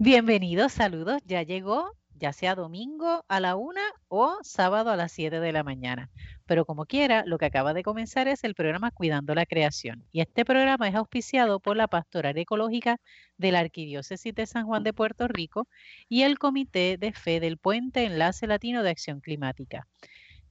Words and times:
Bienvenidos, 0.00 0.74
saludos. 0.74 1.20
Ya 1.24 1.42
llegó, 1.42 1.90
ya 2.14 2.32
sea 2.32 2.54
domingo 2.54 3.24
a 3.26 3.40
la 3.40 3.56
una 3.56 3.82
o 4.06 4.38
sábado 4.42 4.90
a 4.90 4.96
las 4.96 5.10
7 5.10 5.40
de 5.40 5.50
la 5.50 5.64
mañana. 5.64 6.08
Pero 6.46 6.64
como 6.64 6.86
quiera, 6.86 7.24
lo 7.26 7.36
que 7.36 7.46
acaba 7.46 7.74
de 7.74 7.82
comenzar 7.82 8.28
es 8.28 8.44
el 8.44 8.54
programa 8.54 8.92
Cuidando 8.92 9.34
la 9.34 9.44
Creación. 9.44 10.04
Y 10.12 10.20
este 10.20 10.44
programa 10.44 10.88
es 10.88 10.94
auspiciado 10.94 11.58
por 11.58 11.76
la 11.76 11.88
Pastoral 11.88 12.38
Ecológica 12.38 13.00
de 13.38 13.50
la 13.50 13.58
Arquidiócesis 13.58 14.32
de 14.32 14.46
San 14.46 14.66
Juan 14.66 14.84
de 14.84 14.92
Puerto 14.92 15.26
Rico 15.26 15.66
y 16.08 16.22
el 16.22 16.38
Comité 16.38 16.96
de 16.96 17.12
Fe 17.12 17.40
del 17.40 17.58
Puente 17.58 18.04
Enlace 18.04 18.46
Latino 18.46 18.84
de 18.84 18.90
Acción 18.90 19.18
Climática. 19.20 19.88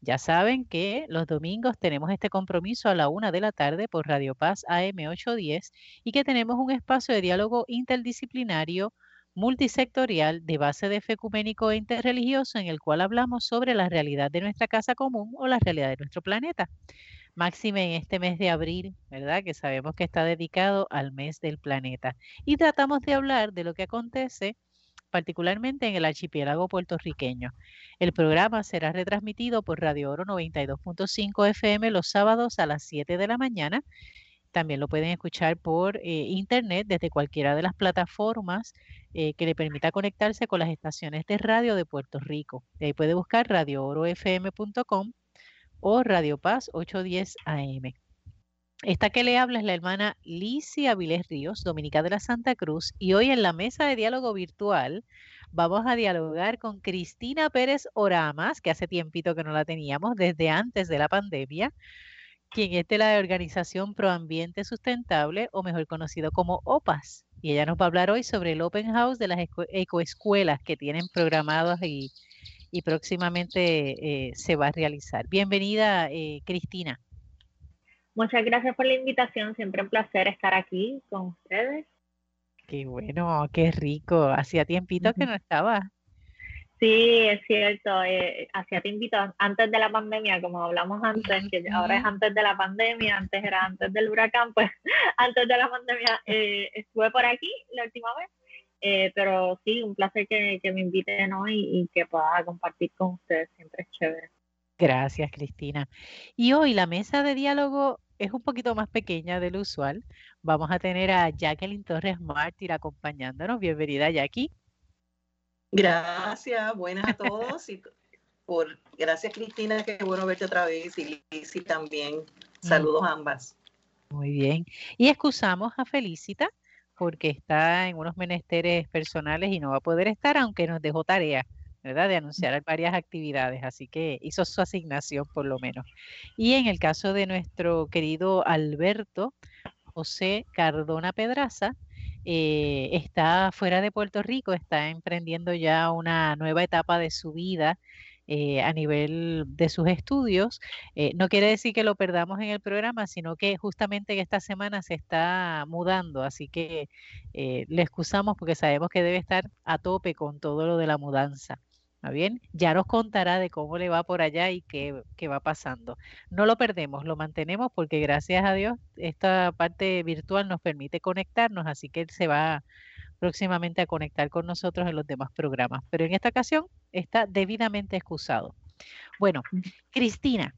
Ya 0.01 0.17
saben 0.17 0.65
que 0.65 1.05
los 1.07 1.25
domingos 1.25 1.77
tenemos 1.79 2.11
este 2.11 2.29
compromiso 2.29 2.89
a 2.89 2.95
la 2.95 3.07
una 3.07 3.31
de 3.31 3.39
la 3.39 3.53
tarde 3.53 3.87
por 3.87 4.07
Radio 4.07 4.35
Paz 4.35 4.65
AM 4.67 5.07
810 5.07 5.71
y 6.03 6.11
que 6.11 6.25
tenemos 6.25 6.57
un 6.59 6.69
espacio 6.71 7.15
de 7.15 7.21
diálogo 7.21 7.63
interdisciplinario 7.69 8.93
multisectorial 9.37 10.43
de 10.47 10.57
base 10.57 10.89
de 10.89 10.99
fe 10.99 11.13
ecuménico 11.13 11.69
e 11.69 11.75
interreligioso 11.75 12.57
en 12.57 12.65
el 12.65 12.79
cual 12.79 13.01
hablamos 13.01 13.45
sobre 13.45 13.75
la 13.75 13.87
realidad 13.87 14.31
de 14.31 14.41
nuestra 14.41 14.67
casa 14.67 14.95
común 14.95 15.31
o 15.37 15.45
la 15.45 15.59
realidad 15.59 15.89
de 15.89 15.97
nuestro 15.97 16.23
planeta. 16.23 16.71
Máxime 17.35 17.85
en 17.85 18.01
este 18.01 18.17
mes 18.17 18.39
de 18.39 18.49
abril, 18.49 18.95
¿verdad? 19.11 19.43
Que 19.43 19.53
sabemos 19.53 19.93
que 19.93 20.05
está 20.05 20.23
dedicado 20.23 20.87
al 20.89 21.11
mes 21.11 21.39
del 21.39 21.59
planeta. 21.59 22.15
Y 22.45 22.57
tratamos 22.57 23.01
de 23.01 23.13
hablar 23.13 23.53
de 23.53 23.63
lo 23.63 23.75
que 23.75 23.83
acontece 23.83 24.55
particularmente 25.11 25.87
en 25.87 25.95
el 25.95 26.05
archipiélago 26.05 26.67
puertorriqueño. 26.67 27.51
El 27.99 28.13
programa 28.13 28.63
será 28.63 28.91
retransmitido 28.91 29.61
por 29.61 29.79
Radio 29.79 30.09
Oro 30.09 30.25
92.5 30.25 31.47
FM 31.49 31.91
los 31.91 32.09
sábados 32.09 32.57
a 32.57 32.65
las 32.65 32.83
7 32.85 33.17
de 33.17 33.27
la 33.27 33.37
mañana. 33.37 33.83
También 34.51 34.79
lo 34.79 34.87
pueden 34.87 35.09
escuchar 35.09 35.57
por 35.57 35.97
eh, 35.97 36.01
internet 36.03 36.87
desde 36.87 37.09
cualquiera 37.09 37.55
de 37.55 37.61
las 37.61 37.73
plataformas 37.73 38.73
eh, 39.13 39.33
que 39.33 39.45
le 39.45 39.55
permita 39.55 39.91
conectarse 39.91 40.47
con 40.47 40.59
las 40.59 40.69
estaciones 40.69 41.25
de 41.25 41.37
radio 41.37 41.75
de 41.75 41.85
Puerto 41.85 42.19
Rico. 42.19 42.63
ahí 42.79 42.93
puede 42.93 43.13
buscar 43.13 43.47
radioorofm.com 43.47 45.11
o 45.79 46.03
Radio 46.03 46.37
Paz 46.37 46.69
810 46.73 47.35
AM. 47.45 47.93
Esta 48.83 49.09
que 49.09 49.23
le 49.23 49.39
habla 49.39 49.57
es 49.59 49.65
la 49.65 49.73
hermana 49.73 50.17
Licia 50.23 50.91
Avilés 50.91 51.27
Ríos, 51.27 51.63
dominica 51.63 52.03
de 52.03 52.11
la 52.11 52.19
Santa 52.19 52.55
Cruz, 52.55 52.93
y 52.99 53.13
hoy 53.13 53.31
en 53.31 53.41
la 53.41 53.51
mesa 53.51 53.87
de 53.87 53.95
diálogo 53.95 54.33
virtual 54.33 55.03
vamos 55.51 55.83
a 55.87 55.95
dialogar 55.95 56.59
con 56.59 56.79
Cristina 56.79 57.49
Pérez 57.49 57.87
Oramas, 57.93 58.61
que 58.61 58.69
hace 58.69 58.87
tiempito 58.87 59.33
que 59.33 59.43
no 59.43 59.51
la 59.51 59.65
teníamos, 59.65 60.15
desde 60.15 60.49
antes 60.49 60.87
de 60.89 60.99
la 60.99 61.07
pandemia, 61.07 61.73
quien 62.49 62.73
es 62.73 62.87
de 62.87 62.97
la 62.97 63.17
organización 63.17 63.93
Proambiente 63.93 64.63
Sustentable, 64.63 65.49
o 65.51 65.63
mejor 65.63 65.87
conocido 65.87 66.31
como 66.31 66.61
OPAS. 66.63 67.25
Y 67.41 67.51
ella 67.51 67.65
nos 67.65 67.77
va 67.77 67.85
a 67.85 67.87
hablar 67.87 68.09
hoy 68.09 68.23
sobre 68.23 68.53
el 68.53 68.61
Open 68.61 68.91
House 68.93 69.19
de 69.19 69.27
las 69.27 69.39
ecoescuelas 69.69 70.61
que 70.63 70.77
tienen 70.77 71.07
programados 71.13 71.79
y, 71.81 72.11
próximamente 72.83 74.27
eh, 74.27 74.31
se 74.35 74.55
va 74.55 74.67
a 74.67 74.71
realizar. 74.71 75.27
Bienvenida, 75.27 76.09
eh, 76.11 76.41
Cristina. 76.45 76.99
Muchas 78.13 78.45
gracias 78.45 78.75
por 78.75 78.85
la 78.85 78.93
invitación, 78.93 79.55
siempre 79.55 79.81
un 79.81 79.89
placer 79.89 80.27
estar 80.27 80.53
aquí 80.53 81.01
con 81.09 81.27
ustedes. 81.27 81.85
Qué 82.67 82.85
bueno, 82.85 83.47
qué 83.51 83.71
rico. 83.71 84.29
Hacía 84.29 84.65
tiempito 84.65 85.13
que 85.13 85.25
no 85.25 85.33
estaba. 85.33 85.91
Sí, 86.79 87.27
es 87.27 87.41
cierto. 87.47 88.03
Eh, 88.03 88.47
hacía 88.53 88.81
tiempito 88.81 89.17
antes 89.39 89.71
de 89.71 89.79
la 89.79 89.89
pandemia, 89.89 90.41
como 90.41 90.63
hablamos 90.63 91.03
antes, 91.03 91.49
que 91.49 91.63
ahora 91.73 91.97
es 91.97 92.05
antes 92.05 92.35
de 92.35 92.43
la 92.43 92.55
pandemia, 92.55 93.17
antes 93.17 93.43
era 93.43 93.65
antes 93.65 93.91
del 93.93 94.09
huracán, 94.09 94.53
pues 94.53 94.69
antes 95.17 95.47
de 95.47 95.57
la 95.57 95.69
pandemia 95.69 96.21
eh, 96.25 96.69
estuve 96.75 97.09
por 97.09 97.25
aquí 97.25 97.51
la 97.73 97.85
última 97.85 98.09
vez. 98.15 98.29
Eh, 98.79 99.11
pero 99.15 99.59
sí, 99.65 99.81
un 99.81 99.95
placer 99.95 100.27
que, 100.27 100.59
me 100.71 100.81
inviten 100.81 101.33
hoy 101.33 101.59
y 101.59 101.89
que 101.91 102.05
pueda 102.05 102.43
compartir 102.45 102.91
con 102.95 103.15
ustedes. 103.15 103.49
Siempre 103.55 103.83
es 103.83 103.91
chévere. 103.91 104.29
Gracias, 104.77 105.31
Cristina. 105.31 105.89
Y 106.35 106.53
hoy 106.53 106.75
la 106.75 106.85
mesa 106.85 107.23
de 107.23 107.33
diálogo 107.33 107.99
es 108.19 108.31
un 108.31 108.43
poquito 108.43 108.75
más 108.75 108.87
pequeña 108.87 109.39
de 109.39 109.49
lo 109.49 109.61
usual. 109.61 110.03
Vamos 110.43 110.69
a 110.69 110.77
tener 110.77 111.09
a 111.09 111.29
Jacqueline 111.31 111.83
Torres 111.83 112.19
Mártir 112.19 112.71
acompañándonos. 112.71 113.59
Bienvenida, 113.59 114.11
Jackie. 114.11 114.51
Gracias, 115.71 116.75
buenas 116.75 117.07
a 117.07 117.13
todos. 117.13 117.69
y 117.69 117.81
por, 118.45 118.79
gracias, 118.97 119.33
Cristina, 119.33 119.83
qué 119.83 119.97
bueno 120.03 120.25
verte 120.25 120.45
otra 120.45 120.65
vez. 120.65 120.97
Y 120.97 121.23
Lizzy 121.31 121.61
también. 121.61 122.19
Mm. 122.19 122.67
Saludos 122.67 123.03
a 123.03 123.11
ambas. 123.11 123.55
Muy 124.09 124.31
bien. 124.31 124.65
Y 124.97 125.09
excusamos 125.09 125.73
a 125.77 125.85
Felicita 125.85 126.49
porque 126.97 127.29
está 127.29 127.87
en 127.87 127.97
unos 127.97 128.17
menesteres 128.17 128.87
personales 128.87 129.51
y 129.51 129.59
no 129.59 129.71
va 129.71 129.77
a 129.77 129.81
poder 129.81 130.07
estar, 130.07 130.37
aunque 130.37 130.65
nos 130.65 130.81
dejó 130.81 131.03
tarea 131.03 131.45
¿verdad? 131.87 132.09
De 132.09 132.17
anunciar 132.17 132.61
varias 132.65 132.93
actividades, 132.93 133.63
así 133.63 133.87
que 133.87 134.19
hizo 134.21 134.43
su 134.43 134.61
asignación 134.61 135.25
por 135.33 135.45
lo 135.45 135.57
menos. 135.59 135.85
Y 136.35 136.53
en 136.53 136.67
el 136.67 136.79
caso 136.79 137.13
de 137.13 137.25
nuestro 137.27 137.87
querido 137.87 138.45
Alberto 138.45 139.33
José 139.93 140.45
Cardona 140.53 141.13
Pedraza, 141.13 141.77
eh, 142.29 142.89
está 142.91 143.51
fuera 143.53 143.79
de 143.79 143.89
Puerto 143.89 144.21
Rico, 144.21 144.51
está 144.51 144.89
emprendiendo 144.89 145.53
ya 145.53 145.91
una 145.91 146.35
nueva 146.35 146.61
etapa 146.61 146.99
de 146.99 147.09
su 147.09 147.31
vida 147.31 147.79
eh, 148.27 148.61
a 148.61 148.73
nivel 148.73 149.45
de 149.47 149.69
sus 149.69 149.87
estudios. 149.87 150.59
Eh, 150.95 151.13
no 151.15 151.29
quiere 151.29 151.47
decir 151.47 151.73
que 151.73 151.85
lo 151.85 151.95
perdamos 151.95 152.39
en 152.41 152.49
el 152.49 152.59
programa, 152.59 153.07
sino 153.07 153.37
que 153.37 153.55
justamente 153.57 154.19
esta 154.19 154.41
semana 154.41 154.81
se 154.81 154.95
está 154.95 155.63
mudando, 155.69 156.21
así 156.21 156.49
que 156.49 156.89
le 157.33 157.81
excusamos 157.81 158.35
porque 158.37 158.55
sabemos 158.55 158.89
que 158.89 159.03
debe 159.03 159.17
estar 159.17 159.49
a 159.63 159.77
tope 159.77 160.13
con 160.13 160.39
todo 160.41 160.67
lo 160.67 160.77
de 160.77 160.87
la 160.87 160.97
mudanza 160.97 161.61
bien? 162.11 162.41
Ya 162.53 162.73
nos 162.73 162.85
contará 162.85 163.39
de 163.39 163.49
cómo 163.49 163.77
le 163.77 163.89
va 163.89 164.03
por 164.03 164.21
allá 164.21 164.49
y 164.51 164.61
qué, 164.61 165.01
qué, 165.15 165.27
va 165.27 165.39
pasando. 165.39 165.97
No 166.29 166.45
lo 166.45 166.57
perdemos, 166.57 167.05
lo 167.05 167.15
mantenemos 167.15 167.71
porque 167.73 167.99
gracias 167.99 168.45
a 168.45 168.53
Dios 168.53 168.77
esta 168.95 169.51
parte 169.51 170.03
virtual 170.03 170.47
nos 170.47 170.61
permite 170.61 170.99
conectarnos, 171.01 171.67
así 171.67 171.89
que 171.89 172.01
él 172.01 172.09
se 172.09 172.27
va 172.27 172.63
próximamente 173.19 173.81
a 173.81 173.87
conectar 173.87 174.29
con 174.29 174.45
nosotros 174.45 174.87
en 174.87 174.95
los 174.95 175.07
demás 175.07 175.31
programas. 175.33 175.83
Pero 175.89 176.05
en 176.05 176.13
esta 176.13 176.29
ocasión 176.29 176.65
está 176.91 177.25
debidamente 177.25 177.97
excusado. 177.97 178.55
Bueno, 179.19 179.41
Cristina, 179.89 180.53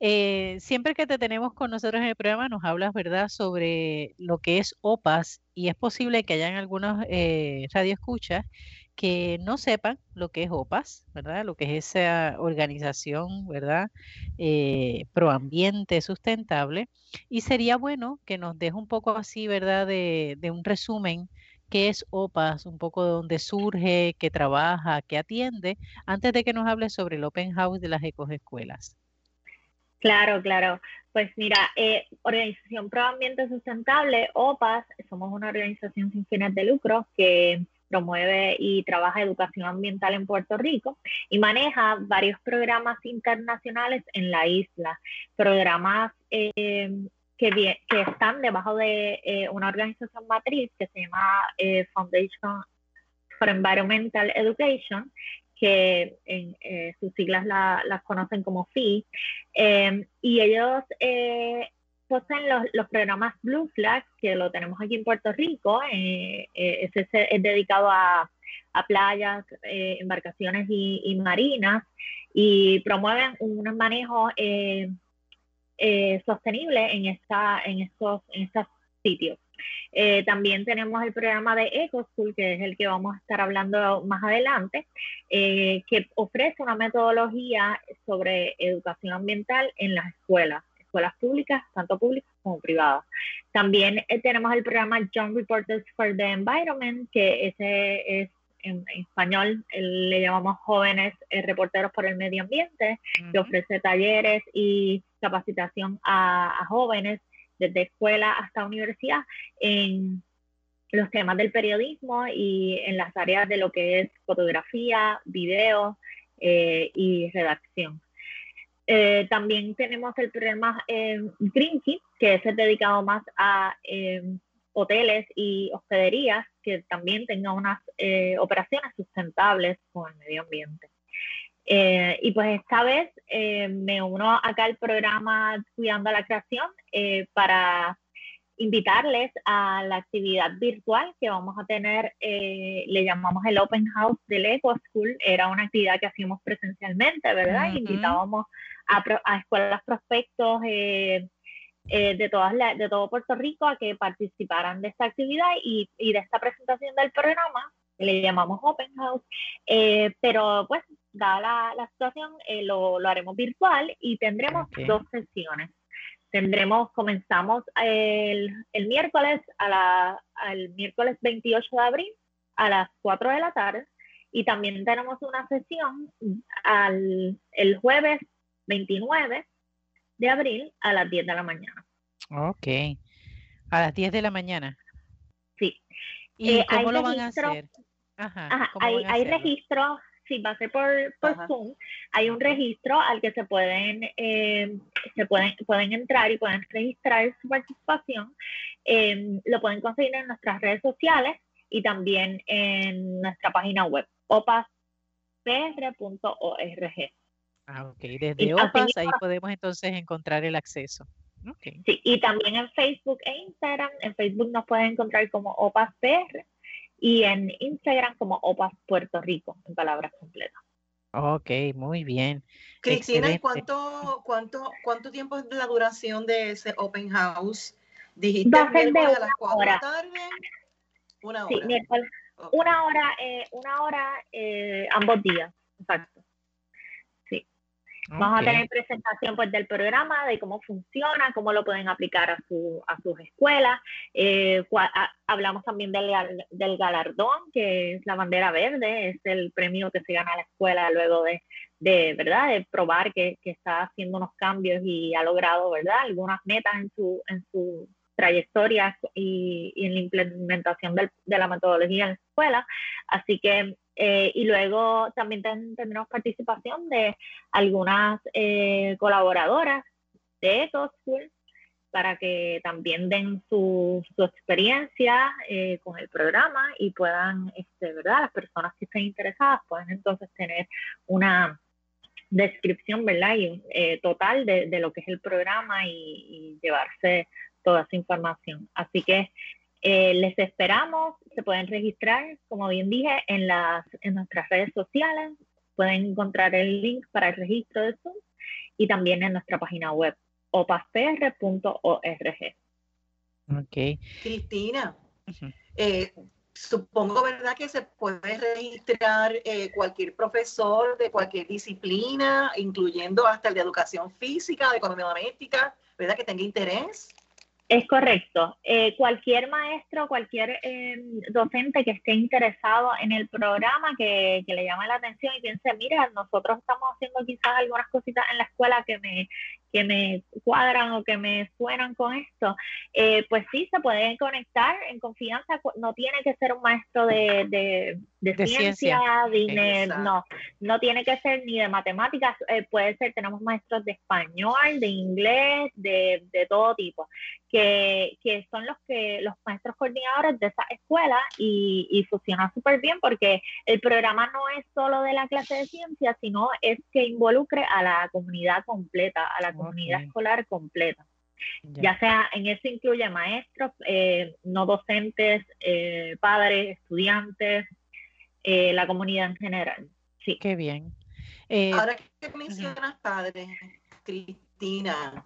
eh, 0.00 0.56
siempre 0.60 0.94
que 0.94 1.06
te 1.06 1.18
tenemos 1.18 1.54
con 1.54 1.70
nosotros 1.70 2.00
en 2.02 2.08
el 2.08 2.16
programa 2.16 2.48
nos 2.48 2.64
hablas, 2.64 2.92
¿verdad?, 2.92 3.28
sobre 3.28 4.14
lo 4.18 4.38
que 4.38 4.58
es 4.58 4.74
OPAS 4.80 5.40
y 5.54 5.68
es 5.68 5.74
posible 5.74 6.24
que 6.24 6.34
hayan 6.34 6.54
algunos 6.54 7.04
eh, 7.08 7.66
radioescuchas 7.72 8.44
que 8.94 9.38
no 9.40 9.58
sepan 9.58 9.98
lo 10.14 10.28
que 10.30 10.44
es 10.44 10.50
OPAS, 10.50 11.06
¿verdad? 11.14 11.44
Lo 11.44 11.54
que 11.56 11.76
es 11.76 11.96
esa 11.96 12.36
organización, 12.38 13.46
¿verdad? 13.48 13.90
Eh, 14.38 15.06
proambiente 15.12 16.00
sustentable. 16.00 16.88
Y 17.28 17.40
sería 17.40 17.76
bueno 17.76 18.20
que 18.24 18.38
nos 18.38 18.58
deje 18.58 18.76
un 18.76 18.86
poco 18.86 19.16
así, 19.16 19.48
¿verdad? 19.48 19.86
De, 19.86 20.36
de, 20.38 20.50
un 20.50 20.64
resumen, 20.64 21.28
qué 21.70 21.88
es 21.88 22.06
OPAS, 22.10 22.66
un 22.66 22.78
poco 22.78 23.04
de 23.04 23.10
dónde 23.10 23.38
surge, 23.38 24.14
qué 24.18 24.30
trabaja, 24.30 25.02
qué 25.02 25.18
atiende, 25.18 25.76
antes 26.06 26.32
de 26.32 26.44
que 26.44 26.52
nos 26.52 26.68
hable 26.68 26.90
sobre 26.90 27.16
el 27.16 27.24
Open 27.24 27.52
House 27.52 27.80
de 27.80 27.88
las 27.88 28.02
ecoescuelas. 28.02 28.96
Claro, 29.98 30.42
claro. 30.42 30.80
Pues 31.12 31.30
mira, 31.36 31.56
eh, 31.76 32.06
Organización 32.22 32.90
Proambiente 32.90 33.48
Sustentable, 33.48 34.28
OPAS, 34.34 34.84
somos 35.08 35.32
una 35.32 35.48
organización 35.48 36.12
sin 36.12 36.26
fines 36.26 36.54
de 36.54 36.64
lucro 36.64 37.06
que 37.16 37.64
promueve 37.94 38.56
y 38.58 38.82
trabaja 38.82 39.22
educación 39.22 39.66
ambiental 39.66 40.14
en 40.14 40.26
Puerto 40.26 40.56
Rico 40.56 40.98
y 41.28 41.38
maneja 41.38 41.96
varios 42.00 42.40
programas 42.40 42.98
internacionales 43.04 44.02
en 44.12 44.32
la 44.32 44.48
isla, 44.48 44.98
programas 45.36 46.10
eh, 46.28 46.90
que, 47.38 47.78
están 47.88 48.42
debajo 48.42 48.74
de 48.74 49.20
eh, 49.22 49.48
una 49.48 49.68
organización 49.68 50.26
matriz 50.26 50.72
que 50.76 50.88
se 50.88 51.02
llama 51.02 51.42
eh, 51.56 51.86
Foundation 51.94 52.64
for 53.38 53.48
Environmental 53.48 54.32
Education, 54.34 55.12
que 55.54 56.16
en 56.24 56.56
sus 56.98 57.14
siglas 57.14 57.46
las 57.46 58.02
conocen 58.02 58.42
como 58.42 58.66
FI, 58.72 59.06
y 60.20 60.40
ellos 60.40 60.82
poseen 62.20 62.48
los, 62.48 62.62
los, 62.72 62.88
programas 62.88 63.34
Blue 63.42 63.68
Flag, 63.74 64.04
que 64.18 64.36
lo 64.36 64.52
tenemos 64.52 64.80
aquí 64.80 64.94
en 64.94 65.02
Puerto 65.02 65.32
Rico. 65.32 65.80
Eh, 65.90 66.48
eh, 66.54 66.88
ese 66.94 67.08
es, 67.10 67.42
dedicado 67.42 67.90
a, 67.90 68.30
playas, 68.86 69.44
eh, 69.62 69.98
embarcaciones 70.00 70.66
y, 70.68 71.14
marinas 71.16 71.82
y 72.32 72.80
promueven 72.80 73.34
un 73.40 73.62
manejo 73.76 74.28
sostenible 76.24 76.92
en, 76.92 77.06
esta, 77.06 77.60
en, 77.64 77.80
estos, 77.82 78.22
en 78.32 78.42
estos 78.44 78.66
sitios. 79.02 79.38
también 80.26 80.64
tenemos 80.64 81.02
el 81.02 81.12
programa 81.12 81.54
de 81.56 81.70
EcoSchool, 81.84 82.34
que 82.34 82.54
es 82.54 82.60
el 82.60 82.76
que 82.76 82.86
vamos 82.86 83.14
a 83.14 83.18
estar 83.18 83.40
hablando 83.40 84.02
más 84.02 84.22
adelante, 84.22 84.86
que 85.28 86.08
ofrece 86.16 86.62
una 86.62 86.76
metodología 86.76 87.80
sobre 88.06 88.54
educación 88.58 89.12
ambiental 89.12 89.72
en 89.76 89.94
las 89.94 90.06
escuelas 90.14 90.62
escuelas 90.94 91.14
públicas, 91.18 91.62
tanto 91.74 91.98
públicas 91.98 92.30
como 92.42 92.60
privadas. 92.60 93.04
También 93.50 94.04
eh, 94.06 94.20
tenemos 94.20 94.52
el 94.54 94.62
programa 94.62 95.00
Young 95.12 95.34
Reporters 95.34 95.84
for 95.96 96.16
the 96.16 96.22
Environment, 96.22 97.10
que 97.10 97.48
ese 97.48 98.20
es 98.22 98.30
en, 98.62 98.84
español 98.96 99.64
le 99.72 100.20
llamamos 100.20 100.58
jóvenes 100.60 101.14
eh, 101.30 101.42
reporteros 101.42 101.90
por 101.92 102.06
el 102.06 102.16
medio 102.16 102.44
ambiente, 102.44 103.00
que 103.32 103.38
ofrece 103.38 103.80
talleres 103.80 104.42
y 104.54 105.02
capacitación 105.20 105.98
a, 106.04 106.64
jóvenes 106.68 107.20
desde 107.58 107.82
escuela 107.82 108.32
hasta 108.32 108.64
universidad 108.64 109.20
en 109.60 110.22
los 110.92 111.10
temas 111.10 111.36
del 111.36 111.50
periodismo 111.50 112.26
y 112.28 112.80
en 112.86 112.96
las 112.96 113.14
áreas 113.16 113.48
de 113.48 113.56
lo 113.56 113.70
que 113.70 114.00
es 114.00 114.10
fotografía, 114.24 115.20
video 115.24 115.98
eh, 116.40 116.90
y 116.94 117.30
redacción. 117.32 118.00
Eh, 118.86 119.26
también 119.30 119.74
tenemos 119.74 120.12
el 120.18 120.30
programa 120.30 120.82
eh, 120.88 121.18
Green 121.38 121.80
que 122.18 122.34
es 122.34 122.56
dedicado 122.56 123.02
más 123.02 123.22
a 123.36 123.74
hoteles 124.72 125.26
y 125.34 125.70
hospederías 125.72 126.46
que 126.62 126.82
también 126.88 127.26
tengan 127.26 127.56
unas 127.56 127.80
operaciones 128.40 128.92
sustentables 128.96 129.78
con 129.92 130.10
el 130.10 130.18
medio 130.18 130.42
ambiente. 130.42 130.90
y 131.66 132.32
pues 132.32 132.60
esta 132.60 132.82
vez 132.82 133.10
me 133.70 134.02
uno 134.02 134.40
acá 134.42 134.64
al 134.64 134.76
programa 134.76 135.64
Cuidando 135.76 136.10
la 136.10 136.24
Creación 136.24 136.68
para 137.32 137.98
invitarles 138.56 139.32
a 139.44 139.82
la 139.84 139.96
actividad 139.96 140.52
virtual 140.58 141.14
que 141.20 141.30
vamos 141.30 141.56
a 141.58 141.66
tener, 141.66 142.14
eh, 142.20 142.84
le 142.86 143.04
llamamos 143.04 143.44
el 143.46 143.58
Open 143.58 143.86
House 143.94 144.18
del 144.26 144.46
Eco 144.46 144.74
School, 144.88 145.16
era 145.20 145.48
una 145.48 145.64
actividad 145.64 145.98
que 145.98 146.06
hacíamos 146.06 146.40
presencialmente, 146.42 147.34
¿verdad? 147.34 147.72
Invitábamos 147.72 148.46
a, 148.86 149.38
escuelas 149.38 149.80
prospectos 149.84 150.62
eh, 150.66 151.28
eh, 151.88 152.16
de, 152.16 152.28
todas 152.28 152.54
de 152.76 152.88
todo 152.88 153.10
Puerto 153.10 153.34
Rico 153.34 153.66
a 153.66 153.76
que 153.76 153.96
participaran 153.96 154.80
de 154.80 154.88
esta 154.88 155.06
actividad 155.06 155.50
y, 155.62 155.88
de 155.98 156.18
esta 156.18 156.38
presentación 156.38 156.94
del 156.94 157.10
programa, 157.10 157.72
le 157.98 158.20
llamamos 158.20 158.58
Open 158.62 158.92
House, 158.96 159.22
pero 160.20 160.66
pues, 160.68 160.82
dada 161.12 161.74
la, 161.74 161.88
situación, 161.88 162.32
lo, 162.62 162.98
haremos 163.06 163.36
virtual 163.36 163.94
y 164.00 164.16
tendremos 164.18 164.68
dos 164.86 165.02
sesiones 165.10 165.70
tendremos, 166.34 166.90
comenzamos 166.94 167.62
el, 167.80 168.66
el 168.72 168.88
miércoles 168.88 169.40
a 169.56 169.68
la, 169.68 170.24
el 170.50 170.70
miércoles 170.70 171.16
28 171.20 171.68
de 171.70 171.80
abril 171.80 172.12
a 172.56 172.68
las 172.68 172.88
4 173.02 173.30
de 173.30 173.38
la 173.38 173.52
tarde 173.52 173.86
y 174.32 174.44
también 174.44 174.84
tenemos 174.84 175.16
una 175.22 175.46
sesión 175.46 176.12
al, 176.64 177.38
el 177.52 177.76
jueves 177.76 178.18
29 178.66 179.46
de 180.18 180.28
abril 180.28 180.72
a 180.80 180.92
las 180.92 181.08
10 181.08 181.24
de 181.24 181.34
la 181.34 181.44
mañana. 181.44 181.86
Ok. 182.30 182.66
A 183.70 183.80
las 183.82 183.94
10 183.94 184.10
de 184.10 184.22
la 184.22 184.32
mañana. 184.32 184.76
Sí. 185.56 185.80
¿Y 186.36 186.58
eh, 186.58 186.66
cómo 186.68 186.90
lo 186.90 187.02
van 187.02 187.20
a 187.20 187.26
hacer? 187.28 187.68
Ajá, 188.16 188.72
hay, 188.80 189.04
hay 189.04 189.22
registros 189.22 190.00
si 190.26 190.38
va 190.38 190.50
a 190.50 190.58
ser 190.58 190.70
por, 190.70 191.14
Zoom, 191.46 191.74
hay 192.12 192.30
un 192.30 192.40
registro 192.40 193.00
al 193.00 193.20
que 193.20 193.32
se 193.32 193.44
pueden, 193.44 194.02
eh, 194.16 194.76
se 195.14 195.26
pueden, 195.26 195.54
pueden 195.66 195.92
entrar 195.92 196.30
y 196.30 196.38
pueden 196.38 196.62
registrar 196.70 197.34
su 197.40 197.48
participación. 197.48 198.34
Em, 198.84 199.40
lo 199.44 199.60
pueden 199.60 199.80
conseguir 199.80 200.14
en 200.14 200.28
nuestras 200.28 200.60
redes 200.60 200.80
sociales 200.82 201.36
y 201.70 201.82
también 201.82 202.42
en 202.46 203.20
nuestra 203.20 203.50
página 203.50 203.84
web, 203.86 204.06
opaspr.org. 204.26 204.70
Ah, 207.66 207.88
ok. 207.88 208.00
Desde 208.00 208.54
OPAS 208.54 208.96
ahí 208.96 209.06
podemos 209.18 209.50
entonces 209.50 209.92
encontrar 209.92 210.44
el 210.44 210.54
acceso. 210.54 211.06
Okay. 211.56 211.82
Sí, 211.84 212.00
y 212.04 212.20
también 212.20 212.56
en 212.56 212.70
Facebook 212.70 213.18
e 213.24 213.36
Instagram. 213.36 213.90
En 214.00 214.14
Facebook 214.14 214.50
nos 214.50 214.64
pueden 214.66 214.92
encontrar 214.92 215.30
como 215.30 215.50
OPASPR 215.52 216.46
y 217.04 217.22
en 217.24 217.52
Instagram 217.58 218.16
como 218.16 218.38
OPAS 218.40 218.72
Puerto 218.86 219.20
Rico, 219.20 219.58
en 219.66 219.74
palabras 219.74 220.10
completas. 220.18 220.62
Ok, 221.12 221.50
muy 221.74 222.02
bien. 222.02 222.42
Cristina, 222.80 223.30
¿y 223.30 223.38
cuánto, 223.38 224.22
cuánto, 224.24 224.70
cuánto 224.82 225.10
tiempo 225.10 225.36
es 225.36 225.44
la 225.50 225.66
duración 225.66 226.24
de 226.24 226.52
ese 226.52 226.72
open 226.78 227.10
house? 227.10 227.76
Dijiste 228.14 228.56
Va 228.56 228.62
a 228.62 228.72
ser 228.72 228.90
de 228.90 229.00
una 229.00 229.18
las 229.18 229.30
hora. 229.38 229.80
Una 231.22 231.44
hora. 231.44 231.66
Sí, 231.68 231.78
Una 232.52 232.84
hora, 232.84 233.16
eh, 233.20 233.44
una 233.52 233.82
hora 233.82 234.24
eh, 234.32 234.88
ambos 234.90 235.22
días. 235.22 235.52
Exacto. 235.80 236.13
Vamos 238.08 238.40
a 238.40 238.44
tener 238.44 238.68
presentación 238.68 239.34
pues, 239.34 239.50
del 239.50 239.66
programa, 239.66 240.26
de 240.26 240.38
cómo 240.38 240.60
funciona, 240.66 241.32
cómo 241.34 241.52
lo 241.52 241.64
pueden 241.64 241.88
aplicar 241.88 242.30
a, 242.30 242.38
su, 242.48 242.82
a 242.86 243.00
sus 243.00 243.18
escuelas. 243.20 243.80
Eh, 244.12 244.62
hablamos 245.26 245.64
también 245.64 245.90
del, 245.90 246.12
del, 246.50 246.76
galardón, 246.76 247.50
que 247.52 247.94
es 247.94 248.02
la 248.04 248.14
bandera 248.14 248.50
verde, 248.50 249.10
es 249.10 249.20
el 249.24 249.52
premio 249.52 249.90
que 249.90 250.02
se 250.02 250.12
gana 250.12 250.32
a 250.32 250.36
la 250.36 250.42
escuela 250.42 250.90
luego 250.90 251.22
de, 251.22 251.42
de 251.78 252.14
¿verdad? 252.14 252.48
de 252.48 252.66
probar 252.70 253.12
que, 253.12 253.38
que, 253.42 253.52
está 253.52 253.84
haciendo 253.84 254.18
unos 254.18 254.34
cambios 254.36 254.82
y 254.84 255.14
ha 255.14 255.22
logrado 255.22 255.70
¿verdad? 255.70 256.00
algunas 256.02 256.40
metas 256.44 256.74
en 256.74 256.90
su, 256.94 257.22
en 257.26 257.44
su 257.50 257.88
trayectoria 258.16 258.98
y, 259.14 259.72
y 259.74 259.86
en 259.86 259.94
la 259.94 260.00
implementación 260.00 260.94
del, 260.94 261.10
de 261.24 261.38
la 261.38 261.48
metodología 261.48 262.04
en 262.04 262.10
la 262.10 262.14
escuela. 262.14 262.66
Así 263.08 263.38
que 263.38 263.76
eh, 263.96 264.32
y 264.34 264.44
luego 264.44 265.12
también 265.14 265.42
tendremos 265.42 266.08
participación 266.08 266.88
de 266.88 267.16
algunas 267.52 268.20
eh, 268.32 268.96
colaboradoras 268.98 269.84
de 270.40 270.64
EcoSchool 270.64 271.30
para 271.90 272.16
que 272.16 272.60
también 272.64 273.08
den 273.08 273.42
su, 273.48 274.04
su 274.16 274.24
experiencia 274.24 275.32
eh, 275.48 275.78
con 275.78 275.96
el 275.98 276.08
programa 276.08 276.74
y 276.78 276.90
puedan, 276.90 277.52
este, 277.56 277.92
¿verdad? 277.92 278.22
Las 278.22 278.32
personas 278.32 278.72
que 278.78 278.86
estén 278.86 279.02
interesadas 279.02 279.60
pueden 279.68 279.90
entonces 279.90 280.28
tener 280.34 280.66
una 281.06 281.60
descripción, 282.30 283.04
¿verdad? 283.04 283.36
Y, 283.36 283.62
total 284.02 284.44
de, 284.44 284.66
de, 284.66 284.80
lo 284.80 284.92
que 284.92 285.02
es 285.02 285.08
el 285.08 285.20
programa 285.20 285.86
y, 285.86 285.90
y 285.90 286.58
llevarse 286.60 287.28
toda 287.62 287.82
esa 287.82 287.94
información. 287.94 288.68
Así 288.74 289.02
que 289.02 289.30
eh, 289.86 290.14
les 290.14 290.38
esperamos, 290.38 291.16
se 291.34 291.42
pueden 291.42 291.66
registrar, 291.66 292.38
como 292.48 292.68
bien 292.68 292.88
dije, 292.88 293.22
en, 293.26 293.46
las, 293.46 293.84
en 294.00 294.14
nuestras 294.14 294.48
redes 294.48 294.72
sociales. 294.72 295.32
Pueden 295.76 296.06
encontrar 296.06 296.54
el 296.54 296.80
link 296.80 297.06
para 297.12 297.28
el 297.28 297.36
registro 297.36 297.82
de 297.82 297.94
Zoom 298.02 298.14
y 298.78 298.86
también 298.86 299.22
en 299.22 299.34
nuestra 299.34 299.58
página 299.58 299.92
web, 299.92 300.16
opaspr.org. 300.52 301.34
Ok. 303.50 303.98
Cristina, 304.22 304.96
eh, 305.76 306.14
supongo, 306.54 307.22
¿verdad?, 307.22 307.54
que 307.54 307.68
se 307.68 307.82
puede 307.82 308.38
registrar 308.38 309.34
eh, 309.44 309.70
cualquier 309.74 310.16
profesor 310.16 310.96
de 310.96 311.10
cualquier 311.10 311.46
disciplina, 311.46 312.52
incluyendo 312.56 313.26
hasta 313.26 313.50
el 313.50 313.54
de 313.54 313.60
educación 313.60 314.10
física, 314.12 314.70
de 314.70 314.78
economía 314.78 315.04
doméstica, 315.04 315.76
¿verdad?, 315.98 316.16
que 316.16 316.24
tenga 316.24 316.42
interés. 316.42 317.10
Es 317.68 317.86
correcto. 317.86 318.58
Eh, 318.62 318.94
cualquier 318.96 319.48
maestro, 319.48 320.06
cualquier 320.06 320.58
eh, 320.62 320.96
docente 321.30 321.82
que 321.82 321.92
esté 321.92 322.12
interesado 322.12 322.90
en 323.00 323.12
el 323.12 323.26
programa, 323.28 323.94
que, 323.96 324.44
que, 324.46 324.54
le 324.54 324.64
llame 324.64 324.86
la 324.86 324.96
atención 324.96 325.32
y 325.36 325.40
piense, 325.40 325.72
mira, 325.78 326.10
nosotros 326.14 326.58
estamos 326.58 326.90
haciendo 326.94 327.24
quizás 327.24 327.52
algunas 327.56 327.88
cositas 327.88 328.24
en 328.32 328.38
la 328.38 328.44
escuela 328.44 328.84
que 328.86 328.98
me, 328.98 329.28
que 329.74 329.82
me 329.82 330.22
cuadran 330.44 330.92
o 330.92 331.02
que 331.02 331.16
me 331.16 331.50
suenan 331.58 331.96
con 331.96 332.14
esto, 332.14 332.54
eh, 332.92 333.26
pues 333.28 333.44
sí, 333.50 333.68
se 333.72 333.80
pueden 333.80 334.16
conectar 334.16 334.76
en 334.88 335.00
confianza. 335.00 335.60
No 335.76 335.92
tiene 335.94 336.18
que 336.22 336.36
ser 336.36 336.52
un 336.52 336.62
maestro 336.62 337.08
de, 337.08 337.98
de, 338.20 338.46
ciencia, 338.46 339.00
no, 339.98 340.24
no 340.60 340.78
tiene 340.78 341.04
que 341.04 341.18
ser 341.18 341.42
ni 341.44 341.58
de 341.58 341.66
matemáticas, 341.66 342.36
eh, 342.46 342.64
puede 342.70 342.96
ser, 342.98 343.12
tenemos 343.14 343.40
maestros 343.40 343.84
de 343.84 343.92
español, 343.92 344.78
de 344.78 344.86
inglés, 344.86 345.72
de, 345.74 346.22
todo 346.48 346.76
tipo, 346.76 347.08
que, 347.48 348.16
que, 348.22 348.46
son 348.52 348.64
los 348.66 348.76
que 348.86 349.22
los 349.22 349.34
maestros 349.44 349.74
coordinadores 349.76 350.38
de 350.38 350.46
esa 350.46 350.62
escuela 350.70 351.18
y, 351.36 351.88
y 351.90 352.04
funciona 352.04 352.52
súper 352.54 352.80
bien 352.80 352.98
porque 353.00 353.42
el 353.66 353.80
programa 353.80 354.30
no 354.32 354.40
es 354.56 354.64
solo 354.72 355.02
de 355.02 355.14
la 355.14 355.26
clase 355.26 355.54
de 355.56 355.66
ciencia, 355.66 356.16
sino 356.20 356.48
es 356.60 356.78
que 356.92 357.06
involucre 357.06 357.64
a 357.64 357.82
la 357.82 358.08
comunidad 358.12 358.62
completa, 358.64 359.26
a 359.26 359.42
la 359.42 359.48
comunidad 359.48 359.63
comunidad 359.64 360.02
escolar 360.02 360.46
completa. 360.46 361.06
Ya. 361.62 361.98
sea 361.98 362.30
en 362.32 362.46
eso 362.46 362.68
incluye 362.68 363.08
maestros, 363.10 363.72
eh, 363.86 364.36
no 364.44 364.66
docentes, 364.66 365.44
eh, 365.60 366.16
padres, 366.20 366.78
estudiantes, 366.78 367.66
eh, 368.42 368.72
la 368.72 368.86
comunidad 368.86 369.30
en 369.30 369.36
general. 369.36 369.88
Sí. 370.24 370.38
Qué 370.40 370.56
bien. 370.56 370.94
Ahora 371.74 371.96
que 371.96 372.28
mencionas 372.36 372.94
padres, 373.02 373.48
Cristina, 374.04 375.24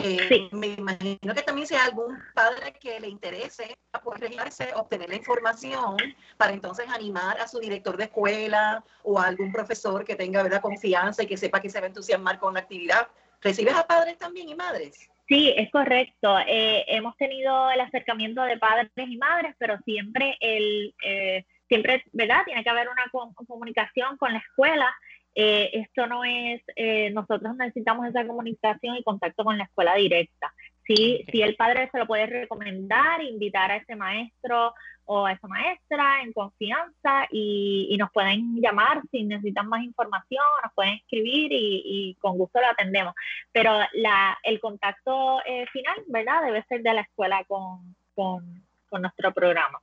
eh, 0.00 0.48
me 0.52 0.68
imagino 0.68 1.34
que 1.34 1.42
también 1.42 1.66
sea 1.66 1.84
algún 1.84 2.16
padre 2.32 2.72
que 2.80 3.00
le 3.00 3.08
interese 3.08 3.76
poder 4.04 4.32
obtener 4.76 5.08
la 5.08 5.16
información 5.16 5.96
para 6.36 6.52
entonces 6.52 6.86
animar 6.88 7.40
a 7.40 7.48
su 7.48 7.58
director 7.58 7.96
de 7.96 8.04
escuela 8.04 8.84
o 9.02 9.18
a 9.18 9.26
algún 9.26 9.50
profesor 9.50 10.04
que 10.04 10.14
tenga 10.14 10.42
¿verdad? 10.44 10.60
confianza 10.60 11.24
y 11.24 11.26
que 11.26 11.36
sepa 11.36 11.60
que 11.60 11.68
se 11.68 11.80
va 11.80 11.86
a 11.86 11.88
entusiasmar 11.88 12.38
con 12.38 12.54
la 12.54 12.60
actividad, 12.60 13.08
¿Recibes 13.40 13.74
a 13.74 13.86
padres 13.86 14.18
también 14.18 14.48
y 14.48 14.54
madres? 14.54 15.08
Sí, 15.28 15.52
es 15.56 15.70
correcto. 15.70 16.38
Eh, 16.46 16.84
hemos 16.88 17.16
tenido 17.16 17.70
el 17.70 17.80
acercamiento 17.80 18.42
de 18.42 18.58
padres 18.58 18.90
y 18.96 19.16
madres, 19.18 19.54
pero 19.58 19.78
siempre 19.84 20.36
el 20.40 20.94
eh, 21.04 21.44
siempre, 21.68 22.02
¿verdad? 22.12 22.44
Tiene 22.46 22.64
que 22.64 22.70
haber 22.70 22.88
una 22.88 23.04
comunicación 23.46 24.16
con 24.16 24.32
la 24.32 24.38
escuela. 24.38 24.90
Eh, 25.34 25.70
esto 25.74 26.06
no 26.06 26.24
es, 26.24 26.62
nosotros 27.12 27.54
necesitamos 27.56 28.08
esa 28.08 28.26
comunicación 28.26 28.96
y 28.96 29.02
contacto 29.04 29.44
con 29.44 29.58
la 29.58 29.64
escuela 29.64 29.94
directa. 29.94 30.52
Sí, 30.86 31.24
si 31.30 31.42
el 31.42 31.54
padre 31.54 31.90
se 31.92 31.98
lo 31.98 32.06
puede 32.06 32.26
recomendar, 32.26 33.22
invitar 33.22 33.70
a 33.70 33.76
ese 33.76 33.94
maestro 33.94 34.72
o 35.10 35.24
a 35.24 35.32
esa 35.32 35.48
maestra 35.48 36.20
en 36.22 36.34
confianza 36.34 37.26
y, 37.30 37.96
nos 37.98 38.12
pueden 38.12 38.60
llamar 38.60 39.00
si 39.10 39.24
necesitan 39.24 39.66
más 39.66 39.82
información, 39.82 40.44
nos 40.62 40.72
pueden 40.74 40.94
escribir 40.94 41.48
y, 41.50 42.14
con 42.20 42.36
gusto 42.36 42.60
lo 42.60 42.66
atendemos. 42.66 43.14
Pero 43.50 43.72
la, 43.94 44.38
el 44.42 44.60
contacto 44.60 45.40
eh, 45.46 45.66
final, 45.72 45.96
¿verdad? 46.08 46.42
Debe 46.44 46.62
ser 46.68 46.82
de 46.82 46.92
la 46.92 47.00
escuela 47.00 47.42
con, 47.48 47.96
con, 48.14 48.62
nuestro 49.00 49.32
programa. 49.32 49.80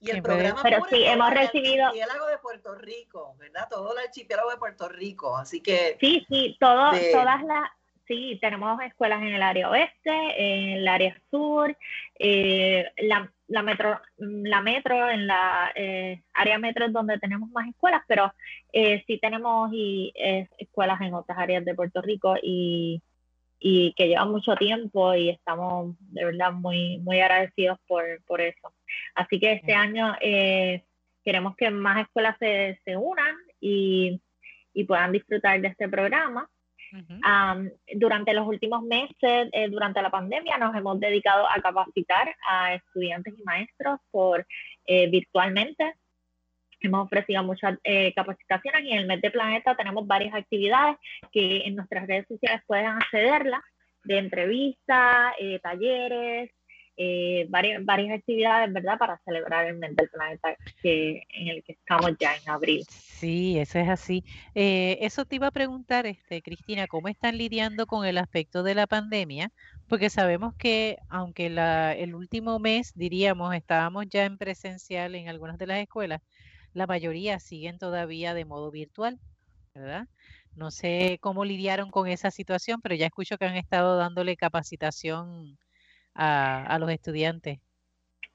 Y 0.00 0.10
el 0.10 0.22
programa 0.22 0.60
pero 0.62 0.84
sí, 0.88 1.04
hemos 1.04 1.30
recibido... 1.30 1.74
El 1.92 2.02
archipiélago 2.02 2.26
de 2.26 2.38
Puerto 2.38 2.74
Rico, 2.76 3.34
¿verdad? 3.38 3.68
Todo 3.68 3.92
el 3.92 4.06
archipiélago 4.06 4.50
de 4.50 4.56
Puerto 4.56 4.88
Rico, 4.88 5.36
así 5.36 5.60
que... 5.60 5.98
Sí, 6.00 6.24
sí, 6.28 6.56
todo, 6.58 6.92
todas 7.12 7.42
las 7.44 7.70
Sí, 8.06 8.38
tenemos 8.40 8.78
escuelas 8.82 9.22
en 9.22 9.28
el 9.28 9.42
área 9.42 9.70
oeste, 9.70 10.10
en 10.36 10.78
el 10.78 10.88
área 10.88 11.18
sur, 11.30 11.74
eh, 12.18 12.84
la, 12.98 13.32
la, 13.48 13.62
metro, 13.62 13.98
la 14.18 14.60
metro, 14.60 15.08
en 15.08 15.26
la 15.26 15.72
eh, 15.74 16.22
área 16.34 16.58
metro 16.58 16.84
es 16.84 16.92
donde 16.92 17.18
tenemos 17.18 17.48
más 17.50 17.66
escuelas, 17.66 18.02
pero 18.06 18.34
eh, 18.74 19.02
sí 19.06 19.18
tenemos 19.18 19.70
y, 19.72 20.12
escuelas 20.58 21.00
en 21.00 21.14
otras 21.14 21.38
áreas 21.38 21.64
de 21.64 21.74
Puerto 21.74 22.02
Rico 22.02 22.34
y, 22.42 23.02
y, 23.58 23.94
que 23.94 24.08
llevan 24.08 24.30
mucho 24.32 24.54
tiempo 24.56 25.14
y 25.14 25.30
estamos 25.30 25.96
de 26.00 26.26
verdad 26.26 26.52
muy, 26.52 26.98
muy 26.98 27.20
agradecidos 27.20 27.78
por, 27.86 28.04
por 28.26 28.42
eso. 28.42 28.74
Así 29.14 29.40
que 29.40 29.52
este 29.52 29.72
año 29.72 30.14
queremos 31.24 31.56
que 31.56 31.70
más 31.70 32.02
escuelas 32.02 32.36
se, 32.38 32.78
se 32.84 32.98
unan 32.98 33.34
y, 33.60 34.20
y 34.74 34.84
puedan 34.84 35.12
disfrutar 35.12 35.58
de 35.62 35.68
este 35.68 35.88
programa 35.88 36.50
durante 37.94 38.32
los 38.32 38.46
últimos 38.46 38.82
meses, 38.82 39.48
eh, 39.52 39.68
durante 39.68 40.02
la 40.02 40.10
pandemia, 40.10 40.58
nos 40.58 40.74
hemos 40.74 41.00
dedicado 41.00 41.46
a 41.48 41.60
capacitar 41.60 42.34
a 42.48 42.74
estudiantes 42.74 43.34
y 43.38 43.42
maestros 43.42 44.00
por 44.10 44.46
eh, 44.86 45.08
virtualmente. 45.08 45.94
Hemos 46.80 47.06
ofrecido 47.06 47.42
muchas 47.42 47.78
eh, 47.82 48.12
capacitaciones 48.14 48.82
y 48.84 48.92
en 48.92 48.98
el 48.98 49.06
mes 49.06 49.20
de 49.22 49.30
Planeta 49.30 49.74
tenemos 49.74 50.06
varias 50.06 50.34
actividades 50.34 50.96
que 51.32 51.62
en 51.64 51.76
nuestras 51.76 52.06
redes 52.06 52.26
sociales 52.28 52.62
pueden 52.66 52.86
accederlas, 52.86 53.62
de 54.04 54.18
entrevistas, 54.18 55.32
talleres, 55.62 56.50
eh, 56.96 57.46
varias, 57.48 57.84
varias 57.84 58.18
actividades, 58.18 58.72
¿verdad?, 58.72 58.98
para 58.98 59.20
celebrar 59.24 59.66
el 59.66 59.78
mes 59.78 59.96
del 59.96 60.08
planeta 60.08 60.56
que, 60.82 61.22
en 61.30 61.48
el 61.48 61.64
que 61.64 61.72
estamos 61.72 62.12
ya 62.18 62.36
en 62.36 62.48
abril. 62.48 62.84
Sí, 62.88 63.58
eso 63.58 63.78
es 63.78 63.88
así. 63.88 64.24
Eh, 64.54 64.98
eso 65.00 65.24
te 65.24 65.36
iba 65.36 65.48
a 65.48 65.52
preguntar, 65.52 66.06
este, 66.06 66.42
Cristina, 66.42 66.86
¿cómo 66.86 67.08
están 67.08 67.36
lidiando 67.36 67.86
con 67.86 68.06
el 68.06 68.18
aspecto 68.18 68.62
de 68.62 68.74
la 68.74 68.86
pandemia? 68.86 69.50
Porque 69.88 70.10
sabemos 70.10 70.54
que 70.54 70.98
aunque 71.08 71.50
la, 71.50 71.92
el 71.94 72.14
último 72.14 72.58
mes, 72.58 72.92
diríamos, 72.94 73.54
estábamos 73.54 74.06
ya 74.08 74.24
en 74.24 74.38
presencial 74.38 75.14
en 75.14 75.28
algunas 75.28 75.58
de 75.58 75.66
las 75.66 75.78
escuelas, 75.78 76.20
la 76.74 76.86
mayoría 76.86 77.40
siguen 77.40 77.78
todavía 77.78 78.34
de 78.34 78.44
modo 78.44 78.70
virtual, 78.70 79.18
¿verdad? 79.74 80.06
No 80.54 80.70
sé 80.70 81.18
cómo 81.20 81.44
lidiaron 81.44 81.90
con 81.90 82.06
esa 82.06 82.30
situación, 82.30 82.80
pero 82.80 82.94
ya 82.94 83.06
escucho 83.06 83.36
que 83.38 83.44
han 83.44 83.56
estado 83.56 83.96
dándole 83.96 84.36
capacitación 84.36 85.58
a, 86.14 86.76
los 86.78 86.90
estudiantes. 86.90 87.58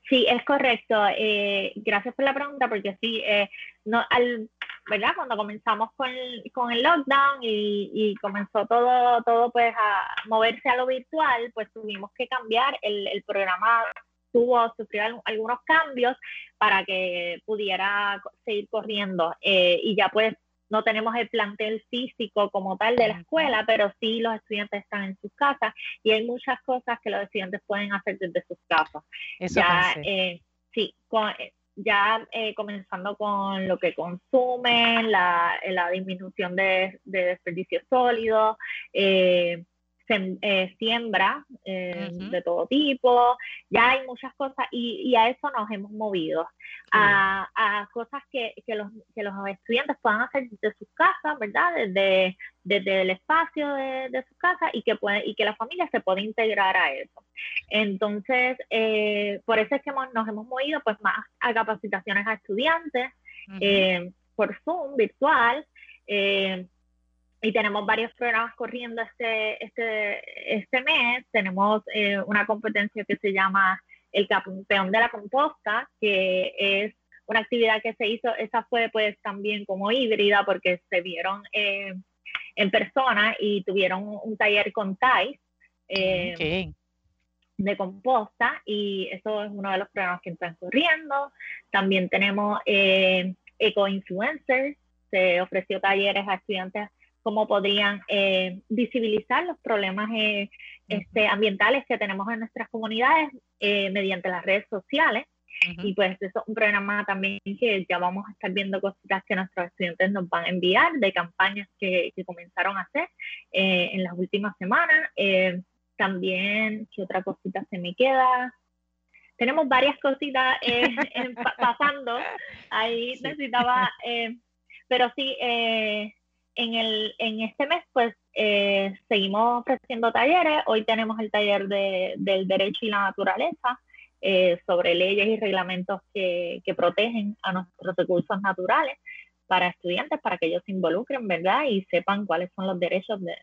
Sí, 0.07 0.25
es 0.27 0.43
correcto. 0.43 1.05
Eh, 1.17 1.73
gracias 1.75 2.15
por 2.15 2.25
la 2.25 2.33
pregunta, 2.33 2.67
porque 2.67 2.97
sí, 2.99 3.21
eh, 3.25 3.49
no, 3.85 4.03
al, 4.09 4.49
¿verdad? 4.89 5.11
Cuando 5.15 5.37
comenzamos 5.37 5.89
con, 5.95 6.09
con 6.53 6.71
el 6.71 6.81
lockdown 6.81 7.43
y, 7.43 7.91
y, 7.93 8.15
comenzó 8.15 8.65
todo, 8.65 9.21
todo 9.23 9.51
pues 9.51 9.73
a 9.77 10.15
moverse 10.27 10.67
a 10.67 10.77
lo 10.77 10.87
virtual, 10.87 11.51
pues 11.53 11.71
tuvimos 11.71 12.11
que 12.17 12.27
cambiar 12.27 12.77
el, 12.81 13.07
el 13.07 13.23
programa 13.23 13.83
tuvo 14.31 14.73
sufrió 14.77 15.21
algunos 15.25 15.59
cambios 15.65 16.15
para 16.57 16.83
que 16.85 17.41
pudiera 17.45 18.21
seguir 18.45 18.67
corriendo 18.69 19.33
eh, 19.41 19.79
y 19.83 19.95
ya 19.95 20.09
pues 20.09 20.35
no 20.69 20.83
tenemos 20.83 21.15
el 21.15 21.29
plantel 21.29 21.83
físico 21.89 22.49
como 22.51 22.77
tal 22.77 22.95
de 22.95 23.07
la 23.07 23.19
escuela, 23.19 23.63
pero 23.65 23.91
sí 23.99 24.19
los 24.19 24.35
estudiantes 24.35 24.83
están 24.83 25.03
en 25.05 25.17
sus 25.21 25.33
casas 25.35 25.73
y 26.03 26.11
hay 26.11 26.25
muchas 26.25 26.61
cosas 26.61 26.99
que 27.03 27.09
los 27.09 27.21
estudiantes 27.21 27.61
pueden 27.65 27.93
hacer 27.93 28.17
desde 28.19 28.43
sus 28.47 28.57
casas. 28.67 29.03
ya, 29.39 29.95
eh, 30.03 30.41
sí, 30.71 30.93
eh, 31.39 31.53
ya 31.75 32.27
eh, 32.31 32.53
comenzando 32.55 33.15
con 33.15 33.67
lo 33.67 33.77
que 33.77 33.93
consumen, 33.93 35.11
la, 35.11 35.53
la 35.69 35.89
disminución 35.89 36.55
de, 36.55 36.99
de 37.05 37.25
desperdicio 37.25 37.81
sólido, 37.89 38.57
eh, 38.93 39.63
eh, 40.09 40.75
siembra 40.79 41.45
eh, 41.63 42.09
de 42.11 42.41
todo 42.41 42.65
tipo, 42.65 43.37
ya 43.69 43.91
hay 43.91 44.07
muchas 44.07 44.33
cosas 44.35 44.65
y, 44.71 45.15
a 45.15 45.29
eso 45.29 45.49
nos 45.55 45.69
hemos 45.69 45.91
movido, 45.91 46.47
a, 46.91 47.87
cosas 47.93 48.23
que, 48.31 48.53
los, 48.67 48.91
que 49.13 49.23
los 49.23 49.33
estudiantes 49.47 49.97
puedan 50.01 50.21
hacer 50.21 50.49
desde 50.49 50.77
sus 50.77 50.87
casas, 50.95 51.37
¿verdad? 51.39 51.73
Desde, 51.75 52.37
desde 52.63 53.01
el 53.01 53.11
espacio 53.11 53.73
de, 53.75 54.09
de 54.09 54.23
sus 54.27 54.37
casas 54.37 54.71
y 54.73 54.81
que, 54.81 54.95
puede, 54.95 55.23
y 55.27 55.35
que 55.35 55.45
la 55.45 55.55
familia 55.55 55.87
se 55.91 55.99
pueda 55.99 56.21
integrar 56.21 56.75
a 56.75 56.91
eso. 56.91 57.23
Entonces, 57.69 58.57
eh, 58.69 59.41
por 59.45 59.59
eso 59.59 59.75
es 59.75 59.81
que 59.83 59.91
nos 59.91 60.27
hemos 60.27 60.47
movido 60.47 60.81
pues 60.83 60.99
más 61.01 61.23
a 61.39 61.53
capacitaciones 61.53 62.25
a 62.25 62.33
estudiantes 62.33 63.11
por 64.35 64.57
Zoom, 64.63 64.95
virtual 64.95 65.65
y 67.41 67.53
tenemos 67.53 67.85
varios 67.85 68.13
programas 68.15 68.53
corriendo 68.55 69.01
este, 69.01 69.63
este, 69.63 70.55
este 70.57 70.81
mes. 70.81 71.25
Tenemos 71.31 71.83
eh, 71.93 72.19
una 72.25 72.45
competencia 72.45 73.05
que 73.05 73.17
se 73.17 73.31
llama 73.31 73.81
el 74.11 74.27
campeón 74.27 74.91
de 74.91 74.99
la 74.99 75.09
composta, 75.09 75.89
que 76.01 76.53
es 76.57 76.93
una 77.27 77.41
actividad 77.41 77.81
que 77.81 77.93
se 77.93 78.07
hizo, 78.07 78.35
esa 78.35 78.63
fue 78.63 78.89
pues 78.91 79.15
también 79.21 79.63
como 79.65 79.91
híbrida 79.91 80.43
porque 80.45 80.81
se 80.89 81.01
vieron 81.01 81.43
eh, 81.53 81.93
en 82.55 82.71
persona 82.71 83.35
y 83.39 83.63
tuvieron 83.63 84.03
un 84.23 84.35
taller 84.35 84.73
con 84.73 84.97
TAIS 84.97 85.39
eh, 85.87 86.73
de 87.57 87.77
composta 87.77 88.61
y 88.65 89.09
eso 89.11 89.43
es 89.43 89.51
uno 89.51 89.71
de 89.71 89.77
los 89.77 89.89
programas 89.89 90.21
que 90.21 90.31
están 90.31 90.55
corriendo. 90.55 91.31
También 91.69 92.09
tenemos 92.09 92.59
Eco 92.65 93.87
Influencers, 93.87 94.75
se 95.11 95.39
ofreció 95.39 95.79
talleres 95.79 96.27
a 96.27 96.35
estudiantes 96.35 96.89
cómo 97.29 97.47
podrían 97.47 98.01
eh, 98.07 98.59
visibilizar 98.69 99.45
los 99.45 99.59
problemas 99.59 100.09
eh, 100.15 100.49
este, 100.87 101.27
ambientales 101.27 101.85
que 101.87 101.99
tenemos 101.99 102.27
en 102.27 102.39
nuestras 102.39 102.67
comunidades 102.69 103.29
eh, 103.59 103.91
mediante 103.91 104.29
las 104.29 104.43
redes 104.43 104.65
sociales. 104.67 105.25
Y 105.83 105.93
pues 105.93 106.17
eso 106.21 106.39
es 106.39 106.47
un 106.47 106.55
programa 106.55 107.03
también 107.05 107.39
que 107.43 107.85
ya 107.87 107.99
vamos 107.99 108.25
a 108.27 108.31
estar 108.31 108.49
viendo 108.49 108.81
cositas 108.81 109.23
que 109.27 109.35
nuestros 109.35 109.67
estudiantes 109.67 110.11
nos 110.11 110.27
van 110.27 110.45
a 110.45 110.49
enviar 110.49 110.93
de 110.93 111.13
campañas 111.13 111.67
que, 111.77 112.11
comenzaron 112.25 112.77
a 112.77 112.81
hacer 112.81 113.09
en 113.51 114.03
las 114.03 114.13
últimas 114.13 114.55
semanas. 114.57 115.09
también, 115.97 116.87
¿qué 116.95 117.03
otra 117.03 117.21
cosita 117.21 117.63
se 117.69 117.77
me 117.77 117.93
queda? 117.93 118.55
Tenemos 119.37 119.67
varias 119.67 119.99
cositas 119.99 120.57
pasando. 121.59 122.17
Ahí 122.69 123.19
necesitaba, 123.21 123.91
pero 124.87 125.11
sí, 125.15 125.35
en, 126.59 126.73
el, 126.75 127.15
en 127.17 127.41
este 127.41 127.67
mes, 127.67 127.83
pues 127.93 128.13
eh, 128.33 128.93
seguimos 129.07 129.61
ofreciendo 129.61 130.11
talleres. 130.11 130.63
Hoy 130.65 130.83
tenemos 130.83 131.17
el 131.19 131.31
taller 131.31 131.69
de, 131.69 132.15
del 132.17 132.49
derecho 132.49 132.85
y 132.85 132.89
la 132.89 133.03
naturaleza 133.03 133.79
eh, 134.21 134.59
sobre 134.67 134.93
leyes 134.93 135.27
y 135.27 135.39
reglamentos 135.39 136.01
que, 136.13 136.61
que, 136.65 136.75
protegen 136.75 137.37
a 137.43 137.53
nuestros 137.53 137.95
recursos 137.95 138.41
naturales 138.41 138.97
para 139.47 139.69
estudiantes, 139.69 140.19
para 140.19 140.37
que 140.37 140.47
ellos 140.47 140.61
se 140.65 140.73
involucren, 140.73 141.25
¿verdad? 141.29 141.63
Y 141.69 141.85
sepan 141.85 142.25
cuáles 142.25 142.51
son 142.53 142.67
los 142.67 142.77
derechos 142.77 143.21
de, 143.21 143.35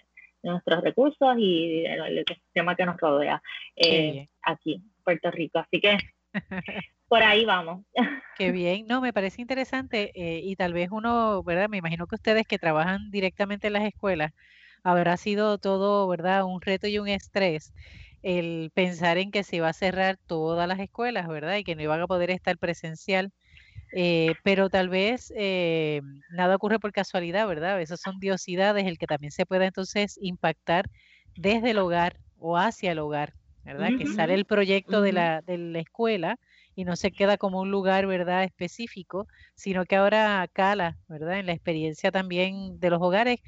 nuestros 0.42 0.84
recursos 0.84 1.36
y 1.38 1.86
el, 1.86 2.22
sistema 2.28 2.76
que 2.76 2.86
nos 2.86 2.98
rodea 2.98 3.42
eh, 3.74 4.28
aquí 4.42 4.82
Puerto 5.02 5.30
Rico. 5.30 5.58
Así 5.58 5.80
que 5.80 5.96
por 7.08 7.22
ahí 7.22 7.44
vamos. 7.44 7.84
Qué 8.34 8.50
bien, 8.52 8.86
no, 8.86 9.00
me 9.00 9.14
parece 9.14 9.40
interesante 9.40 10.10
eh, 10.14 10.40
y 10.44 10.56
tal 10.56 10.74
vez 10.74 10.90
uno, 10.90 11.42
¿verdad? 11.42 11.70
Me 11.70 11.78
imagino 11.78 12.06
que 12.06 12.16
ustedes 12.16 12.44
que 12.46 12.58
trabajan 12.58 13.10
directamente 13.10 13.68
en 13.68 13.72
las 13.72 13.84
escuelas, 13.84 14.32
habrá 14.82 15.16
sido 15.16 15.56
todo, 15.58 16.06
¿verdad? 16.06 16.44
Un 16.44 16.60
reto 16.60 16.86
y 16.86 16.98
un 16.98 17.08
estrés 17.08 17.72
el 18.22 18.70
pensar 18.74 19.16
en 19.18 19.30
que 19.30 19.42
se 19.42 19.56
iba 19.56 19.68
a 19.68 19.72
cerrar 19.72 20.18
todas 20.26 20.68
las 20.68 20.80
escuelas, 20.80 21.28
¿verdad? 21.28 21.56
Y 21.56 21.64
que 21.64 21.76
no 21.76 21.82
iban 21.82 22.00
a 22.02 22.06
poder 22.06 22.30
estar 22.30 22.58
presencial. 22.58 23.30
Eh, 23.92 24.34
pero 24.44 24.68
tal 24.70 24.88
vez 24.88 25.32
eh, 25.36 26.00
nada 26.30 26.56
ocurre 26.56 26.78
por 26.80 26.92
casualidad, 26.92 27.46
¿verdad? 27.48 27.80
Esas 27.80 28.00
son 28.00 28.18
diosidades, 28.20 28.86
el 28.86 28.98
que 28.98 29.06
también 29.06 29.32
se 29.32 29.46
pueda 29.46 29.66
entonces 29.66 30.18
impactar 30.20 30.86
desde 31.36 31.70
el 31.70 31.78
hogar 31.78 32.18
o 32.38 32.58
hacia 32.58 32.92
el 32.92 32.98
hogar, 32.98 33.34
¿verdad? 33.64 33.94
Que 33.96 34.06
sale 34.06 34.34
el 34.34 34.44
proyecto 34.44 35.02
de, 35.02 35.12
la, 35.12 35.42
de 35.42 35.58
la 35.58 35.78
escuela 35.80 36.38
y 36.76 36.84
no 36.84 36.96
se 36.96 37.12
queda 37.12 37.38
como 37.38 37.60
un 37.62 37.72
lugar, 37.72 38.06
¿verdad?, 38.06 38.44
específico, 38.44 39.26
sino 39.56 39.86
que 39.86 39.96
ahora 39.96 40.48
cala, 40.52 41.00
¿verdad?, 41.08 41.40
en 41.40 41.46
la 41.46 41.54
experiencia 41.54 42.12
también 42.12 42.78
de 42.80 42.90
los 42.90 43.02
hogares, 43.02 43.38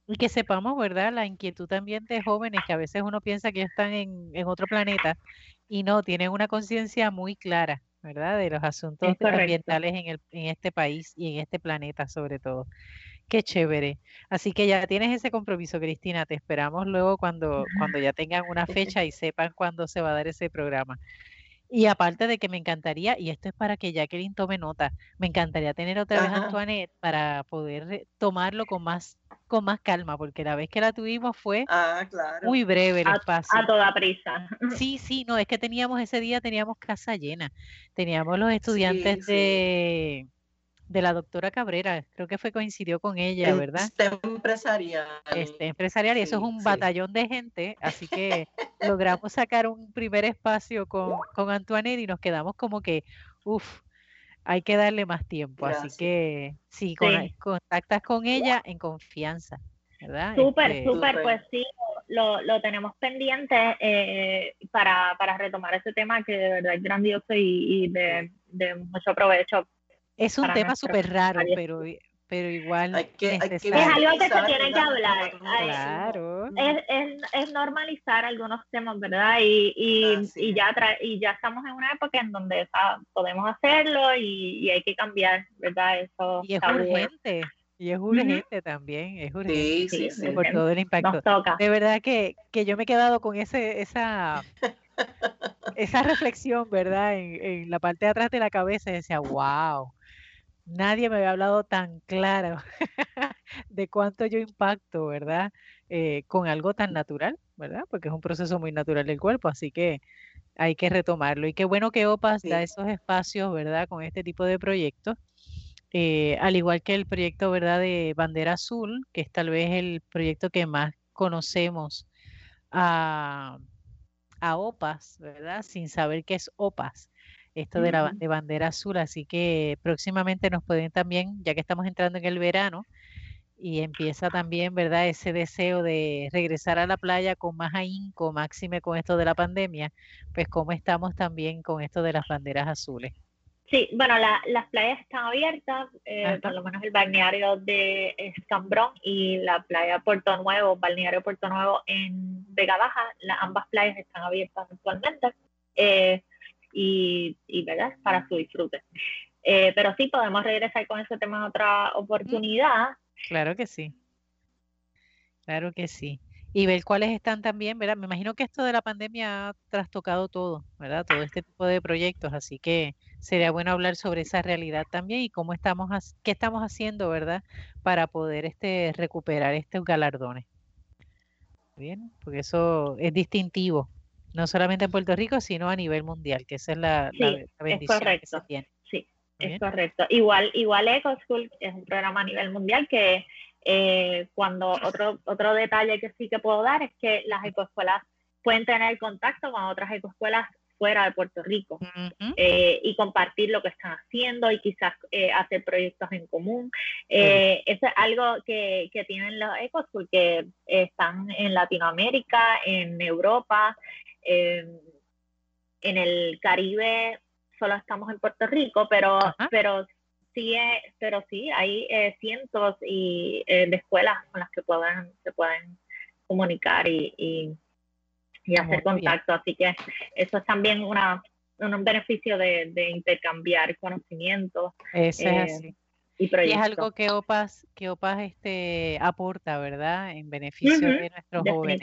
Y 0.06 0.18
que 0.18 0.28
sepamos, 0.28 0.78
¿verdad? 0.78 1.14
La 1.14 1.26
inquietud 1.26 1.66
también 1.66 2.04
de 2.04 2.22
jóvenes 2.22 2.60
que 2.68 2.74
a 2.74 2.78
veces 2.78 3.04
uno 3.04 3.22
piensa 3.22 3.54
que 3.54 3.62
están 3.62 3.94
en, 3.94 4.32
en 4.34 4.48
otro 4.48 4.68
planeta 4.68 5.18
y 5.70 5.84
no, 5.84 6.04
tienen 6.04 6.32
una 6.32 6.50
conciencia 6.50 7.10
muy 7.10 7.38
clara, 7.38 7.82
¿verdad? 8.02 8.38
De 8.38 8.50
los 8.50 8.66
asuntos 8.66 9.16
ambientales 9.22 9.96
en, 9.96 10.08
el, 10.08 10.22
en 10.32 10.48
este 10.48 10.74
país 10.74 11.14
y 11.16 11.36
en 11.36 11.40
este 11.40 11.58
planeta 11.58 12.10
sobre 12.10 12.40
todo. 12.40 12.68
Qué 13.30 13.44
chévere. 13.44 14.00
Así 14.30 14.54
que 14.54 14.68
ya 14.68 14.88
tienes 14.88 15.14
ese 15.14 15.32
compromiso, 15.32 15.80
Cristina. 15.80 16.26
Te 16.26 16.36
esperamos 16.36 16.88
luego 16.88 17.18
cuando, 17.18 17.66
cuando 17.78 18.00
ya 18.00 18.14
tengan 18.14 18.44
una 18.50 18.66
fecha 18.96 19.04
y 19.04 19.12
sepan 19.12 19.52
cuándo 19.54 19.88
se 19.88 20.02
va 20.02 20.12
a 20.12 20.14
dar 20.14 20.28
ese 20.28 20.50
programa. 20.50 20.98
Y 21.70 21.88
aparte 21.88 22.28
de 22.28 22.38
que 22.38 22.48
me 22.48 22.56
encantaría, 22.56 23.20
y 23.20 23.30
esto 23.30 23.50
es 23.50 23.54
para 23.54 23.76
que 23.76 23.92
Jacqueline 23.92 24.34
tome 24.34 24.58
nota, 24.58 24.94
me 25.18 25.28
encantaría 25.28 25.74
tener 25.74 26.00
otra 26.00 26.22
vez 26.22 26.30
a 26.30 26.46
Antoinette 26.46 26.92
para 27.02 27.44
poder 27.44 28.08
tomarlo 28.18 28.66
con 28.66 28.84
más 28.84 29.18
con 29.48 29.64
más 29.64 29.80
calma, 29.80 30.18
porque 30.18 30.44
la 30.44 30.56
vez 30.56 30.70
que 30.70 30.82
la 30.82 30.92
tuvimos 30.92 31.36
fue 31.36 31.66
ah, 31.70 32.06
muy 32.44 32.64
breve 32.64 33.02
el 33.02 33.08
espacio. 33.08 33.58
A 33.58 33.66
toda 33.66 33.94
prisa. 33.94 34.48
Sí, 34.78 34.98
sí, 34.98 35.26
no, 35.26 35.38
es 35.38 35.48
que 35.48 35.58
teníamos 35.58 36.02
ese 36.02 36.20
día, 36.20 36.42
teníamos 36.42 36.78
casa 36.78 37.16
llena. 37.16 37.52
Teníamos 37.94 38.38
los 38.40 38.52
estudiantes 38.52 39.26
de, 39.26 40.28
de 40.88 41.02
la 41.02 41.14
doctora 41.14 41.52
Cabrera, 41.52 42.06
creo 42.16 42.28
que 42.28 42.38
fue 42.38 42.52
coincidió 42.52 43.00
con 43.00 43.18
ella, 43.18 43.54
¿verdad? 43.56 43.84
Este 43.84 44.06
empresarial. 44.24 45.08
Este 45.36 45.68
empresarial, 45.68 46.18
y 46.18 46.22
eso 46.22 46.38
es 46.38 46.42
un 46.42 46.64
batallón 46.64 47.12
de 47.12 47.28
gente, 47.28 47.76
así 47.82 48.08
que 48.08 48.48
logramos 48.80 49.34
sacar 49.34 49.68
un 49.68 49.92
primer 49.92 50.26
espacio 50.26 50.86
con, 50.86 51.18
con 51.34 51.50
Antoinette 51.50 52.00
y 52.00 52.08
nos 52.08 52.20
quedamos 52.20 52.56
como 52.56 52.82
que, 52.82 53.04
uff, 53.44 53.82
hay 54.48 54.62
que 54.62 54.78
darle 54.78 55.06
más 55.06 55.28
tiempo. 55.28 55.66
Así 55.66 55.90
que 55.98 56.56
sí, 56.70 56.96
contactas 57.38 58.02
con 58.02 58.26
ella 58.26 58.62
en 58.64 58.78
confianza, 58.78 59.60
¿verdad? 60.00 60.36
Súper, 60.36 60.72
este, 60.72 60.86
súper, 60.86 61.22
pues 61.22 61.42
sí, 61.52 61.64
lo, 62.08 62.42
lo 62.42 62.62
tenemos 62.62 62.96
pendiente 62.98 63.76
eh, 63.82 64.56
para, 64.72 65.16
para, 65.20 65.38
retomar 65.38 65.76
ese 65.76 65.92
tema 65.92 66.24
que 66.24 66.32
de 66.32 66.50
verdad 66.50 66.74
es 66.76 66.84
grandioso 66.84 67.34
y, 67.34 67.90
de, 67.90 68.32
de, 68.48 68.76
mucho 68.76 69.14
provecho. 69.14 69.68
Es 70.18 70.38
un 70.38 70.52
tema 70.54 70.76
súper 70.76 71.12
raro, 71.12 71.42
pero 71.56 71.84
pero 72.28 72.50
igual 72.50 72.94
es 72.96 73.08
algo 73.24 73.50
que 73.50 73.60
se 73.60 74.42
tiene 74.46 74.74
que 74.74 74.80
hablar. 74.80 75.32
Claro. 75.40 76.48
Es, 76.58 76.84
es, 76.90 77.22
es, 77.32 77.54
normalizar 77.54 78.26
algunos 78.26 78.60
temas, 78.70 79.00
¿verdad? 79.00 79.38
Y, 79.42 79.74
y, 79.76 80.30
y 80.36 80.54
ya 80.54 80.76
y 81.00 81.20
ya 81.20 81.32
estamos 81.32 81.66
en 81.66 81.72
una 81.72 81.94
época 81.94 82.20
en 82.20 82.32
donde 82.32 82.68
podemos 83.14 83.50
hacerlo 83.50 84.14
y, 84.16 84.60
y, 84.60 84.70
hay 84.72 84.84
que 84.84 84.96
cambiar, 84.96 85.46
¿verdad? 85.58 86.02
Eso 86.02 86.42
y 86.44 86.56
es 86.56 86.62
urgente. 86.64 87.42
Y 87.80 87.92
es 87.92 88.00
urgente 88.00 88.62
también, 88.64 89.20
es 89.20 89.34
urgente 89.36 89.88
sí, 89.90 90.10
sí, 90.10 90.32
por 90.32 90.48
todo 90.52 90.70
el 90.70 90.80
impacto. 90.80 91.22
De 91.60 91.70
verdad 91.70 92.02
que, 92.02 92.36
que 92.52 92.66
yo 92.66 92.76
me 92.76 92.84
he 92.84 92.86
quedado 92.88 93.22
con 93.22 93.38
ese, 93.38 93.82
esa, 93.82 94.44
esa 95.76 96.02
reflexión, 96.02 96.70
¿verdad? 96.72 97.16
En, 97.18 97.40
en 97.42 97.70
la 97.70 97.80
parte 97.80 98.06
de 98.06 98.12
atrás 98.12 98.32
de 98.32 98.40
la 98.40 98.50
cabeza 98.50 98.90
y 98.90 98.94
decía, 98.94 99.20
wow, 99.20 99.94
nadie 100.68 101.10
me 101.10 101.18
había 101.18 101.32
hablado 101.32 101.64
tan 101.64 102.02
claro 102.02 102.58
de 103.70 103.88
cuánto 103.90 104.26
yo 104.26 104.40
impacto, 104.40 105.08
¿verdad? 105.08 105.52
Eh, 105.90 106.24
con 106.28 106.48
algo 106.48 106.74
tan 106.74 106.94
natural, 106.94 107.40
¿verdad? 107.56 107.84
Porque 107.90 108.10
es 108.10 108.14
un 108.14 108.22
proceso 108.22 108.60
muy 108.60 108.72
natural 108.72 109.06
del 109.08 109.20
cuerpo, 109.20 109.48
así 109.50 109.72
que 109.72 110.02
hay 110.56 110.76
que 110.76 110.90
retomarlo. 110.90 111.48
Y 111.48 111.54
qué 111.54 111.66
bueno 111.66 111.92
que 111.92 112.08
OPAS 112.08 112.46
da 112.48 112.64
esos 112.64 112.88
espacios, 112.90 113.54
¿verdad? 113.54 113.88
Con 113.90 114.04
este 114.04 114.24
tipo 114.24 114.46
de 114.46 114.60
proyectos. 114.60 115.16
Eh, 115.94 116.38
al 116.42 116.56
igual 116.56 116.82
que 116.84 116.96
el 116.96 117.06
proyecto, 117.08 117.52
¿verdad? 117.52 117.80
De 117.80 118.14
Bandera 118.16 118.54
Azul, 118.54 119.06
que 119.14 119.22
es 119.22 119.32
tal 119.32 119.50
vez 119.50 119.72
el 119.72 120.02
proyecto 120.12 120.50
que 120.50 120.66
más 120.66 120.94
conocemos 121.14 122.08
a, 122.72 123.60
a 124.42 124.58
OPAS, 124.58 125.18
¿verdad? 125.20 125.64
Sin 125.64 125.90
saber 125.90 126.26
qué 126.26 126.36
es 126.36 126.52
OPAS 126.58 127.10
esto 127.62 127.82
de 127.82 127.92
la 127.92 128.12
de 128.14 128.28
bandera 128.28 128.68
azul, 128.68 128.98
así 128.98 129.26
que 129.26 129.78
próximamente 129.82 130.50
nos 130.50 130.64
pueden 130.64 130.92
también, 130.92 131.44
ya 131.44 131.54
que 131.54 131.62
estamos 131.62 131.86
entrando 131.86 132.18
en 132.18 132.26
el 132.26 132.40
verano 132.40 132.84
y 133.58 133.82
empieza 133.82 134.30
también, 134.30 134.76
¿verdad? 134.76 135.08
Ese 135.08 135.34
deseo 135.34 135.82
de 135.82 136.30
regresar 136.32 136.78
a 136.80 136.88
la 136.88 136.98
playa 136.98 137.36
con 137.36 137.58
más 137.58 137.74
ahínco, 137.74 138.32
máxime 138.32 138.82
con 138.82 138.98
esto 138.98 139.18
de 139.18 139.26
la 139.26 139.34
pandemia, 139.34 139.92
pues 140.34 140.48
cómo 140.48 140.72
estamos 140.72 141.16
también 141.16 141.64
con 141.64 141.82
esto 141.82 142.04
de 142.04 142.14
las 142.14 142.28
banderas 142.28 142.68
azules. 142.68 143.14
Sí, 143.70 143.90
bueno, 143.94 144.16
las 144.18 144.66
playas 144.68 145.02
están 145.02 145.26
abiertas, 145.26 145.90
eh, 146.06 146.40
por 146.42 146.54
lo 146.54 146.64
menos 146.64 146.82
el 146.84 146.92
balneario 146.92 147.58
de 147.58 148.16
Escambrón 148.18 148.92
y 149.02 149.40
la 149.40 149.64
playa 149.64 150.00
Puerto 150.00 150.42
Nuevo, 150.42 150.78
balneario 150.78 151.22
Puerto 151.22 151.50
Nuevo 151.50 151.82
en 151.86 152.46
Vega 152.54 152.78
Baja, 152.78 153.02
ambas 153.42 153.68
playas 153.70 153.98
están 153.98 154.24
abiertas 154.24 154.68
actualmente. 154.72 155.34
Eh, 155.76 156.24
y, 156.74 157.38
y 157.48 157.64
¿verdad? 157.64 157.94
Para 158.04 158.28
su 158.28 158.36
disfrute. 158.38 158.84
Eh, 159.44 159.72
pero 159.76 159.96
sí, 159.96 160.08
podemos 160.08 160.44
regresar 160.44 160.86
con 160.88 161.00
ese 161.00 161.18
tema 161.18 161.38
en 161.38 161.44
otra 161.44 161.92
oportunidad. 161.96 162.90
Claro 163.30 163.56
que 163.56 163.68
sí. 163.68 163.94
Claro 165.46 165.72
que 165.74 165.88
sí. 165.88 166.20
y 166.54 166.66
ver 166.66 166.84
cuáles 166.84 167.12
están 167.12 167.42
también, 167.42 167.78
¿verdad? 167.78 167.98
Me 167.98 168.06
imagino 168.06 168.34
que 168.34 168.44
esto 168.44 168.64
de 168.64 168.74
la 168.74 168.82
pandemia 168.82 169.50
ha 169.50 169.54
trastocado 169.70 170.28
todo, 170.28 170.66
¿verdad? 170.80 171.06
Todo 171.06 171.22
este 171.22 171.44
tipo 171.44 171.66
de 171.66 171.82
proyectos, 171.82 172.34
así 172.34 172.58
que 172.60 172.96
sería 173.20 173.52
bueno 173.52 173.72
hablar 173.72 173.96
sobre 173.96 174.22
esa 174.22 174.42
realidad 174.42 174.88
también 174.90 175.22
y 175.22 175.30
cómo 175.30 175.54
estamos, 175.54 176.16
qué 176.24 176.32
estamos 176.32 176.62
haciendo, 176.64 177.10
¿verdad? 177.10 177.44
Para 177.84 178.08
poder 178.08 178.46
este, 178.46 178.92
recuperar 178.96 179.54
estos 179.54 179.84
galardones. 179.86 180.46
Bien, 181.76 182.12
porque 182.24 182.40
eso 182.40 182.98
es 182.98 183.14
distintivo, 183.14 183.92
no 184.38 184.46
solamente 184.46 184.86
en 184.86 184.92
Puerto 184.92 185.16
Rico, 185.16 185.42
sino 185.42 185.68
a 185.68 185.76
nivel 185.76 186.04
mundial, 186.04 186.46
que 186.46 186.56
esa 186.56 186.74
es 186.74 186.78
la, 186.78 187.12
bendición 187.60 188.00
que 188.00 188.28
se 188.28 188.42
tiene. 188.42 188.68
Sí, 188.84 189.08
es 189.40 189.60
correcto. 189.60 190.06
Igual, 190.10 190.52
igual 190.54 190.88
EcoSchool 190.88 191.50
es 191.60 191.74
un 191.74 191.86
programa 191.86 192.22
a 192.22 192.24
nivel 192.24 192.52
mundial 192.52 192.88
que 192.88 193.26
eh, 193.66 194.28
cuando 194.36 194.70
otro, 194.70 195.20
otro 195.26 195.56
detalle 195.56 196.00
que 196.00 196.12
sí 196.20 196.30
que 196.30 196.38
puedo 196.38 196.62
dar 196.62 196.84
es 196.84 196.92
que 197.02 197.24
las 197.26 197.44
ecoescuelas 197.46 198.04
pueden 198.44 198.64
tener 198.64 198.96
contacto 199.00 199.52
con 199.52 199.64
otras 199.64 199.92
ecoescuelas 199.92 200.48
fuera 200.78 201.06
de 201.06 201.12
Puerto 201.14 201.42
Rico 201.42 201.80
eh, 202.36 202.80
y 202.84 202.96
compartir 202.96 203.50
lo 203.50 203.64
que 203.64 203.70
están 203.70 203.94
haciendo 203.94 204.52
y 204.52 204.60
quizás 204.60 204.94
eh, 205.10 205.32
hacer 205.32 205.64
proyectos 205.64 206.12
en 206.12 206.28
común. 206.28 206.70
eso 207.10 207.88
es 207.88 207.94
algo 207.96 208.36
que, 208.46 208.88
que 208.94 209.04
tienen 209.06 209.40
los 209.40 209.50
EcoSchool 209.60 210.08
que 210.12 210.46
están 210.68 211.32
en 211.32 211.56
Latinoamérica, 211.56 212.60
en 212.64 213.02
Europa, 213.02 213.76
en 214.28 215.98
el 215.98 216.40
Caribe 216.42 217.20
solo 217.58 217.76
estamos 217.76 218.10
en 218.10 218.20
Puerto 218.20 218.48
Rico, 218.48 218.88
pero, 218.90 219.20
pero 219.52 219.86
sí, 220.34 220.56
pero 221.00 221.24
sí, 221.30 221.50
hay 221.50 221.88
eh, 221.90 222.16
cientos 222.20 222.76
y, 222.82 223.44
eh, 223.48 223.68
de 223.68 223.78
escuelas 223.78 224.18
con 224.32 224.40
las 224.40 224.50
que 224.52 224.62
puedan, 224.62 225.12
se 225.24 225.32
pueden 225.32 225.78
comunicar 226.28 226.88
y, 226.88 227.14
y, 227.18 227.58
hacer 228.58 228.82
contacto. 228.84 229.34
Así 229.34 229.56
que 229.56 229.76
eso 230.16 230.38
es 230.38 230.46
también 230.46 230.82
una, 230.82 231.22
un 231.58 231.84
beneficio 231.84 232.38
de, 232.38 232.90
intercambiar 232.92 233.78
conocimientos. 233.78 234.74
Eso 234.94 235.28
es 235.28 235.64
eh, 235.64 235.76
Y, 236.18 236.26
es 236.34 236.58
algo 236.58 236.92
que 236.92 237.12
OPAS, 237.12 237.68
que 237.76 237.90
OPAS 237.90 238.20
este, 238.22 238.98
aporta, 239.02 239.60
¿verdad? 239.60 240.12
En 240.12 240.30
beneficio 240.30 240.80
de 240.80 241.10
nuestros 241.10 241.44
jóvenes. 241.46 241.82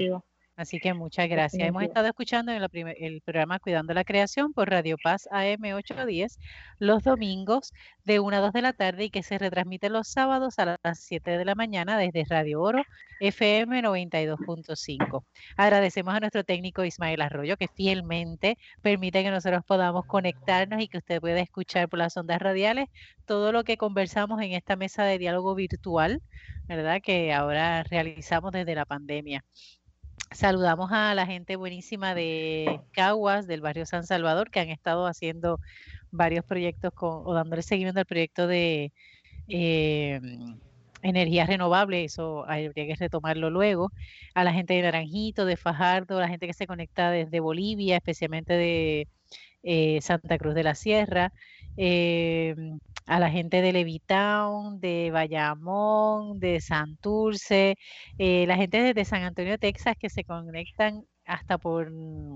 Así 0.56 0.78
que 0.78 0.94
muchas 0.94 1.28
gracias. 1.28 1.66
Hemos 1.66 1.82
estado 1.82 2.06
escuchando 2.06 2.52
en 2.52 2.62
el 2.62 3.20
programa 3.22 3.58
Cuidando 3.58 3.92
la 3.92 4.04
Creación 4.04 4.52
por 4.52 4.70
Radio 4.70 4.96
Paz 5.02 5.28
AM 5.32 5.64
810 5.74 6.38
los 6.78 7.02
domingos 7.02 7.72
de 8.04 8.20
1 8.20 8.36
a 8.36 8.40
2 8.40 8.52
de 8.52 8.62
la 8.62 8.72
tarde 8.72 9.04
y 9.04 9.10
que 9.10 9.24
se 9.24 9.36
retransmite 9.36 9.88
los 9.90 10.06
sábados 10.06 10.60
a 10.60 10.78
las 10.80 11.00
7 11.00 11.38
de 11.38 11.44
la 11.44 11.56
mañana 11.56 11.98
desde 11.98 12.24
Radio 12.28 12.62
Oro 12.62 12.84
FM 13.18 13.82
92.5. 13.82 15.24
Agradecemos 15.56 16.14
a 16.14 16.20
nuestro 16.20 16.44
técnico 16.44 16.84
Ismael 16.84 17.22
Arroyo 17.22 17.56
que 17.56 17.66
fielmente 17.66 18.56
permite 18.80 19.24
que 19.24 19.32
nosotros 19.32 19.64
podamos 19.64 20.06
conectarnos 20.06 20.80
y 20.80 20.86
que 20.86 20.98
usted 20.98 21.20
pueda 21.20 21.40
escuchar 21.40 21.88
por 21.88 21.98
las 21.98 22.16
ondas 22.16 22.40
radiales 22.40 22.88
todo 23.26 23.50
lo 23.50 23.64
que 23.64 23.76
conversamos 23.76 24.40
en 24.40 24.52
esta 24.52 24.76
mesa 24.76 25.02
de 25.02 25.18
diálogo 25.18 25.56
virtual, 25.56 26.22
¿verdad? 26.68 27.00
Que 27.02 27.32
ahora 27.32 27.82
realizamos 27.82 28.52
desde 28.52 28.76
la 28.76 28.84
pandemia. 28.84 29.44
Saludamos 30.30 30.90
a 30.92 31.14
la 31.14 31.26
gente 31.26 31.56
buenísima 31.56 32.14
de 32.14 32.80
Caguas, 32.92 33.46
del 33.46 33.60
barrio 33.60 33.86
San 33.86 34.04
Salvador, 34.04 34.50
que 34.50 34.60
han 34.60 34.68
estado 34.68 35.06
haciendo 35.06 35.60
varios 36.10 36.44
proyectos 36.44 36.92
con, 36.92 37.22
o 37.24 37.34
dándole 37.34 37.62
seguimiento 37.62 38.00
al 38.00 38.06
proyecto 38.06 38.46
de 38.46 38.92
eh, 39.48 40.20
energía 41.02 41.46
renovable, 41.46 42.04
eso 42.04 42.44
habría 42.48 42.72
que 42.72 42.96
retomarlo 42.98 43.50
luego. 43.50 43.92
A 44.34 44.44
la 44.44 44.52
gente 44.52 44.74
de 44.74 44.82
Naranjito, 44.82 45.44
de 45.44 45.56
Fajardo, 45.56 46.18
la 46.18 46.28
gente 46.28 46.46
que 46.46 46.54
se 46.54 46.66
conecta 46.66 47.10
desde 47.10 47.40
Bolivia, 47.40 47.96
especialmente 47.96 48.54
de 48.54 49.08
eh, 49.62 50.00
Santa 50.00 50.38
Cruz 50.38 50.54
de 50.54 50.62
la 50.62 50.74
Sierra. 50.74 51.32
Eh, 51.76 52.54
a 53.06 53.20
la 53.20 53.30
gente 53.30 53.60
de 53.60 53.72
Levitown, 53.72 54.80
de 54.80 55.10
Bayamón, 55.12 56.38
de 56.38 56.60
Santurce, 56.60 57.76
eh, 58.18 58.46
la 58.46 58.56
gente 58.56 58.94
de 58.94 59.04
San 59.04 59.22
Antonio, 59.22 59.58
Texas, 59.58 59.96
que 59.98 60.08
se 60.08 60.24
conectan 60.24 61.04
hasta 61.26 61.58
por, 61.58 61.90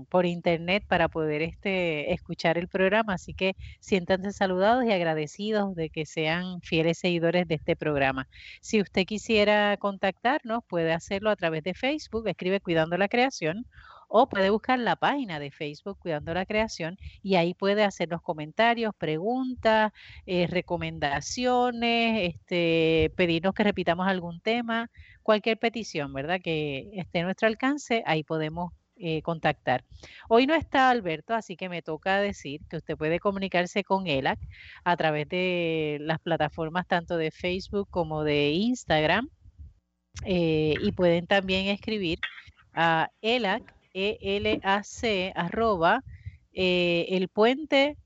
por, 0.09 0.25
internet 0.25 0.83
para 0.87 1.09
poder 1.09 1.41
este, 1.41 2.13
escuchar 2.13 2.57
el 2.57 2.67
programa. 2.67 3.13
Así 3.13 3.33
que 3.33 3.55
siéntanse 3.79 4.31
saludados 4.31 4.85
y 4.85 4.91
agradecidos 4.91 5.75
de 5.75 5.89
que 5.89 6.05
sean 6.05 6.61
fieles 6.61 6.99
seguidores 6.99 7.47
de 7.47 7.55
este 7.55 7.75
programa. 7.75 8.27
Si 8.61 8.81
usted 8.81 9.05
quisiera 9.05 9.77
contactarnos, 9.77 10.63
puede 10.67 10.93
hacerlo 10.93 11.29
a 11.29 11.35
través 11.35 11.63
de 11.63 11.73
Facebook, 11.73 12.27
escribe 12.27 12.61
Cuidando 12.61 12.97
la 12.97 13.07
Creación 13.07 13.65
o 14.09 14.27
puede 14.27 14.49
buscar 14.49 14.79
la 14.79 14.95
página 14.95 15.39
de 15.39 15.51
Facebook 15.51 15.99
Cuidando 15.99 16.33
la 16.33 16.45
Creación 16.45 16.97
y 17.21 17.35
ahí 17.35 17.53
puede 17.53 17.83
hacernos 17.83 18.21
comentarios, 18.21 18.93
preguntas, 18.97 19.93
eh, 20.25 20.47
recomendaciones, 20.47 22.33
este, 22.33 23.13
pedirnos 23.15 23.53
que 23.53 23.63
repitamos 23.63 24.07
algún 24.07 24.41
tema, 24.41 24.89
cualquier 25.23 25.59
petición, 25.59 26.11
¿verdad? 26.11 26.41
Que 26.43 26.89
esté 26.93 27.19
a 27.19 27.23
nuestro 27.23 27.47
alcance, 27.47 28.03
ahí 28.05 28.23
podemos 28.23 28.73
eh, 28.97 29.21
contactar. 29.21 29.85
Hoy 30.27 30.47
no 30.47 30.55
está 30.55 30.89
Alberto, 30.89 31.33
así 31.33 31.55
que 31.55 31.69
me 31.69 31.81
toca 31.81 32.19
decir 32.19 32.61
que 32.69 32.77
usted 32.77 32.97
puede 32.97 33.19
comunicarse 33.19 33.83
con 33.83 34.07
ELAC 34.07 34.39
a 34.83 34.97
través 34.97 35.29
de 35.29 35.99
las 36.01 36.19
plataformas 36.19 36.87
tanto 36.87 37.15
de 37.15 37.31
Facebook 37.31 37.87
como 37.91 38.23
de 38.23 38.49
Instagram 38.51 39.29
eh, 40.25 40.73
y 40.81 40.91
pueden 40.91 41.27
también 41.27 41.67
escribir 41.67 42.19
a 42.73 43.09
ELAC 43.21 43.78
ELAC 43.93 45.33
arroba 45.35 46.03
eh, 46.53 47.05
elpuente.us. 47.09 47.97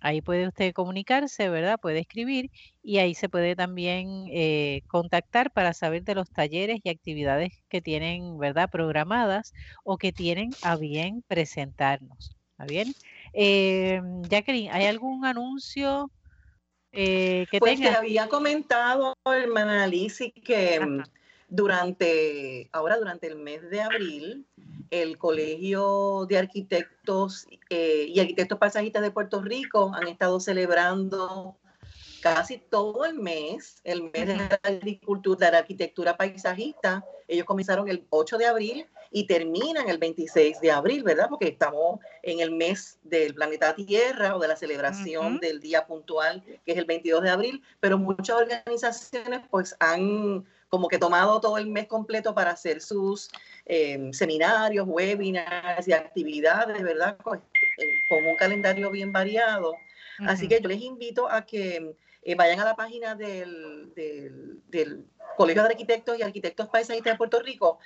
Ahí 0.00 0.20
puede 0.20 0.46
usted 0.48 0.74
comunicarse, 0.74 1.48
¿verdad? 1.48 1.80
Puede 1.80 2.00
escribir 2.00 2.50
y 2.82 2.98
ahí 2.98 3.14
se 3.14 3.30
puede 3.30 3.56
también 3.56 4.26
eh, 4.30 4.82
contactar 4.86 5.50
para 5.50 5.72
saber 5.72 6.04
de 6.04 6.14
los 6.14 6.30
talleres 6.30 6.80
y 6.84 6.90
actividades 6.90 7.52
que 7.70 7.80
tienen, 7.80 8.36
¿verdad? 8.36 8.68
Programadas 8.70 9.54
o 9.82 9.96
que 9.96 10.12
tienen 10.12 10.50
a 10.62 10.76
bien 10.76 11.24
presentarnos. 11.26 12.36
¿Está 12.50 12.66
bien? 12.66 12.94
Eh, 13.32 14.02
Jacqueline, 14.28 14.70
¿hay 14.72 14.84
algún 14.84 15.24
anuncio 15.24 16.10
eh, 16.92 17.46
que 17.50 17.58
pues 17.58 17.80
tenga? 17.80 17.94
había 17.94 18.28
comentado, 18.28 19.14
hermana 19.24 19.84
Alicia, 19.84 20.30
que 20.44 20.80
durante, 21.54 22.68
ahora 22.72 22.96
durante 22.98 23.26
el 23.28 23.36
mes 23.36 23.68
de 23.70 23.80
abril, 23.80 24.46
el 24.90 25.18
Colegio 25.18 26.26
de 26.28 26.38
Arquitectos 26.38 27.46
eh, 27.70 28.06
y 28.08 28.20
Arquitectos 28.20 28.58
Paisajistas 28.58 29.02
de 29.02 29.10
Puerto 29.10 29.40
Rico 29.40 29.92
han 29.94 30.08
estado 30.08 30.40
celebrando 30.40 31.56
casi 32.20 32.58
todo 32.58 33.04
el 33.04 33.14
mes, 33.14 33.80
el 33.84 34.04
mes 34.04 34.26
de 34.26 34.36
la 34.36 34.60
agricultura, 34.62 35.46
de 35.46 35.52
la 35.52 35.58
arquitectura 35.58 36.16
paisajista. 36.16 37.04
Ellos 37.28 37.44
comenzaron 37.44 37.88
el 37.88 38.06
8 38.08 38.38
de 38.38 38.46
abril 38.46 38.86
y 39.10 39.26
terminan 39.26 39.88
el 39.88 39.98
26 39.98 40.60
de 40.60 40.70
abril, 40.72 41.02
¿verdad? 41.02 41.26
Porque 41.28 41.48
estamos 41.48 42.00
en 42.22 42.40
el 42.40 42.50
mes 42.50 42.98
del 43.02 43.34
planeta 43.34 43.74
Tierra 43.74 44.36
o 44.36 44.40
de 44.40 44.48
la 44.48 44.56
celebración 44.56 45.38
del 45.38 45.60
día 45.60 45.86
puntual, 45.86 46.42
que 46.64 46.72
es 46.72 46.78
el 46.78 46.86
22 46.86 47.22
de 47.22 47.30
abril, 47.30 47.62
pero 47.78 47.98
muchas 47.98 48.36
organizaciones 48.36 49.42
pues 49.50 49.76
han 49.78 50.46
como 50.74 50.88
que 50.88 50.98
tomado 50.98 51.40
todo 51.40 51.56
el 51.56 51.68
mes 51.68 51.86
completo 51.86 52.34
para 52.34 52.50
hacer 52.50 52.80
sus 52.80 53.30
eh, 53.64 54.10
seminarios, 54.12 54.84
webinars 54.88 55.86
y 55.86 55.92
actividades, 55.92 56.82
¿verdad? 56.82 57.16
Con, 57.18 57.44
un 58.10 58.36
calendario 58.36 58.90
bien 58.90 59.12
variado. 59.12 59.76
Así 60.26 60.48
que 60.48 60.60
yo 60.60 60.68
les 60.68 60.82
invito 60.82 61.30
a 61.30 61.46
que 61.46 61.94
eh, 62.22 62.34
vayan 62.34 62.58
a 62.58 62.64
la 62.64 62.74
página 62.74 63.14
del, 63.14 63.92
del, 63.94 65.04
Colegio 65.36 65.62
de 65.62 65.68
Arquitectos 65.68 66.18
y 66.18 66.22
Arquitectos 66.22 66.68
Paisajistas 66.68 67.12
de 67.12 67.18
Puerto 67.18 67.40
Rico, 67.40 67.78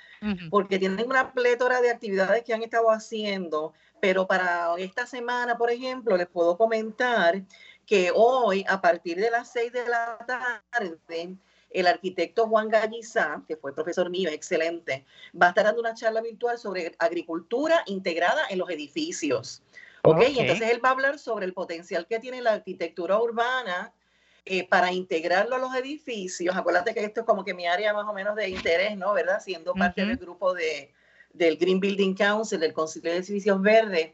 porque 0.49 0.79
tienen 0.79 1.05
una 1.07 1.31
plétora 1.31 1.81
de 1.81 1.91
actividades 1.91 2.43
que 2.43 2.53
han 2.53 2.63
estado 2.63 2.89
haciendo, 2.89 3.73
pero 4.01 4.25
para 4.25 4.73
esta 4.79 5.05
semana, 5.05 5.57
por 5.59 5.69
ejemplo, 5.69 6.17
les 6.17 6.27
puedo 6.27 6.57
comentar 6.57 7.43
que 7.85 8.11
hoy, 8.15 8.65
a 8.67 8.81
partir 8.81 9.19
de 9.19 9.29
las 9.29 9.51
6 9.51 9.73
de 9.73 9.87
la 9.87 10.17
tarde, 10.71 11.37
el 11.69 11.87
arquitecto 11.87 12.47
Juan 12.47 12.69
Gallizá, 12.69 13.43
que 13.47 13.55
fue 13.55 13.73
profesor 13.73 14.09
mío, 14.09 14.29
excelente, 14.29 15.05
va 15.39 15.47
a 15.47 15.49
estar 15.49 15.65
dando 15.65 15.81
una 15.81 15.93
charla 15.93 16.21
virtual 16.21 16.57
sobre 16.57 16.95
agricultura 16.97 17.83
integrada 17.85 18.43
en 18.49 18.57
los 18.57 18.69
edificios. 18.69 19.61
¿Ok? 20.03 20.23
Y 20.29 20.39
entonces 20.39 20.69
él 20.71 20.83
va 20.83 20.89
a 20.89 20.91
hablar 20.93 21.19
sobre 21.19 21.45
el 21.45 21.53
potencial 21.53 22.07
que 22.07 22.19
tiene 22.19 22.41
la 22.41 22.53
arquitectura 22.53 23.19
urbana 23.19 23.93
eh, 24.45 24.67
para 24.67 24.91
integrarlo 24.91 25.55
a 25.55 25.59
los 25.59 25.75
edificios. 25.75 26.55
Acuérdate 26.55 26.93
que 26.93 27.03
esto 27.03 27.21
es 27.21 27.25
como 27.25 27.43
que 27.43 27.53
mi 27.53 27.67
área 27.67 27.93
más 27.93 28.07
o 28.07 28.13
menos 28.13 28.35
de 28.35 28.49
interés, 28.49 28.97
¿no? 28.97 29.13
¿Verdad? 29.13 29.39
Siendo 29.43 29.73
parte 29.73 30.05
del 30.05 30.17
grupo 30.17 30.53
de, 30.53 30.91
del 31.33 31.57
Green 31.57 31.79
Building 31.79 32.15
Council, 32.15 32.59
del 32.59 32.73
Concilio 32.73 33.11
de 33.11 33.17
Edificios 33.17 33.61
Verdes. 33.61 34.11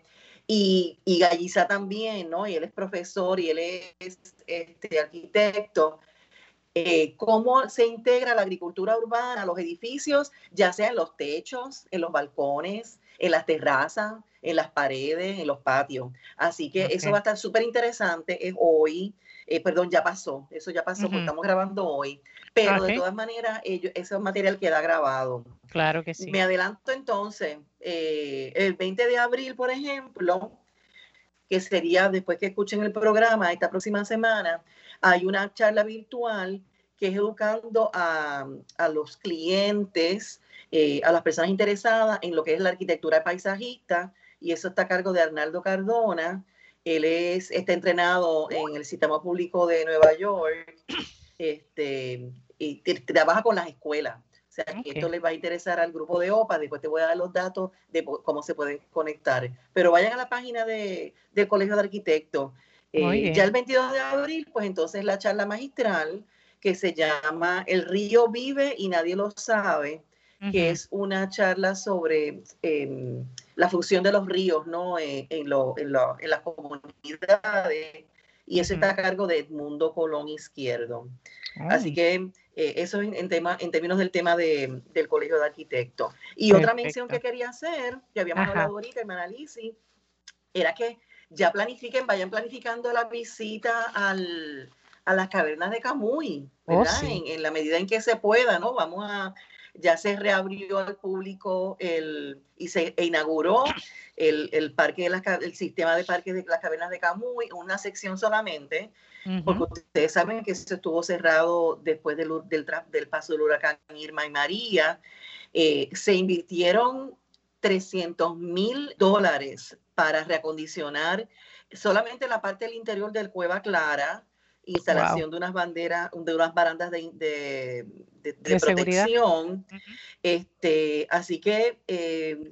Y, 0.47 0.99
y 1.05 1.19
Galliza 1.19 1.67
también, 1.67 2.29
¿no? 2.29 2.47
Y 2.47 2.55
él 2.55 2.63
es 2.63 2.71
profesor 2.71 3.39
y 3.39 3.49
él 3.49 3.59
es 3.59 4.19
este, 4.45 4.99
arquitecto. 4.99 5.99
Eh, 6.77 7.15
cómo 7.15 7.69
se 7.69 7.88
integra 7.88 8.35
la 8.35 8.41
agricultura 8.41 8.97
urbana 8.97 9.43
a 9.43 9.45
los 9.45 9.57
edificios, 9.57 10.33
ya 10.51 10.73
sea 10.73 10.89
en 10.89 10.95
los 10.95 11.15
techos, 11.15 11.88
en 11.89 12.01
los 12.01 12.11
balcones, 12.11 12.99
en 13.17 13.31
las 13.31 13.45
terrazas, 13.45 14.15
en 14.41 14.57
las 14.57 14.71
paredes, 14.71 15.39
en 15.39 15.47
los 15.47 15.59
patios. 15.59 16.11
Así 16.35 16.69
que 16.69 16.88
eso 16.88 17.11
va 17.11 17.17
a 17.17 17.19
estar 17.19 17.38
súper 17.38 17.63
interesante. 17.63 18.45
Es 18.45 18.53
hoy, 18.59 19.13
eh, 19.47 19.61
perdón, 19.61 19.89
ya 19.89 20.03
pasó, 20.03 20.49
eso 20.51 20.69
ya 20.69 20.83
pasó, 20.83 21.03
porque 21.03 21.19
estamos 21.19 21.43
grabando 21.43 21.88
hoy. 21.88 22.21
Pero 22.53 22.83
de 22.83 22.95
todas 22.95 23.13
maneras, 23.13 23.61
ellos, 23.63 23.93
ese 23.95 24.19
material 24.19 24.59
queda 24.59 24.81
grabado. 24.81 25.45
Claro 25.69 26.03
que 26.03 26.13
sí. 26.13 26.29
Me 26.29 26.41
adelanto 26.41 26.91
entonces, 26.91 27.57
eh, 27.79 28.51
el 28.53 28.73
20 28.73 29.07
de 29.07 29.17
abril, 29.17 29.55
por 29.55 29.71
ejemplo, 29.71 30.51
que 31.49 31.61
sería 31.61 32.09
después 32.09 32.38
que 32.38 32.47
escuchen 32.47 32.83
el 32.83 32.91
programa 32.91 33.53
esta 33.53 33.69
próxima 33.69 34.03
semana, 34.03 34.61
hay 35.01 35.25
una 35.25 35.53
charla 35.53 35.84
virtual 35.84 36.62
que 36.97 37.08
es 37.08 37.15
educando 37.15 37.91
a, 37.93 38.47
los 38.93 39.17
clientes, 39.17 40.41
eh, 40.71 41.01
a 41.03 41.12
las 41.12 41.21
personas 41.23 41.49
interesadas 41.49 42.19
en 42.21 42.36
lo 42.36 42.43
que 42.43 42.53
es 42.53 42.62
la 42.62 42.69
arquitectura 42.69 43.23
paisajista, 43.23 44.13
y 44.39 44.51
eso 44.51 44.69
está 44.69 44.84
a 44.84 44.88
cargo 44.88 45.12
de 45.12 45.21
Arnaldo 45.21 45.62
Cardona. 45.62 46.45
Él 46.84 47.03
es, 47.03 47.51
está 47.51 47.73
entrenado 47.73 48.49
en 48.51 48.75
el 48.75 48.86
sistema 48.86 49.21
público 49.21 49.65
de 49.65 49.86
Nueva 49.86 50.15
York 50.17 50.75
este, 51.38 52.31
y 52.58 52.75
trabaja 53.01 53.41
con 53.41 53.55
las 53.55 53.67
escuelas. 53.67 54.19
O 54.49 54.55
sea, 54.55 54.65
que 54.84 54.91
esto 54.91 55.10
les 55.10 55.21
va 55.21 55.29
a 55.29 55.34
interesar 55.34 55.81
al 55.81 55.91
grupo 55.91 56.17
de 56.17 56.31
OPA. 56.31 56.60
Después 56.60 56.81
te 56.81 56.88
voy 56.88 57.01
a 57.01 57.08
dar 57.08 57.17
los 57.17 57.34
datos 57.34 57.71
de 57.89 58.05
cómo 58.05 58.41
se 58.41 58.55
pueden 58.55 58.79
conectar. 58.89 59.51
Pero 59.73 59.91
vayan 59.91 60.13
a 60.13 60.17
la 60.17 60.29
página 60.29 60.63
de, 60.63 61.13
del 61.34 61.47
Colegio 61.49 61.75
de 61.75 61.81
Arquitectos 61.81 62.53
eh, 62.95 63.34
ya 63.34 63.43
el 63.43 63.51
22 63.51 63.91
de 63.91 63.99
abril, 63.99 64.47
pues 64.51 64.65
entonces 64.65 65.03
la 65.03 65.17
charla 65.17 65.45
magistral 65.45 66.23
que 66.60 66.75
se 66.75 66.93
llama 66.93 67.63
El 67.67 67.86
río 67.86 68.29
vive 68.29 68.75
y 68.77 68.89
nadie 68.89 69.15
lo 69.15 69.31
sabe, 69.31 70.03
que 70.51 70.69
es 70.69 70.88
una 70.91 71.29
charla 71.29 71.75
sobre 71.75 72.43
em, 72.62 73.25
la 73.55 73.69
función 73.69 74.03
de 74.03 74.12
los 74.12 74.27
ríos 74.27 74.67
¿no? 74.67 74.99
Eh, 74.99 75.25
en, 75.29 75.47
en, 75.51 75.91
las 75.91 76.41
comunidades 76.41 78.05
y 78.45 78.60
eso 78.60 78.75
está 78.75 78.91
a 78.91 78.95
cargo 78.95 79.25
de 79.25 79.39
Edmundo 79.39 79.93
Colón 79.93 80.27
Izquierdo. 80.27 81.10
Así 81.69 81.93
que 81.93 82.31
eh, 82.55 82.73
eso 82.77 83.01
en, 83.01 83.27
tema, 83.29 83.58
en 83.60 83.71
términos 83.71 83.97
del 83.97 84.12
tema 84.12 84.36
de, 84.36 84.81
del 84.93 85.08
Colegio 85.08 85.39
de 85.39 85.45
Arquitectos. 85.45 86.13
Y 86.36 86.53
otra 86.53 86.73
mención 86.73 87.08
que 87.08 87.19
quería 87.19 87.49
hacer, 87.49 87.97
que 88.13 88.19
habíamos 88.19 88.47
hablado 88.47 88.73
ahorita 88.73 89.01
en 89.01 89.12
análisis, 89.12 89.73
era 90.53 90.73
que 90.73 90.99
ya 91.29 91.51
planifiquen, 91.51 92.07
vayan 92.07 92.29
planificando 92.29 92.91
la 92.93 93.05
visita 93.05 93.83
al, 93.93 94.69
a 95.05 95.13
las 95.13 95.29
cavernas 95.29 95.71
de 95.71 95.79
Camuy, 95.79 96.49
oh, 96.65 96.79
¿verdad? 96.79 97.03
en, 97.03 97.41
la 97.41 97.51
medida 97.51 97.77
en 97.77 97.88
que 97.88 98.01
se 98.01 98.15
pueda, 98.15 98.59
¿no? 98.59 98.73
Vamos 98.73 99.05
a, 99.07 99.33
ya 99.73 99.97
se 99.97 100.15
reabrió 100.15 100.79
al 100.79 100.95
público 100.95 101.77
el, 101.79 102.41
y 102.57 102.69
se 102.69 102.93
e 102.97 103.05
inauguró 103.05 103.63
el, 104.15 104.49
el 104.53 104.73
parque 104.73 105.03
de 105.03 105.09
las, 105.09 105.25
el 105.41 105.55
sistema 105.55 105.95
de 105.95 106.05
parques 106.05 106.33
de 106.33 106.45
las 106.47 106.59
cavernas 106.59 106.89
de 106.89 106.99
Camuy, 106.99 107.49
una 107.53 107.77
sección 107.77 108.17
solamente, 108.17 108.91
porque 109.43 109.63
ustedes 109.63 110.11
saben 110.11 110.43
que 110.43 110.51
eso 110.51 110.75
estuvo 110.75 111.01
cerrado 111.01 111.79
después 111.83 112.15
del, 112.15 112.29
del, 112.45 112.65
del 112.91 113.07
paso 113.07 113.33
del 113.33 113.41
huracán 113.41 113.79
Irma 113.95 114.23
y 114.23 114.29
María. 114.29 114.99
Eh, 115.51 115.89
se 115.93 116.13
invirtieron 116.13 117.15
300 117.61 118.38
mil 118.38 118.93
dólares 118.99 119.79
para 119.95 120.23
reacondicionar 120.23 121.27
solamente 121.71 122.27
la 122.27 122.41
parte 122.41 122.65
del 122.65 122.75
interior 122.75 123.12
del 123.12 123.31
Cueva 123.31 123.62
Clara, 123.62 124.25
instalación 124.65 125.31
de 125.31 125.38
unas 125.38 125.53
banderas, 125.53 126.10
de 126.13 126.36
unas 126.36 126.53
barandas 126.53 126.91
de, 126.91 127.86
protección. 128.60 129.65
este, 130.23 131.08
así 131.10 131.39
que 131.39 131.79
eh, 131.88 132.51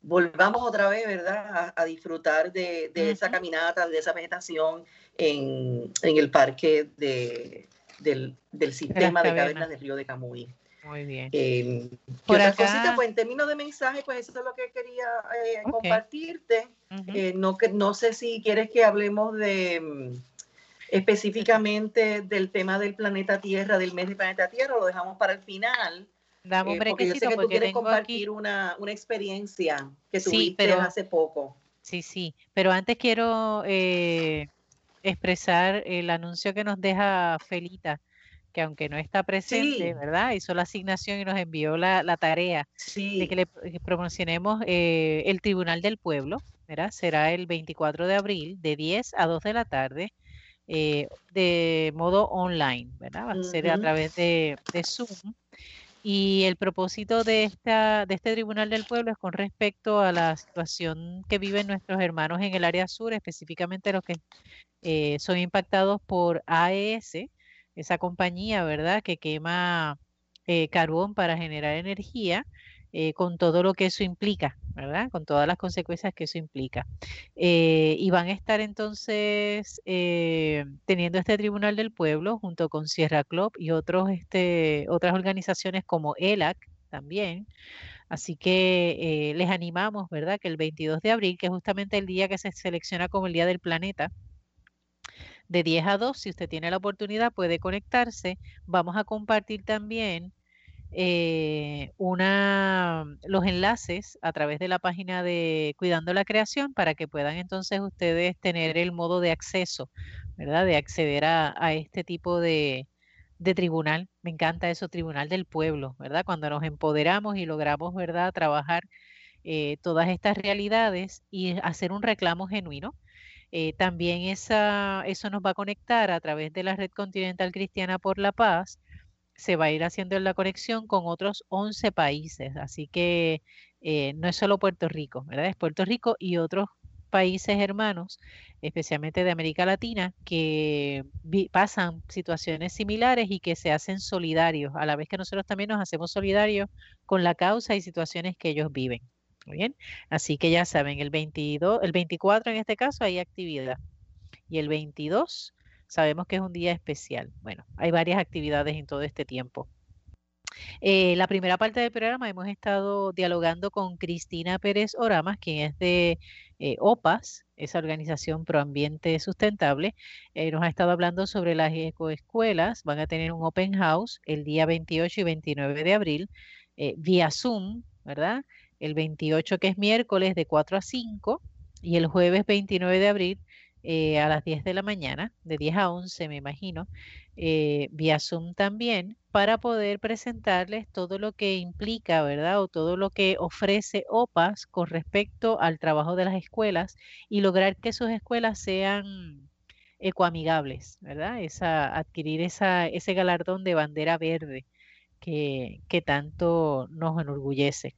volvamos 0.02 0.62
otra 0.62 0.88
vez, 0.88 1.06
¿verdad?, 1.06 1.72
a, 1.74 1.84
disfrutar 1.84 2.52
de, 2.52 2.92
esa 2.94 3.30
caminata, 3.30 3.88
de 3.88 3.98
esa 3.98 4.12
vegetación 4.12 4.84
en 5.16 5.92
el 6.02 6.30
parque 6.30 6.90
de, 6.96 7.68
del, 8.02 8.36
sistema 8.72 9.22
de, 9.22 9.28
cavernas 9.30 9.68
del 9.68 9.80
río 9.80 9.96
de 9.96 10.04
Camuy. 10.04 10.48
Muy 10.84 11.04
bien. 11.04 11.28
Eh, 11.32 11.88
Por 12.26 12.38
cosita, 12.56 12.92
pues 12.96 13.08
en 13.08 13.14
términos 13.14 13.46
de 13.46 13.54
mensaje, 13.54 14.02
pues 14.04 14.28
eso 14.28 14.40
es 14.40 14.44
lo 14.44 14.54
que 14.54 14.70
quería 14.72 15.06
eh, 15.44 15.62
compartirte. 15.62 16.68
Eh, 17.14 17.32
no, 17.36 17.56
que, 17.56 17.68
no 17.68 17.94
sé 17.94 18.12
si 18.12 18.42
quieres 18.42 18.68
que 18.70 18.84
hablemos 18.84 19.34
de 19.34 19.80
mm, 19.80 20.14
específicamente 20.88 22.22
del 22.22 22.50
tema 22.50 22.78
del 22.78 22.94
planeta 22.94 23.40
Tierra, 23.40 23.78
del 23.78 23.94
mes 23.94 24.08
del 24.08 24.16
planeta 24.16 24.50
Tierra, 24.50 24.76
lo 24.78 24.86
dejamos 24.86 25.16
para 25.16 25.34
el 25.34 25.40
final. 25.40 26.08
Dame 26.44 26.72
un 26.72 26.78
porque 26.78 27.06
yo 27.06 27.14
sé 27.14 27.28
que 27.28 27.36
tú 27.36 27.48
quieres 27.48 27.72
compartir 27.72 28.28
una, 28.28 28.74
una, 28.80 28.90
experiencia 28.90 29.88
que 30.10 30.20
tuviste 30.20 30.72
hace 30.72 31.04
poco. 31.04 31.56
Sí, 31.80 32.02
sí, 32.02 32.34
pero 32.52 32.72
antes 32.72 32.96
quiero 32.96 33.62
expresar 35.02 35.82
el 35.86 36.10
anuncio 36.10 36.54
que 36.54 36.64
nos 36.64 36.80
deja 36.80 37.38
Felita, 37.46 38.00
que 38.52 38.62
aunque 38.62 38.88
no 38.88 38.98
está 38.98 39.22
presente, 39.22 39.94
¿verdad? 39.94 40.32
Hizo 40.32 40.54
la 40.54 40.62
asignación 40.62 41.20
y 41.20 41.24
nos 41.24 41.38
envió 41.38 41.76
la, 41.76 42.16
tarea 42.16 42.68
de 42.94 43.28
que 43.28 43.36
le 43.36 43.46
promocionemos 43.80 44.62
eh, 44.66 45.22
el 45.26 45.40
Tribunal 45.40 45.80
del 45.80 45.98
Pueblo, 45.98 46.42
¿verdad? 46.68 46.90
Será 46.90 47.32
el 47.32 47.46
24 47.46 48.06
de 48.06 48.14
abril 48.14 48.60
de 48.60 48.76
10 48.76 49.14
a 49.16 49.26
2 49.26 49.42
de 49.42 49.52
la 49.52 49.64
tarde. 49.64 50.12
Eh, 50.68 51.08
de 51.32 51.92
modo 51.94 52.28
online, 52.28 52.92
¿verdad? 52.98 53.26
Va 53.26 53.32
a 53.32 53.42
ser 53.42 53.68
a 53.68 53.78
través 53.78 54.14
de, 54.14 54.56
de 54.72 54.84
Zoom. 54.84 55.34
Y 56.02 56.44
el 56.44 56.56
propósito 56.56 57.22
de, 57.22 57.44
esta, 57.44 58.06
de 58.06 58.14
este 58.14 58.32
Tribunal 58.32 58.70
del 58.70 58.84
Pueblo 58.84 59.12
es 59.12 59.18
con 59.18 59.32
respecto 59.32 60.00
a 60.00 60.10
la 60.10 60.36
situación 60.36 61.22
que 61.28 61.38
viven 61.38 61.68
nuestros 61.68 62.00
hermanos 62.00 62.40
en 62.40 62.54
el 62.54 62.64
área 62.64 62.88
sur, 62.88 63.12
específicamente 63.12 63.92
los 63.92 64.02
que 64.02 64.16
eh, 64.82 65.18
son 65.20 65.38
impactados 65.38 66.00
por 66.06 66.42
AES, 66.46 67.28
esa 67.76 67.98
compañía, 67.98 68.64
¿verdad?, 68.64 69.02
que 69.02 69.16
quema 69.16 69.98
eh, 70.46 70.68
carbón 70.68 71.14
para 71.14 71.36
generar 71.36 71.76
energía, 71.76 72.46
eh, 72.92 73.12
con 73.14 73.38
todo 73.38 73.62
lo 73.62 73.74
que 73.74 73.86
eso 73.86 74.04
implica, 74.04 74.56
¿verdad? 74.74 75.10
Con 75.10 75.24
todas 75.24 75.46
las 75.46 75.56
consecuencias 75.56 76.14
que 76.14 76.24
eso 76.24 76.38
implica. 76.38 76.86
y 77.34 78.10
van 78.10 78.28
a 78.28 78.32
estar 78.32 78.60
entonces 78.60 79.80
teniendo 79.84 81.18
este 81.18 81.38
Tribunal 81.38 81.76
del 81.76 81.92
Pueblo 81.92 82.38
junto 82.38 82.68
con 82.68 82.88
Sierra 82.88 83.24
Club 83.24 83.52
y 83.58 83.70
otros, 83.70 84.10
este, 84.10 84.86
otras 84.88 85.14
organizaciones 85.14 85.84
como 85.84 86.14
ELAC 86.18 86.58
también. 86.90 87.46
Así 88.08 88.36
que 88.36 89.32
les 89.36 89.50
animamos, 89.50 90.08
¿verdad? 90.10 90.38
Que 90.40 90.48
el 90.48 90.56
22 90.56 91.00
de 91.00 91.10
abril, 91.12 91.38
que 91.38 91.46
es 91.46 91.50
justamente 91.50 91.98
el 91.98 92.06
día 92.06 92.28
que 92.28 92.38
se 92.38 92.52
selecciona 92.52 93.08
como 93.08 93.26
el 93.26 93.32
Día 93.32 93.46
del 93.46 93.58
Planeta, 93.60 94.12
de 95.52 95.62
10 95.62 95.86
a 95.86 95.98
2, 95.98 96.18
si 96.18 96.30
usted 96.30 96.48
tiene 96.48 96.70
la 96.70 96.78
oportunidad, 96.78 97.32
puede 97.32 97.58
conectarse. 97.58 98.38
Vamos 98.66 98.96
a 98.96 99.04
compartir 99.04 99.64
también 99.64 100.32
eh, 100.92 101.92
los 103.24 103.46
enlaces 103.46 104.18
a 104.22 104.32
través 104.32 104.58
de 104.58 104.68
la 104.68 104.78
página 104.78 105.22
de 105.22 105.74
Cuidando 105.78 106.12
la 106.14 106.24
Creación 106.24 106.74
para 106.74 106.94
que 106.94 107.08
puedan 107.08 107.36
entonces 107.36 107.80
ustedes 107.80 108.36
tener 108.38 108.76
el 108.78 108.92
modo 108.92 109.20
de 109.20 109.30
acceso, 109.30 109.90
¿verdad? 110.36 110.66
De 110.66 110.76
acceder 110.76 111.24
a, 111.24 111.72
este 111.72 112.04
tipo 112.04 112.40
de, 112.40 112.86
tribunal. 113.56 114.08
Me 114.22 114.30
encanta 114.30 114.70
eso, 114.70 114.88
tribunal 114.88 115.28
del 115.28 115.46
pueblo, 115.46 115.96
¿verdad? 115.98 116.24
Cuando 116.24 116.48
nos 116.50 116.62
empoderamos 116.62 117.36
y 117.36 117.46
logramos, 117.46 117.94
¿verdad?, 117.94 118.32
trabajar 118.32 118.84
eh, 119.44 119.78
todas 119.82 120.08
estas 120.08 120.36
realidades 120.38 121.22
y 121.30 121.56
hacer 121.62 121.92
un 121.92 122.02
reclamo 122.02 122.46
genuino 122.46 122.94
eh, 123.52 123.74
también 123.74 124.22
esa, 124.22 125.02
eso 125.06 125.28
nos 125.28 125.42
va 125.42 125.50
a 125.50 125.54
conectar 125.54 126.10
a 126.10 126.20
través 126.20 126.52
de 126.54 126.62
la 126.62 126.74
Red 126.74 126.90
Continental 126.90 127.52
Cristiana 127.52 127.98
por 127.98 128.18
la 128.18 128.32
Paz. 128.32 128.80
Se 129.42 129.56
va 129.56 129.64
a 129.66 129.72
ir 129.72 129.82
haciendo 129.82 130.18
la 130.20 130.34
conexión 130.34 130.86
con 130.86 131.02
otros 131.06 131.42
11 131.48 131.90
países. 131.90 132.56
Así 132.56 132.86
que 132.86 133.42
eh, 133.80 134.12
no 134.14 134.28
es 134.28 134.36
solo 134.36 134.58
Puerto 134.58 134.88
Rico, 134.88 135.24
¿verdad? 135.24 135.46
Es 135.46 135.56
Puerto 135.56 135.84
Rico 135.84 136.14
y 136.20 136.36
otros 136.36 136.68
países 137.10 137.58
hermanos, 137.58 138.20
especialmente 138.62 139.24
de 139.24 139.32
América 139.32 139.66
Latina, 139.66 140.14
que 140.24 141.04
pasan 141.50 142.04
situaciones 142.08 142.72
similares 142.72 143.26
y 143.30 143.40
que 143.40 143.56
se 143.56 143.72
hacen 143.72 143.98
solidarios, 143.98 144.72
a 144.76 144.86
la 144.86 144.94
vez 144.94 145.08
que 145.08 145.18
nosotros 145.18 145.44
también 145.44 145.70
nos 145.70 145.80
hacemos 145.80 146.12
solidarios 146.12 146.70
con 147.04 147.24
la 147.24 147.34
causa 147.34 147.74
y 147.74 147.82
situaciones 147.82 148.36
que 148.36 148.50
ellos 148.50 148.70
viven. 148.70 149.00
bien, 149.46 149.74
así 150.08 150.38
que 150.38 150.52
ya 150.52 150.64
saben, 150.64 151.00
el 151.00 151.10
22, 151.10 151.80
el 151.82 151.90
24 151.90 152.52
en 152.52 152.58
este 152.58 152.76
caso 152.76 153.02
hay 153.02 153.18
actividad 153.18 153.78
y 154.48 154.58
el 154.58 154.68
22 154.68 155.52
sabemos 155.92 156.26
que 156.26 156.36
es 156.36 156.42
un 156.42 156.52
día 156.52 156.72
especial. 156.72 157.30
Bueno, 157.42 157.64
hay 157.76 157.90
varias 157.90 158.18
actividades 158.18 158.76
en 158.76 158.86
todo 158.86 159.02
este 159.02 159.26
tiempo. 159.26 159.68
Eh, 160.80 161.14
la 161.16 161.26
primera 161.26 161.58
parte 161.58 161.80
del 161.80 161.92
programa 161.92 162.28
hemos 162.28 162.46
estado 162.48 163.12
dialogando 163.12 163.70
con 163.70 163.98
Cristina 163.98 164.58
Pérez 164.58 164.94
Oramas, 164.98 165.36
quien 165.38 165.66
es 165.66 165.78
de 165.78 166.18
eh, 166.58 166.76
OPAS, 166.78 167.44
esa 167.56 167.78
organización 167.78 168.46
Proambiente 168.46 169.18
Sustentable. 169.20 169.94
Eh, 170.34 170.50
nos 170.50 170.62
ha 170.62 170.68
estado 170.68 170.92
hablando 170.92 171.26
sobre 171.26 171.54
las 171.54 171.72
ecoescuelas. 171.74 172.84
Van 172.84 172.98
a 172.98 173.06
tener 173.06 173.32
un 173.32 173.44
open 173.44 173.74
house 173.74 174.20
el 174.24 174.44
día 174.44 174.64
28 174.64 175.20
y 175.20 175.24
29 175.24 175.84
de 175.84 175.94
abril 175.94 176.30
vía 176.96 177.30
Zoom, 177.30 177.82
¿verdad? 178.02 178.44
El 178.80 178.94
28 178.94 179.58
que 179.58 179.68
es 179.68 179.78
miércoles 179.78 180.34
de 180.34 180.46
4 180.46 180.78
a 180.78 180.80
5 180.80 181.42
y 181.82 181.96
el 181.96 182.06
jueves 182.06 182.46
29 182.46 182.98
de 182.98 183.08
abril 183.08 183.38
a 183.84 184.28
las 184.28 184.44
10 184.44 184.64
de 184.64 184.74
la 184.74 184.82
mañana, 184.82 185.32
de 185.44 185.58
10 185.58 185.76
a 185.76 185.90
11 185.90 186.28
me 186.28 186.36
imagino, 186.36 186.88
vía 187.34 188.18
Zoom 188.20 188.54
también 188.54 189.16
para 189.30 189.58
poder 189.58 189.98
presentarles 189.98 190.88
todo 190.92 191.18
lo 191.18 191.32
que 191.32 191.56
implica, 191.56 192.22
¿verdad? 192.22 192.60
O 192.62 192.68
todo 192.68 192.96
lo 192.96 193.10
que 193.10 193.36
ofrece 193.40 194.04
OPAS 194.10 194.66
con 194.66 194.86
respecto 194.88 195.58
al 195.60 195.78
trabajo 195.78 196.16
de 196.16 196.26
las 196.26 196.34
escuelas 196.34 196.96
y 197.28 197.40
lograr 197.40 197.76
que 197.76 197.92
sus 197.94 198.10
escuelas 198.10 198.60
sean 198.60 199.48
ecoamigables, 199.98 200.98
¿verdad? 201.00 201.42
Esa, 201.42 201.96
adquirir 201.96 202.42
esa, 202.42 202.86
ese 202.88 203.14
galardón 203.14 203.64
de 203.64 203.74
bandera 203.74 204.18
verde 204.18 204.66
que, 205.20 205.82
que 205.88 206.02
tanto 206.02 206.88
nos 206.90 207.20
enorgullece. 207.20 207.96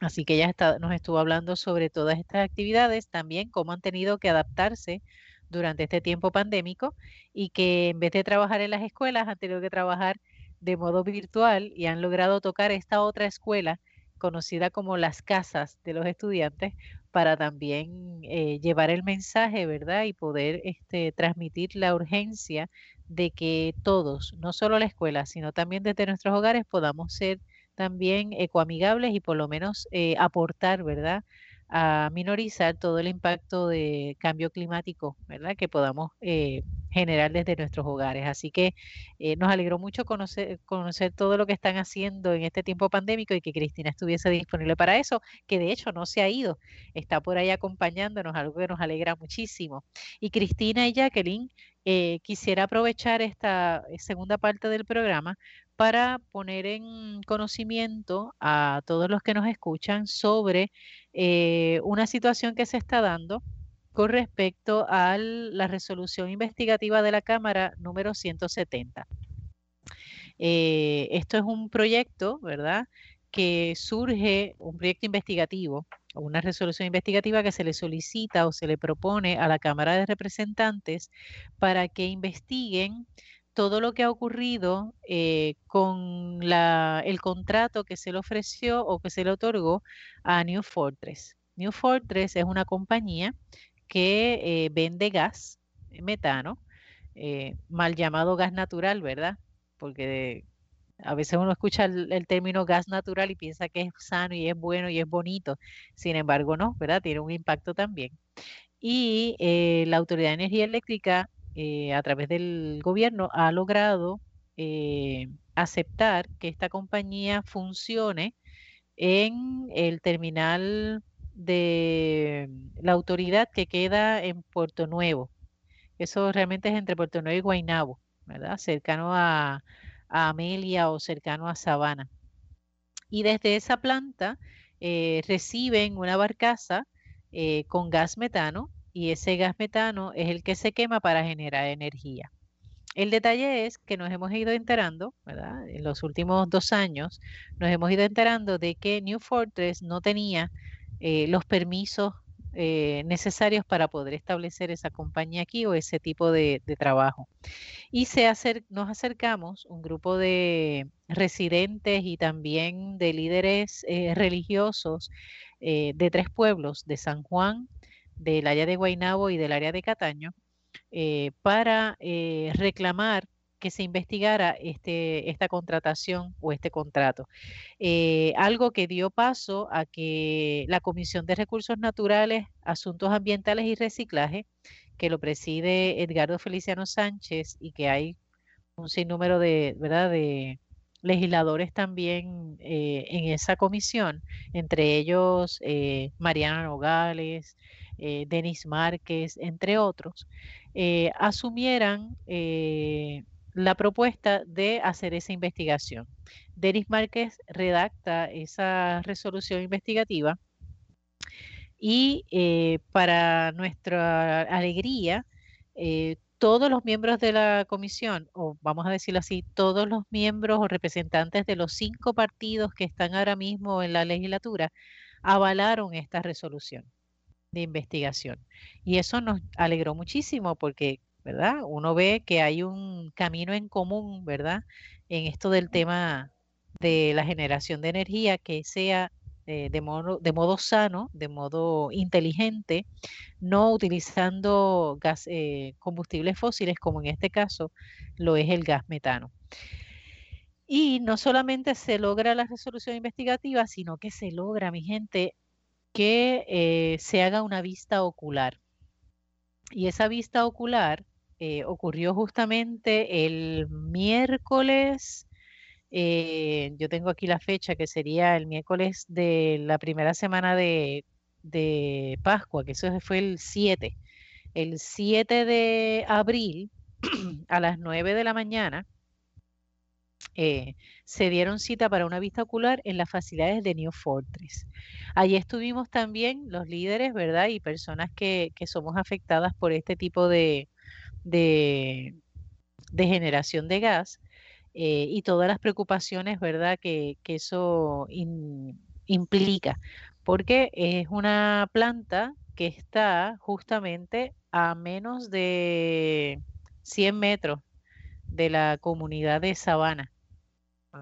Así 0.00 0.24
que 0.24 0.34
ella 0.34 0.54
nos 0.80 0.92
estuvo 0.92 1.18
hablando 1.18 1.56
sobre 1.56 1.90
todas 1.90 2.18
estas 2.18 2.42
actividades, 2.44 3.08
también 3.10 3.50
cómo 3.50 3.72
han 3.72 3.80
tenido 3.82 4.18
que 4.18 4.30
adaptarse 4.30 5.02
durante 5.48 5.82
este 5.84 6.00
tiempo 6.00 6.30
pandémico 6.32 6.96
y 7.32 7.50
que 7.50 7.90
en 7.90 8.00
vez 8.00 8.12
de 8.12 8.24
trabajar 8.24 8.60
en 8.62 8.70
las 8.70 8.82
escuelas 8.82 9.28
han 9.28 9.36
tenido 9.38 9.60
que 9.60 9.68
trabajar 9.70 10.16
de 10.60 10.76
modo 10.76 11.04
virtual 11.04 11.70
y 11.74 11.86
han 11.86 12.00
logrado 12.02 12.40
tocar 12.40 12.70
esta 12.70 13.02
otra 13.02 13.26
escuela 13.26 13.80
conocida 14.18 14.70
como 14.70 14.96
las 14.96 15.22
casas 15.22 15.78
de 15.84 15.92
los 15.94 16.06
estudiantes 16.06 16.74
para 17.10 17.36
también 17.36 18.20
eh, 18.22 18.58
llevar 18.60 18.90
el 18.90 19.02
mensaje, 19.02 19.66
¿verdad? 19.66 20.04
Y 20.04 20.12
poder 20.14 20.60
este, 20.64 21.12
transmitir 21.12 21.70
la 21.74 21.94
urgencia 21.94 22.68
de 23.08 23.32
que 23.32 23.74
todos, 23.82 24.32
no 24.38 24.52
solo 24.52 24.78
la 24.78 24.84
escuela, 24.86 25.26
sino 25.26 25.52
también 25.52 25.82
desde 25.82 26.06
nuestros 26.06 26.34
hogares, 26.38 26.64
podamos 26.68 27.12
ser 27.12 27.40
también 27.80 28.34
ecoamigables 28.34 29.14
y 29.14 29.20
por 29.20 29.36
lo 29.38 29.48
menos 29.48 29.88
eh, 29.90 30.14
aportar, 30.18 30.84
¿verdad? 30.84 31.24
a 31.70 32.10
minorizar 32.12 32.76
todo 32.76 32.98
el 32.98 33.08
impacto 33.08 33.68
de 33.68 34.16
cambio 34.20 34.50
climático, 34.50 35.16
¿verdad? 35.28 35.56
Que 35.56 35.68
podamos 35.68 36.10
eh, 36.20 36.62
general 36.90 37.32
desde 37.32 37.56
nuestros 37.56 37.86
hogares. 37.86 38.26
Así 38.26 38.50
que 38.50 38.74
eh, 39.18 39.36
nos 39.36 39.50
alegró 39.50 39.78
mucho 39.78 40.04
conocer, 40.04 40.60
conocer 40.66 41.12
todo 41.12 41.38
lo 41.38 41.46
que 41.46 41.52
están 41.52 41.76
haciendo 41.76 42.34
en 42.34 42.42
este 42.42 42.62
tiempo 42.62 42.90
pandémico 42.90 43.34
y 43.34 43.40
que 43.40 43.52
Cristina 43.52 43.90
estuviese 43.90 44.28
disponible 44.30 44.76
para 44.76 44.98
eso, 44.98 45.22
que 45.46 45.58
de 45.58 45.70
hecho 45.72 45.92
no 45.92 46.06
se 46.06 46.22
ha 46.22 46.28
ido, 46.28 46.58
está 46.94 47.20
por 47.20 47.38
ahí 47.38 47.50
acompañándonos, 47.50 48.34
algo 48.34 48.58
que 48.58 48.66
nos 48.68 48.80
alegra 48.80 49.14
muchísimo. 49.16 49.84
Y 50.20 50.30
Cristina 50.30 50.88
y 50.88 50.92
Jacqueline, 50.92 51.50
eh, 51.84 52.20
quisiera 52.22 52.64
aprovechar 52.64 53.22
esta 53.22 53.84
eh, 53.90 53.98
segunda 53.98 54.38
parte 54.38 54.68
del 54.68 54.84
programa 54.84 55.36
para 55.76 56.20
poner 56.30 56.66
en 56.66 57.22
conocimiento 57.26 58.34
a 58.40 58.82
todos 58.86 59.08
los 59.08 59.22
que 59.22 59.34
nos 59.34 59.46
escuchan 59.46 60.06
sobre 60.06 60.70
una 61.82 62.06
situación 62.06 62.54
que 62.54 62.66
se 62.66 62.76
está 62.76 63.00
dando 63.00 63.42
con 63.92 64.10
respecto 64.10 64.86
a 64.88 65.18
la 65.18 65.66
resolución 65.66 66.30
investigativa 66.30 67.02
de 67.02 67.12
la 67.12 67.22
Cámara 67.22 67.74
número 67.78 68.14
170. 68.14 69.06
Eh, 70.38 71.08
esto 71.10 71.36
es 71.36 71.42
un 71.42 71.68
proyecto, 71.68 72.38
¿verdad? 72.40 72.86
Que 73.30 73.74
surge, 73.76 74.54
un 74.58 74.78
proyecto 74.78 75.06
investigativo, 75.06 75.86
una 76.14 76.40
resolución 76.40 76.86
investigativa 76.86 77.42
que 77.42 77.52
se 77.52 77.64
le 77.64 77.72
solicita 77.72 78.46
o 78.46 78.52
se 78.52 78.66
le 78.66 78.78
propone 78.78 79.38
a 79.38 79.48
la 79.48 79.58
Cámara 79.58 79.94
de 79.94 80.06
Representantes 80.06 81.10
para 81.58 81.88
que 81.88 82.06
investiguen 82.06 83.06
todo 83.54 83.80
lo 83.80 83.92
que 83.92 84.04
ha 84.04 84.10
ocurrido 84.10 84.94
eh, 85.08 85.54
con 85.66 86.40
el 86.42 87.20
contrato 87.20 87.84
que 87.84 87.96
se 87.96 88.12
le 88.12 88.18
ofreció 88.18 88.86
o 88.86 89.00
que 89.00 89.10
se 89.10 89.24
le 89.24 89.30
otorgó 89.32 89.82
a 90.22 90.44
New 90.44 90.62
Fortress. 90.62 91.36
New 91.56 91.72
Fortress 91.72 92.36
es 92.36 92.44
una 92.44 92.64
compañía 92.64 93.34
que 93.88 94.64
eh, 94.64 94.70
vende 94.72 95.10
gas 95.10 95.58
metano, 95.90 96.58
eh, 97.14 97.56
mal 97.68 97.96
llamado 97.96 98.36
gas 98.36 98.52
natural, 98.52 99.02
¿verdad? 99.02 99.38
Porque 99.76 100.44
a 101.04 101.14
veces 101.14 101.38
uno 101.38 101.52
escucha 101.52 101.84
el, 101.86 102.26
término 102.26 102.64
gas 102.64 102.88
natural 102.88 103.30
y 103.30 103.36
piensa 103.36 103.68
que 103.68 103.82
es 103.82 103.92
sano 103.98 104.34
y 104.34 104.48
es 104.48 104.56
bueno 104.56 104.90
y 104.90 104.98
es 104.98 105.06
bonito. 105.06 105.56
Sin 105.94 106.16
embargo, 106.16 106.56
no, 106.56 106.76
¿verdad? 106.78 107.02
Tiene 107.02 107.20
un 107.20 107.30
impacto 107.30 107.74
también. 107.74 108.10
Y 108.80 109.36
eh, 109.38 109.84
la 109.88 109.98
Autoridad 109.98 110.30
de 110.30 110.34
Energía 110.34 110.64
Eléctrica, 110.64 111.30
a 111.94 112.02
través 112.02 112.28
del 112.28 112.80
gobierno, 112.82 113.28
ha 113.32 113.52
logrado 113.52 114.20
aceptar 115.54 116.28
que 116.38 116.48
esta 116.48 116.68
compañía 116.68 117.42
funcione 117.42 118.34
en 118.96 119.68
el 119.74 120.00
terminal 120.00 121.02
de 121.34 122.50
la 122.82 122.92
autoridad 122.92 123.48
que 123.52 123.66
queda 123.66 124.22
en 124.22 124.42
Puerto 124.42 124.86
Nuevo. 124.86 125.30
Eso 125.98 126.32
realmente 126.32 126.68
es 126.68 126.74
entre 126.74 126.96
Puerto 126.96 127.22
Nuevo 127.22 127.38
y 127.38 127.40
Guaynabo, 127.40 128.00
¿verdad? 128.26 128.58
Cercano 128.58 129.14
a, 129.14 129.62
Amelia 130.10 130.90
o 130.90 131.00
cercano 131.00 131.48
a 131.48 131.54
Sabana. 131.54 132.08
Y 133.08 133.22
desde 133.22 133.56
esa 133.56 133.78
planta 133.78 134.38
eh, 134.80 135.22
reciben 135.26 135.96
una 135.96 136.16
barcaza 136.16 136.84
eh, 137.32 137.64
con 137.68 137.90
gas 137.90 138.18
metano 138.18 138.70
y 138.92 139.10
ese 139.10 139.36
gas 139.36 139.54
metano 139.58 140.12
es 140.14 140.28
el 140.28 140.42
que 140.42 140.56
se 140.56 140.72
quema 140.72 141.00
para 141.00 141.24
generar 141.24 141.66
energía. 141.66 142.32
El 142.94 143.10
detalle 143.10 143.66
es 143.66 143.78
que 143.78 143.96
nos 143.96 144.10
hemos 144.10 144.32
ido 144.32 144.50
enterando, 144.50 145.14
¿verdad? 145.24 145.68
En 145.68 145.84
los 145.84 146.02
últimos 146.02 146.50
dos 146.50 146.72
años, 146.72 147.20
nos 147.58 147.70
hemos 147.70 147.90
ido 147.92 148.02
enterando 148.02 148.58
de 148.58 148.74
que 148.74 149.00
New 149.00 149.20
Fortress 149.20 149.82
no 149.82 150.00
tenía 150.00 150.50
eh, 150.98 151.26
los 151.28 151.44
permisos 151.44 152.14
eh, 152.54 153.02
necesarios 153.06 153.64
para 153.64 153.88
poder 153.88 154.14
establecer 154.14 154.70
esa 154.70 154.90
compañía 154.90 155.42
aquí 155.42 155.66
o 155.66 155.74
ese 155.74 156.00
tipo 156.00 156.32
de, 156.32 156.62
trabajo. 156.78 157.28
Y 157.90 158.06
se 158.06 158.30
nos 158.68 158.88
acercamos, 158.88 159.66
un 159.66 159.82
grupo 159.82 160.16
de 160.16 160.88
residentes 161.08 162.02
y 162.04 162.16
también 162.16 162.98
de 162.98 163.12
líderes 163.12 163.84
eh, 163.88 164.14
religiosos 164.14 165.10
de 165.60 166.08
tres 166.10 166.30
pueblos, 166.30 166.86
de 166.86 166.96
San 166.96 167.22
Juan, 167.22 167.68
del 168.16 168.46
área 168.46 168.64
de 168.64 168.76
Guaynabo 168.76 169.28
y 169.28 169.36
del 169.36 169.52
área 169.52 169.72
de 169.72 169.82
Cataño, 169.82 170.32
para 171.42 171.98
reclamar 172.54 173.24
que 173.60 173.70
se 173.70 173.84
investigara 173.84 174.50
este, 174.52 175.30
esta 175.30 175.46
contratación 175.46 176.34
o 176.40 176.50
este 176.52 176.70
contrato. 176.70 177.28
Eh, 177.78 178.32
algo 178.36 178.72
que 178.72 178.88
dio 178.88 179.10
paso 179.10 179.68
a 179.70 179.84
que 179.86 180.64
la 180.68 180.80
Comisión 180.80 181.26
de 181.26 181.36
Recursos 181.36 181.78
Naturales, 181.78 182.46
Asuntos 182.62 183.10
Ambientales 183.10 183.66
y 183.66 183.74
Reciclaje, 183.76 184.46
que 184.96 185.10
lo 185.10 185.18
preside 185.18 186.02
Edgardo 186.02 186.38
Feliciano 186.38 186.86
Sánchez 186.86 187.56
y 187.60 187.72
que 187.72 187.88
hay 187.88 188.16
un 188.76 188.88
sinnúmero 188.88 189.38
de, 189.38 189.76
¿verdad? 189.78 190.10
de 190.10 190.58
legisladores 191.02 191.72
también 191.72 192.56
eh, 192.60 193.06
en 193.10 193.32
esa 193.32 193.56
comisión, 193.56 194.22
entre 194.52 194.96
ellos 194.96 195.58
eh, 195.62 196.12
Mariana 196.18 196.64
Nogales, 196.64 197.56
Denis 197.98 198.64
Márquez, 198.64 199.36
entre 199.36 199.76
otros, 199.76 200.26
asumieran 201.18 202.16
la 203.54 203.74
propuesta 203.74 204.42
de 204.46 204.80
hacer 204.82 205.14
esa 205.14 205.32
investigación. 205.32 206.06
Denis 206.54 206.88
Márquez 206.88 207.38
redacta 207.48 208.26
esa 208.26 209.02
resolución 209.02 209.62
investigativa 209.62 210.38
y 211.78 212.26
eh, 212.30 212.78
para 212.92 213.52
nuestra 213.52 214.42
alegría, 214.42 215.26
eh, 215.74 216.16
todos 216.38 216.70
los 216.70 216.84
miembros 216.84 217.18
de 217.18 217.32
la 217.32 217.64
comisión, 217.68 218.28
o 218.32 218.56
vamos 218.62 218.86
a 218.86 218.90
decirlo 218.90 219.20
así, 219.20 219.44
todos 219.54 219.88
los 219.88 220.04
miembros 220.10 220.58
o 220.60 220.68
representantes 220.68 221.46
de 221.46 221.56
los 221.56 221.72
cinco 221.74 222.14
partidos 222.14 222.72
que 222.74 222.84
están 222.84 223.14
ahora 223.14 223.36
mismo 223.36 223.82
en 223.82 223.92
la 223.92 224.04
legislatura, 224.04 224.72
avalaron 225.22 225.94
esta 225.94 226.22
resolución 226.22 226.84
de 227.52 227.62
investigación. 227.62 228.38
Y 228.84 228.98
eso 228.98 229.20
nos 229.20 229.40
alegró 229.56 229.94
muchísimo 229.94 230.56
porque, 230.56 231.00
¿verdad? 231.24 231.62
Uno 231.66 231.94
ve 231.94 232.22
que 232.24 232.42
hay 232.42 232.62
un 232.62 233.10
camino 233.12 233.52
en 233.52 233.68
común, 233.68 234.24
¿verdad? 234.24 234.62
En 235.08 235.26
esto 235.26 235.50
del 235.50 235.70
tema 235.70 236.32
de 236.80 237.12
la 237.14 237.24
generación 237.24 237.80
de 237.80 237.88
energía 237.90 238.38
que 238.38 238.62
sea 238.64 239.12
eh, 239.46 239.68
de, 239.70 239.80
modo, 239.80 240.18
de 240.20 240.32
modo 240.32 240.58
sano, 240.58 241.10
de 241.12 241.28
modo 241.28 241.90
inteligente, 241.90 242.86
no 243.40 243.72
utilizando 243.72 244.96
gas, 245.00 245.26
eh, 245.26 245.74
combustibles 245.78 246.38
fósiles 246.38 246.76
como 246.78 247.00
en 247.00 247.08
este 247.08 247.30
caso 247.30 247.72
lo 248.16 248.36
es 248.36 248.48
el 248.50 248.62
gas 248.64 248.84
metano. 248.88 249.32
Y 250.66 251.00
no 251.00 251.16
solamente 251.16 251.74
se 251.74 251.98
logra 251.98 252.34
la 252.36 252.44
resolución 252.44 252.94
investigativa, 252.94 253.66
sino 253.66 253.98
que 253.98 254.12
se 254.12 254.30
logra, 254.30 254.70
mi 254.70 254.82
gente, 254.82 255.34
que 255.92 256.44
eh, 256.48 256.98
se 257.00 257.22
haga 257.24 257.42
una 257.42 257.60
vista 257.60 258.04
ocular. 258.04 258.60
Y 259.72 259.88
esa 259.88 260.06
vista 260.06 260.46
ocular 260.46 261.04
ocurrió 261.66 262.14
justamente 262.14 263.24
el 263.26 263.66
miércoles 263.70 265.26
eh, 265.90 266.74
yo 266.78 266.88
tengo 266.88 267.10
aquí 267.10 267.26
la 267.26 267.40
fecha 267.40 267.74
que 267.74 267.86
sería 267.86 268.36
el 268.36 268.46
miércoles 268.46 269.06
de 269.08 269.58
la 269.60 269.78
primera 269.78 270.14
semana 270.14 270.54
de, 270.54 271.04
Pascua, 272.22 272.64
que 272.64 272.72
eso 272.72 273.00
fue 273.00 273.18
el 273.18 273.38
7. 273.38 273.96
El 274.54 274.78
7 274.78 275.44
de 275.44 276.04
abril 276.08 276.70
a 277.48 277.60
las 277.60 277.78
9 277.78 278.14
de 278.14 278.24
la 278.24 278.34
mañana 278.34 278.86
eh, 280.36 280.74
se 281.04 281.30
dieron 281.30 281.58
cita 281.58 281.88
para 281.88 282.06
una 282.06 282.20
vista 282.20 282.42
ocular 282.42 282.80
en 282.84 282.96
las 282.96 283.10
facilidades 283.10 283.62
de 283.62 283.74
New 283.74 283.90
Fortress. 283.92 284.66
Allí 285.14 285.36
estuvimos 285.36 285.90
también 285.90 286.44
los 286.48 286.68
líderes, 286.68 287.12
¿verdad? 287.14 287.48
Y 287.48 287.58
personas 287.60 288.10
que, 288.14 288.52
somos 288.66 288.96
afectadas 288.96 289.54
por 289.54 289.72
este 289.72 289.96
tipo 289.96 290.28
de, 290.28 290.68
de 291.24 292.14
generación 292.92 293.68
de 293.68 293.80
gas. 293.80 294.20
Eh, 294.74 295.06
y 295.08 295.22
todas 295.22 295.48
las 295.48 295.58
preocupaciones, 295.58 296.38
¿verdad?, 296.40 296.78
que, 296.80 297.18
eso 297.24 298.06
implica, 299.06 299.80
porque 300.24 300.70
es 300.74 301.08
una 301.10 301.68
planta 301.72 302.34
que 302.54 302.68
está 302.68 303.36
justamente 303.40 304.34
a 304.52 304.74
menos 304.76 305.30
de 305.30 306.42
100 306.82 307.18
metros 307.18 307.60
de 308.30 308.50
la 308.50 308.78
comunidad 308.80 309.40
de 309.40 309.54
Sabana. 309.56 310.12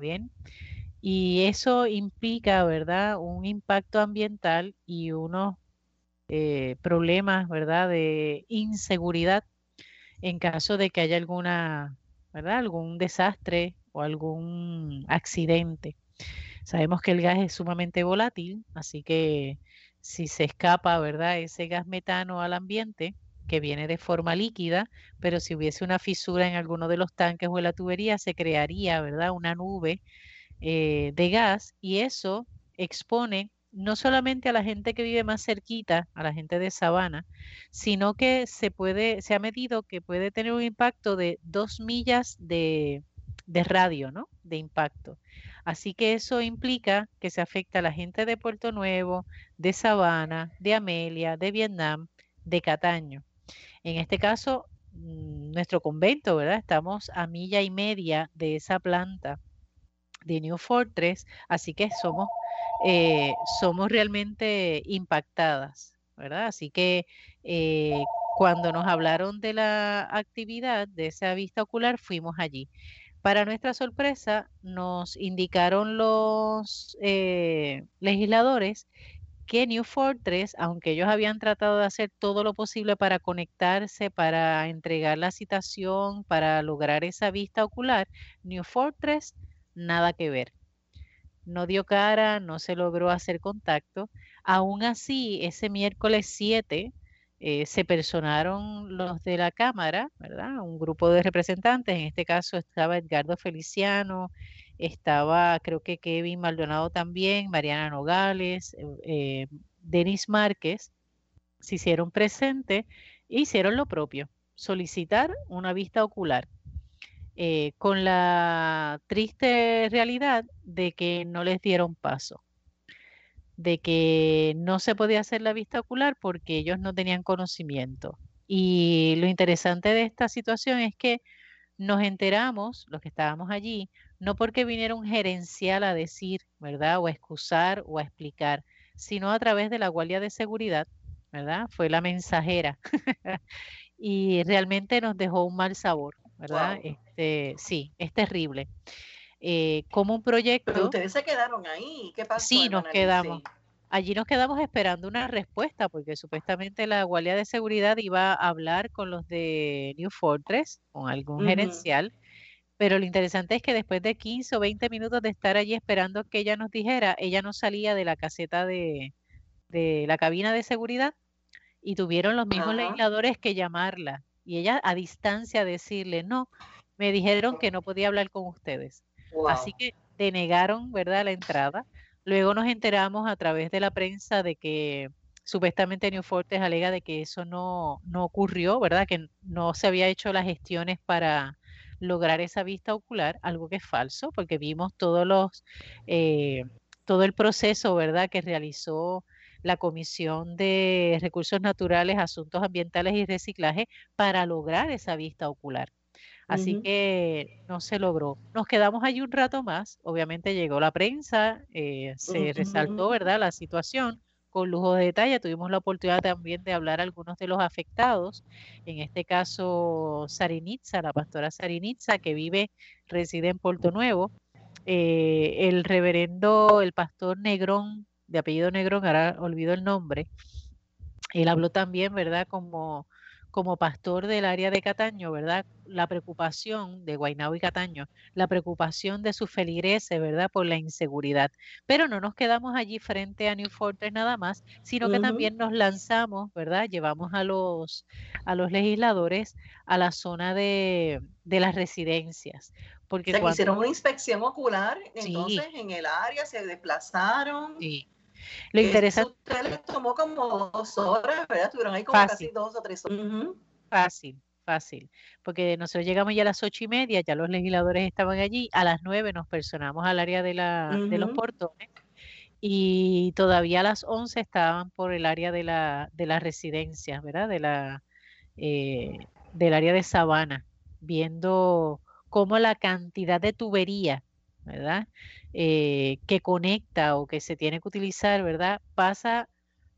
bien? 0.01 0.31
Y 1.01 1.45
eso 1.47 1.87
implica, 1.87 2.64
¿verdad?, 2.64 3.19
un 3.19 3.47
impacto 3.47 4.01
ambiental 4.01 4.75
y 4.87 5.12
unos 5.12 5.57
eh, 6.29 6.77
problemas, 6.83 7.49
¿verdad?, 7.49 7.89
de 7.91 8.45
inseguridad 8.49 9.45
en 10.21 10.39
caso 10.39 10.77
de 10.77 10.91
que 10.91 11.01
haya 11.03 11.16
alguna 11.16 11.99
¿verdad? 12.33 12.59
Algún 12.59 12.99
desastre 12.99 13.75
o 13.93 14.03
algún 14.03 15.05
accidente. 15.09 15.97
Sabemos 16.64 17.01
que 17.01 17.12
el 17.12 17.23
gas 17.23 17.39
es 17.39 17.55
sumamente 17.55 18.05
volátil, 18.05 18.64
así 18.75 19.03
que 19.03 19.59
si 20.01 20.29
se 20.29 20.45
escapa, 20.45 20.99
¿verdad? 21.01 21.39
Ese 21.41 21.69
gas 21.69 21.87
metano 21.87 22.41
al 22.43 22.53
ambiente, 22.55 23.16
que 23.47 23.61
viene 23.61 23.89
de 23.89 23.99
forma 23.99 24.37
líquida, 24.37 24.91
pero 25.21 25.41
si 25.41 25.55
hubiese 25.55 25.85
una 25.85 25.99
fisura 25.99 26.49
en 26.49 26.57
alguno 26.57 26.89
de 26.89 26.99
los 26.99 27.14
tanques 27.14 27.49
o 27.51 27.59
en 27.59 27.64
la 27.64 27.73
tubería, 27.73 28.19
se 28.19 28.35
crearía, 28.35 29.01
¿verdad? 29.01 29.31
Una 29.33 29.55
nube 29.55 30.03
eh, 30.61 31.12
de 31.14 31.31
gas 31.31 31.75
y 31.81 32.01
eso 32.01 32.47
expone 32.77 33.51
no 33.73 33.97
solamente 33.97 34.49
a 34.49 34.53
la 34.53 34.64
gente 34.64 34.95
que 34.95 35.03
vive 35.03 35.25
más 35.25 35.45
cerquita, 35.45 36.09
a 36.14 36.23
la 36.23 36.33
gente 36.33 36.59
de 36.59 36.71
Sabana, 36.71 37.27
sino 37.71 38.14
que 38.14 38.47
se 38.47 38.71
puede, 38.71 39.23
se 39.23 39.35
ha 39.35 39.39
medido 39.39 39.83
que 39.83 40.01
puede 40.01 40.31
tener 40.31 40.53
un 40.53 40.62
impacto 40.62 41.16
de 41.16 41.39
dos 41.43 41.81
millas 41.81 42.37
de, 42.39 43.03
radio, 43.47 44.11
¿no? 44.11 44.29
De 44.43 44.57
impacto. 44.57 45.19
Así 45.64 45.95
que 45.95 46.14
eso 46.14 46.41
implica 46.41 47.09
que 47.21 47.31
se 47.31 47.41
afecta 47.41 47.81
a 47.81 47.83
la 47.83 47.93
gente 47.93 48.27
de 48.27 48.37
Puerto 48.37 48.73
Nuevo, 48.73 49.27
de 49.59 49.73
Sabana, 49.73 50.51
de 50.61 50.75
Amelia, 50.75 51.37
de 51.37 51.51
Vietnam, 51.53 52.09
de 52.45 52.61
Cataño. 52.62 53.25
En 53.83 53.97
este 53.97 54.19
caso, 54.19 54.66
mm, 54.93 55.53
nuestro 55.53 55.81
convento, 55.81 56.37
¿verdad? 56.37 56.59
Estamos 56.59 57.11
a 57.14 57.27
milla 57.27 57.62
y 57.62 57.71
media 57.71 58.31
de 58.35 58.57
esa 58.57 58.79
planta 58.79 59.41
de 60.25 60.41
New 60.41 60.59
Fortress, 60.59 61.27
así 61.49 61.75
que 61.75 61.91
somos 62.03 62.29
eh, 62.85 63.33
somos 63.61 63.89
realmente 63.91 64.83
impactadas, 64.87 65.95
¿verdad? 66.16 66.47
Así 66.47 66.71
que 66.71 67.07
eh, 67.43 68.03
cuando 68.37 68.73
nos 68.73 68.87
hablaron 68.87 69.41
de 69.41 69.53
la 69.55 70.09
actividad, 70.11 70.87
de 70.89 71.07
esa 71.09 71.35
vista 71.35 71.62
ocular, 71.62 71.99
fuimos 71.99 72.37
allí. 72.39 72.69
Para 73.23 73.45
nuestra 73.45 73.75
sorpresa, 73.75 74.51
nos 74.62 75.16
indicaron 75.16 75.99
los 75.99 76.97
eh, 77.03 77.85
legisladores 78.01 78.87
que 79.47 79.66
New 79.66 79.85
Fortress, 79.85 80.55
aunque 80.59 80.93
ellos 80.93 81.09
habían 81.09 81.39
tratado 81.39 81.79
de 81.79 81.87
hacer 81.87 82.11
todo 82.19 82.45
lo 82.45 82.55
posible 82.55 82.97
para 82.97 83.19
conectarse, 83.19 84.11
para 84.11 84.69
entregar 84.69 85.19
la 85.19 85.31
citación, 85.33 86.25
para 86.25 86.62
lograr 86.62 87.05
esa 87.05 87.31
vista 87.31 87.64
ocular, 87.64 88.09
New 88.43 88.64
Fortress, 88.64 89.35
nada 89.79 90.12
que 90.12 90.31
ver 90.31 90.53
no 91.49 91.66
dio 91.66 91.85
cara, 91.85 92.41
no 92.41 92.59
se 92.59 92.76
logró 92.76 93.11
hacer 93.11 93.41
contacto. 93.41 94.11
Aún 94.45 94.83
así, 94.85 95.41
ese 95.43 95.70
miércoles 95.70 96.26
7 96.26 96.93
eh, 97.41 97.66
se 97.66 97.85
personaron 97.85 98.97
los 98.97 99.22
de 99.24 99.39
la 99.39 99.51
Cámara, 99.51 100.11
¿verdad? 100.18 100.61
Un 100.61 100.79
grupo 100.79 101.09
de 101.11 101.22
representantes, 101.22 101.97
en 101.97 102.07
este 102.07 102.24
caso 102.24 102.59
estaba 102.59 102.99
Edgardo 102.99 103.37
Feliciano, 103.37 104.31
estaba 104.79 105.59
creo 105.61 105.81
que 105.81 105.99
Kevin 105.99 106.41
Maldonado 106.41 106.91
también, 106.91 107.51
Mariana 107.51 107.91
Nogales, 107.91 108.74
eh, 108.74 108.87
eh, 109.05 109.47
Denis 109.79 110.29
Márquez, 110.29 110.93
se 111.61 111.76
hicieron 111.76 112.11
presentes 112.11 112.85
e 113.29 113.41
hicieron 113.41 113.76
lo 113.76 113.87
propio, 113.87 114.29
solicitar 114.55 115.33
una 115.49 115.72
vista 115.72 116.05
ocular 116.05 116.49
eh, 117.41 117.72
con 117.78 118.03
la 118.05 119.01
triste 119.07 119.89
realidad 119.93 120.45
de 120.64 120.91
que 120.93 121.24
no 121.24 121.45
les 121.45 121.61
dieron 121.61 121.95
paso, 121.95 122.43
de 123.57 123.78
que 123.78 124.55
no 124.57 124.80
se 124.80 124.97
podía 124.97 125.20
hacer 125.20 125.43
la 125.43 125.53
vista 125.53 125.78
ocular 125.78 126.16
porque 126.20 126.59
ellos 126.59 126.80
no 126.80 126.93
tenían 126.93 127.22
conocimiento. 127.22 128.18
Y 128.49 129.14
lo 129.18 129.28
interesante 129.28 129.91
de 129.91 130.03
esta 130.03 130.28
situación 130.28 130.80
es 130.80 130.97
que 130.97 131.22
nos 131.76 132.03
enteramos, 132.03 132.86
los 132.89 133.01
que 133.01 133.09
estábamos 133.09 133.53
allí, 133.53 133.89
no 134.18 134.34
porque 134.34 134.64
viniera 134.64 134.97
un 134.97 135.07
gerencial 135.07 135.84
a 135.84 135.95
decir, 135.95 136.41
¿verdad? 136.59 136.99
O 136.99 137.07
a 137.07 137.12
excusar 137.12 137.84
o 137.86 138.01
a 138.01 138.03
explicar, 138.03 138.64
sino 138.97 139.30
a 139.30 139.39
través 139.39 139.70
de 139.70 139.78
la 139.78 139.86
Guardia 139.86 140.18
de 140.18 140.30
Seguridad, 140.30 140.89
¿verdad? 141.30 141.68
Fue 141.70 141.89
la 141.89 142.01
mensajera. 142.01 142.80
y 143.97 144.43
realmente 144.43 145.01
nos 145.01 145.16
dejó 145.16 145.45
un 145.45 145.55
mal 145.55 145.76
sabor, 145.76 146.16
¿verdad? 146.39 146.78
Este, 146.82 147.55
sí, 147.59 147.93
es 147.99 148.12
terrible. 148.12 148.68
Eh, 149.41 149.84
como 149.91 150.14
un 150.14 150.22
proyecto. 150.22 150.72
Pero 150.72 150.86
ustedes 150.86 151.12
se 151.12 151.22
quedaron 151.22 151.66
ahí. 151.66 152.12
¿Qué 152.14 152.24
pasó? 152.24 152.47
Sí, 152.47 152.68
nos 152.68 152.84
quedamos. 152.84 153.43
Allí 153.91 154.14
nos 154.14 154.26
quedamos 154.26 154.61
esperando 154.61 155.09
una 155.09 155.28
respuesta 155.28 155.89
porque 155.89 156.14
supuestamente 156.14 156.86
la 156.86 157.03
Guardia 157.05 157.34
de 157.34 157.47
Seguridad 157.47 157.97
iba 157.97 158.32
a 158.32 158.49
hablar 158.49 158.91
con 158.91 159.11
los 159.11 159.26
de 159.28 159.95
New 159.97 160.11
Fortress, 160.11 160.80
con 160.93 161.09
algún 161.09 161.47
gerencial, 161.47 162.12
pero 162.76 162.99
lo 162.99 163.07
interesante 163.07 163.55
es 163.55 163.62
que 163.62 163.72
después 163.72 164.03
de 164.03 164.14
15 164.14 164.57
o 164.57 164.61
20 164.61 164.91
minutos 164.91 165.22
de 165.22 165.30
estar 165.30 165.57
allí 165.57 165.72
esperando 165.72 166.24
que 166.24 166.41
ella 166.41 166.57
nos 166.57 166.70
dijera, 166.70 167.16
ella 167.18 167.41
no 167.41 167.55
salía 167.55 167.95
de 167.95 168.05
la 168.05 168.16
caseta 168.16 168.66
de, 168.66 169.14
de 169.68 170.05
la 170.07 170.18
cabina 170.18 170.53
de 170.53 170.62
seguridad 170.62 171.14
y 171.80 171.95
tuvieron 171.95 172.36
los 172.36 172.47
mismos 172.47 172.74
legisladores 172.74 173.39
que 173.39 173.55
llamarla 173.55 174.22
y 174.49 174.57
ella 174.57 174.80
a 174.82 174.94
distancia 174.94 175.66
decirle, 175.66 176.22
no, 176.22 176.49
me 176.96 177.12
dijeron 177.12 177.59
que 177.59 177.70
no 177.70 177.82
podía 177.82 178.09
hablar 178.09 178.30
con 178.30 178.46
ustedes. 178.46 179.05
Así 179.46 179.74
que 179.78 179.92
denegaron, 180.16 180.90
¿verdad?, 180.90 181.26
la 181.26 181.32
entrada. 181.32 181.84
Luego 182.24 182.55
nos 182.55 182.66
enteramos 182.66 183.28
a 183.28 183.36
través 183.36 183.70
de 183.70 183.80
la 183.80 183.90
prensa 183.90 184.42
de 184.42 184.57
que 184.57 185.11
supuestamente 185.44 186.11
New 186.11 186.22
Fortes 186.22 186.62
alega 186.62 186.90
de 186.90 187.03
que 187.03 187.20
eso 187.20 187.44
no, 187.44 188.01
no 188.07 188.24
ocurrió, 188.24 188.80
¿verdad? 188.80 189.07
Que 189.07 189.28
no 189.42 189.74
se 189.74 189.86
había 189.86 190.09
hecho 190.09 190.32
las 190.32 190.46
gestiones 190.46 190.99
para 191.05 191.59
lograr 192.01 192.40
esa 192.40 192.62
vista 192.62 192.94
ocular, 192.94 193.38
algo 193.42 193.68
que 193.68 193.76
es 193.76 193.84
falso, 193.84 194.32
porque 194.32 194.57
vimos 194.57 194.94
todos 194.96 195.26
los, 195.26 195.62
eh, 196.07 196.64
todo 197.05 197.22
el 197.22 197.34
proceso, 197.34 197.94
¿verdad?, 197.94 198.30
que 198.30 198.40
realizó 198.40 199.24
la 199.62 199.76
Comisión 199.76 200.56
de 200.56 201.18
Recursos 201.20 201.61
Naturales, 201.61 202.18
Asuntos 202.18 202.62
Ambientales 202.62 203.14
y 203.14 203.26
Reciclaje 203.26 203.88
para 204.16 204.46
lograr 204.46 204.90
esa 204.90 205.16
vista 205.16 205.48
ocular. 205.48 205.88
Así 206.48 206.80
que 206.80 207.61
no 207.68 207.78
se 207.80 207.98
logró. 207.98 208.38
Nos 208.54 208.66
quedamos 208.66 209.04
allí 209.04 209.20
un 209.20 209.30
rato 209.30 209.62
más. 209.62 209.98
Obviamente 210.02 210.54
llegó 210.54 210.80
la 210.80 210.90
prensa, 210.90 211.62
eh, 211.74 212.14
se 212.16 212.54
resaltó, 212.54 213.11
¿verdad?, 213.11 213.38
la 213.38 213.52
situación 213.52 214.22
con 214.48 214.70
lujo 214.70 214.94
de 214.94 215.04
detalle. 215.04 215.40
Tuvimos 215.40 215.70
la 215.70 215.76
oportunidad 215.76 216.20
también 216.20 216.64
de 216.64 216.72
hablar 216.72 217.00
a 217.00 217.02
algunos 217.02 217.36
de 217.36 217.48
los 217.48 217.61
afectados. 217.61 218.44
En 218.86 219.00
este 219.00 219.26
caso, 219.26 220.24
Sarinitza, 220.28 221.02
la 221.02 221.12
pastora 221.12 221.50
Sarinitza, 221.50 222.18
que 222.18 222.32
vive, 222.32 222.70
reside 223.06 223.48
en 223.48 223.59
Puerto 223.59 223.90
Nuevo. 223.90 224.32
Eh, 224.86 225.68
el 225.68 225.84
reverendo, 225.84 226.80
el 226.80 226.94
pastor 226.94 227.38
Negrón, 227.38 228.06
de 228.29 228.39
apellido 228.39 228.70
Negrón, 228.70 229.05
ahora 229.05 229.37
olvido 229.39 229.72
el 229.72 229.85
nombre, 229.85 230.29
él 231.35 231.49
habló 231.49 231.70
también, 231.70 232.14
¿verdad?, 232.14 232.47
como 232.49 233.07
como 233.51 233.76
pastor 233.76 234.26
del 234.26 234.45
área 234.45 234.70
de 234.70 234.83
Cataño, 234.83 235.33
¿verdad? 235.33 235.64
La 235.85 236.07
preocupación 236.07 237.05
de 237.05 237.16
Guaynabo 237.16 237.55
y 237.55 237.61
Cataño, 237.61 238.07
la 238.35 238.47
preocupación 238.47 239.22
de 239.22 239.33
sus 239.33 239.51
feligreses, 239.51 240.20
¿verdad? 240.20 240.51
Por 240.51 240.66
la 240.66 240.76
inseguridad. 240.76 241.51
Pero 241.87 242.09
no 242.09 242.20
nos 242.20 242.35
quedamos 242.35 242.76
allí 242.76 242.99
frente 242.99 243.49
a 243.49 243.55
New 243.55 243.70
Fortress 243.70 244.12
nada 244.12 244.37
más, 244.37 244.64
sino 244.83 245.11
que 245.11 245.18
también 245.18 245.57
nos 245.57 245.72
lanzamos, 245.72 246.53
¿verdad? 246.55 246.89
Llevamos 246.89 247.33
a 247.33 247.43
los, 247.43 248.07
a 248.45 248.55
los 248.55 248.70
legisladores 248.70 249.57
a 249.87 249.99
la 249.99 250.12
zona 250.12 250.55
de, 250.55 251.20
las 251.45 251.74
residencias. 251.74 252.72
Porque 253.09 253.31
hicieron 253.31 253.79
una 253.79 253.89
inspección 253.89 254.43
ocular, 254.43 254.99
entonces 255.14 255.66
en 255.74 255.91
el 255.91 256.05
área 256.05 256.45
se 256.45 256.66
desplazaron. 256.66 257.76
Sí 257.81 258.09
lo 258.72 258.80
interesante. 258.80 259.32
Usted 259.46 259.70
les 259.70 259.84
tomó 259.84 260.14
como 260.14 260.70
dos 260.70 260.99
horas, 260.99 261.46
¿verdad? 261.49 261.66
Estuvieron 261.66 261.94
ahí 261.94 262.05
como 262.05 262.26
casi 262.26 262.49
dos 262.49 262.76
o 262.76 262.80
tres 262.80 263.05
horas. 263.05 263.18
Fácil, 263.88 264.40
fácil. 264.64 265.11
Porque 265.42 265.76
nosotros 265.76 266.05
llegamos 266.05 266.34
ya 266.34 266.42
a 266.42 266.46
las 266.46 266.62
ocho 266.62 266.84
y 266.84 266.88
media, 266.88 267.20
ya 267.20 267.34
los 267.34 267.49
legisladores 267.49 268.07
estaban 268.07 268.38
allí. 268.38 268.68
A 268.72 268.84
las 268.84 269.03
nueve 269.03 269.32
nos 269.32 269.46
personamos 269.46 270.07
al 270.07 270.18
área 270.18 270.42
de, 270.42 270.55
la, 270.55 270.99
de 271.09 271.18
los 271.18 271.30
portones 271.30 271.88
y 272.61 273.32
todavía 273.36 273.80
a 273.80 273.84
las 273.84 274.05
once 274.05 274.40
estaban 274.40 274.90
por 274.90 275.12
el 275.12 275.26
área 275.26 275.53
de 275.53 275.62
la, 275.62 276.11
de 276.14 276.26
las 276.26 276.42
residencias, 276.42 277.22
¿verdad? 277.22 277.49
De 277.49 277.61
la, 277.61 278.03
eh, 278.57 279.18
del 279.53 279.74
área 279.74 279.92
de 279.92 280.03
Sabana, 280.03 280.66
viendo 281.01 282.01
cómo 282.28 282.59
la 282.59 282.74
cantidad 282.74 283.40
de 283.40 283.53
tubería, 283.53 284.22
¿verdad? 284.69 285.09
Eh, 285.53 286.19
que 286.27 286.41
conecta 286.41 287.16
o 287.16 287.27
que 287.27 287.41
se 287.41 287.57
tiene 287.57 287.81
que 287.81 287.89
utilizar, 287.89 288.43
¿verdad? 288.43 288.81
Pasa 288.95 289.49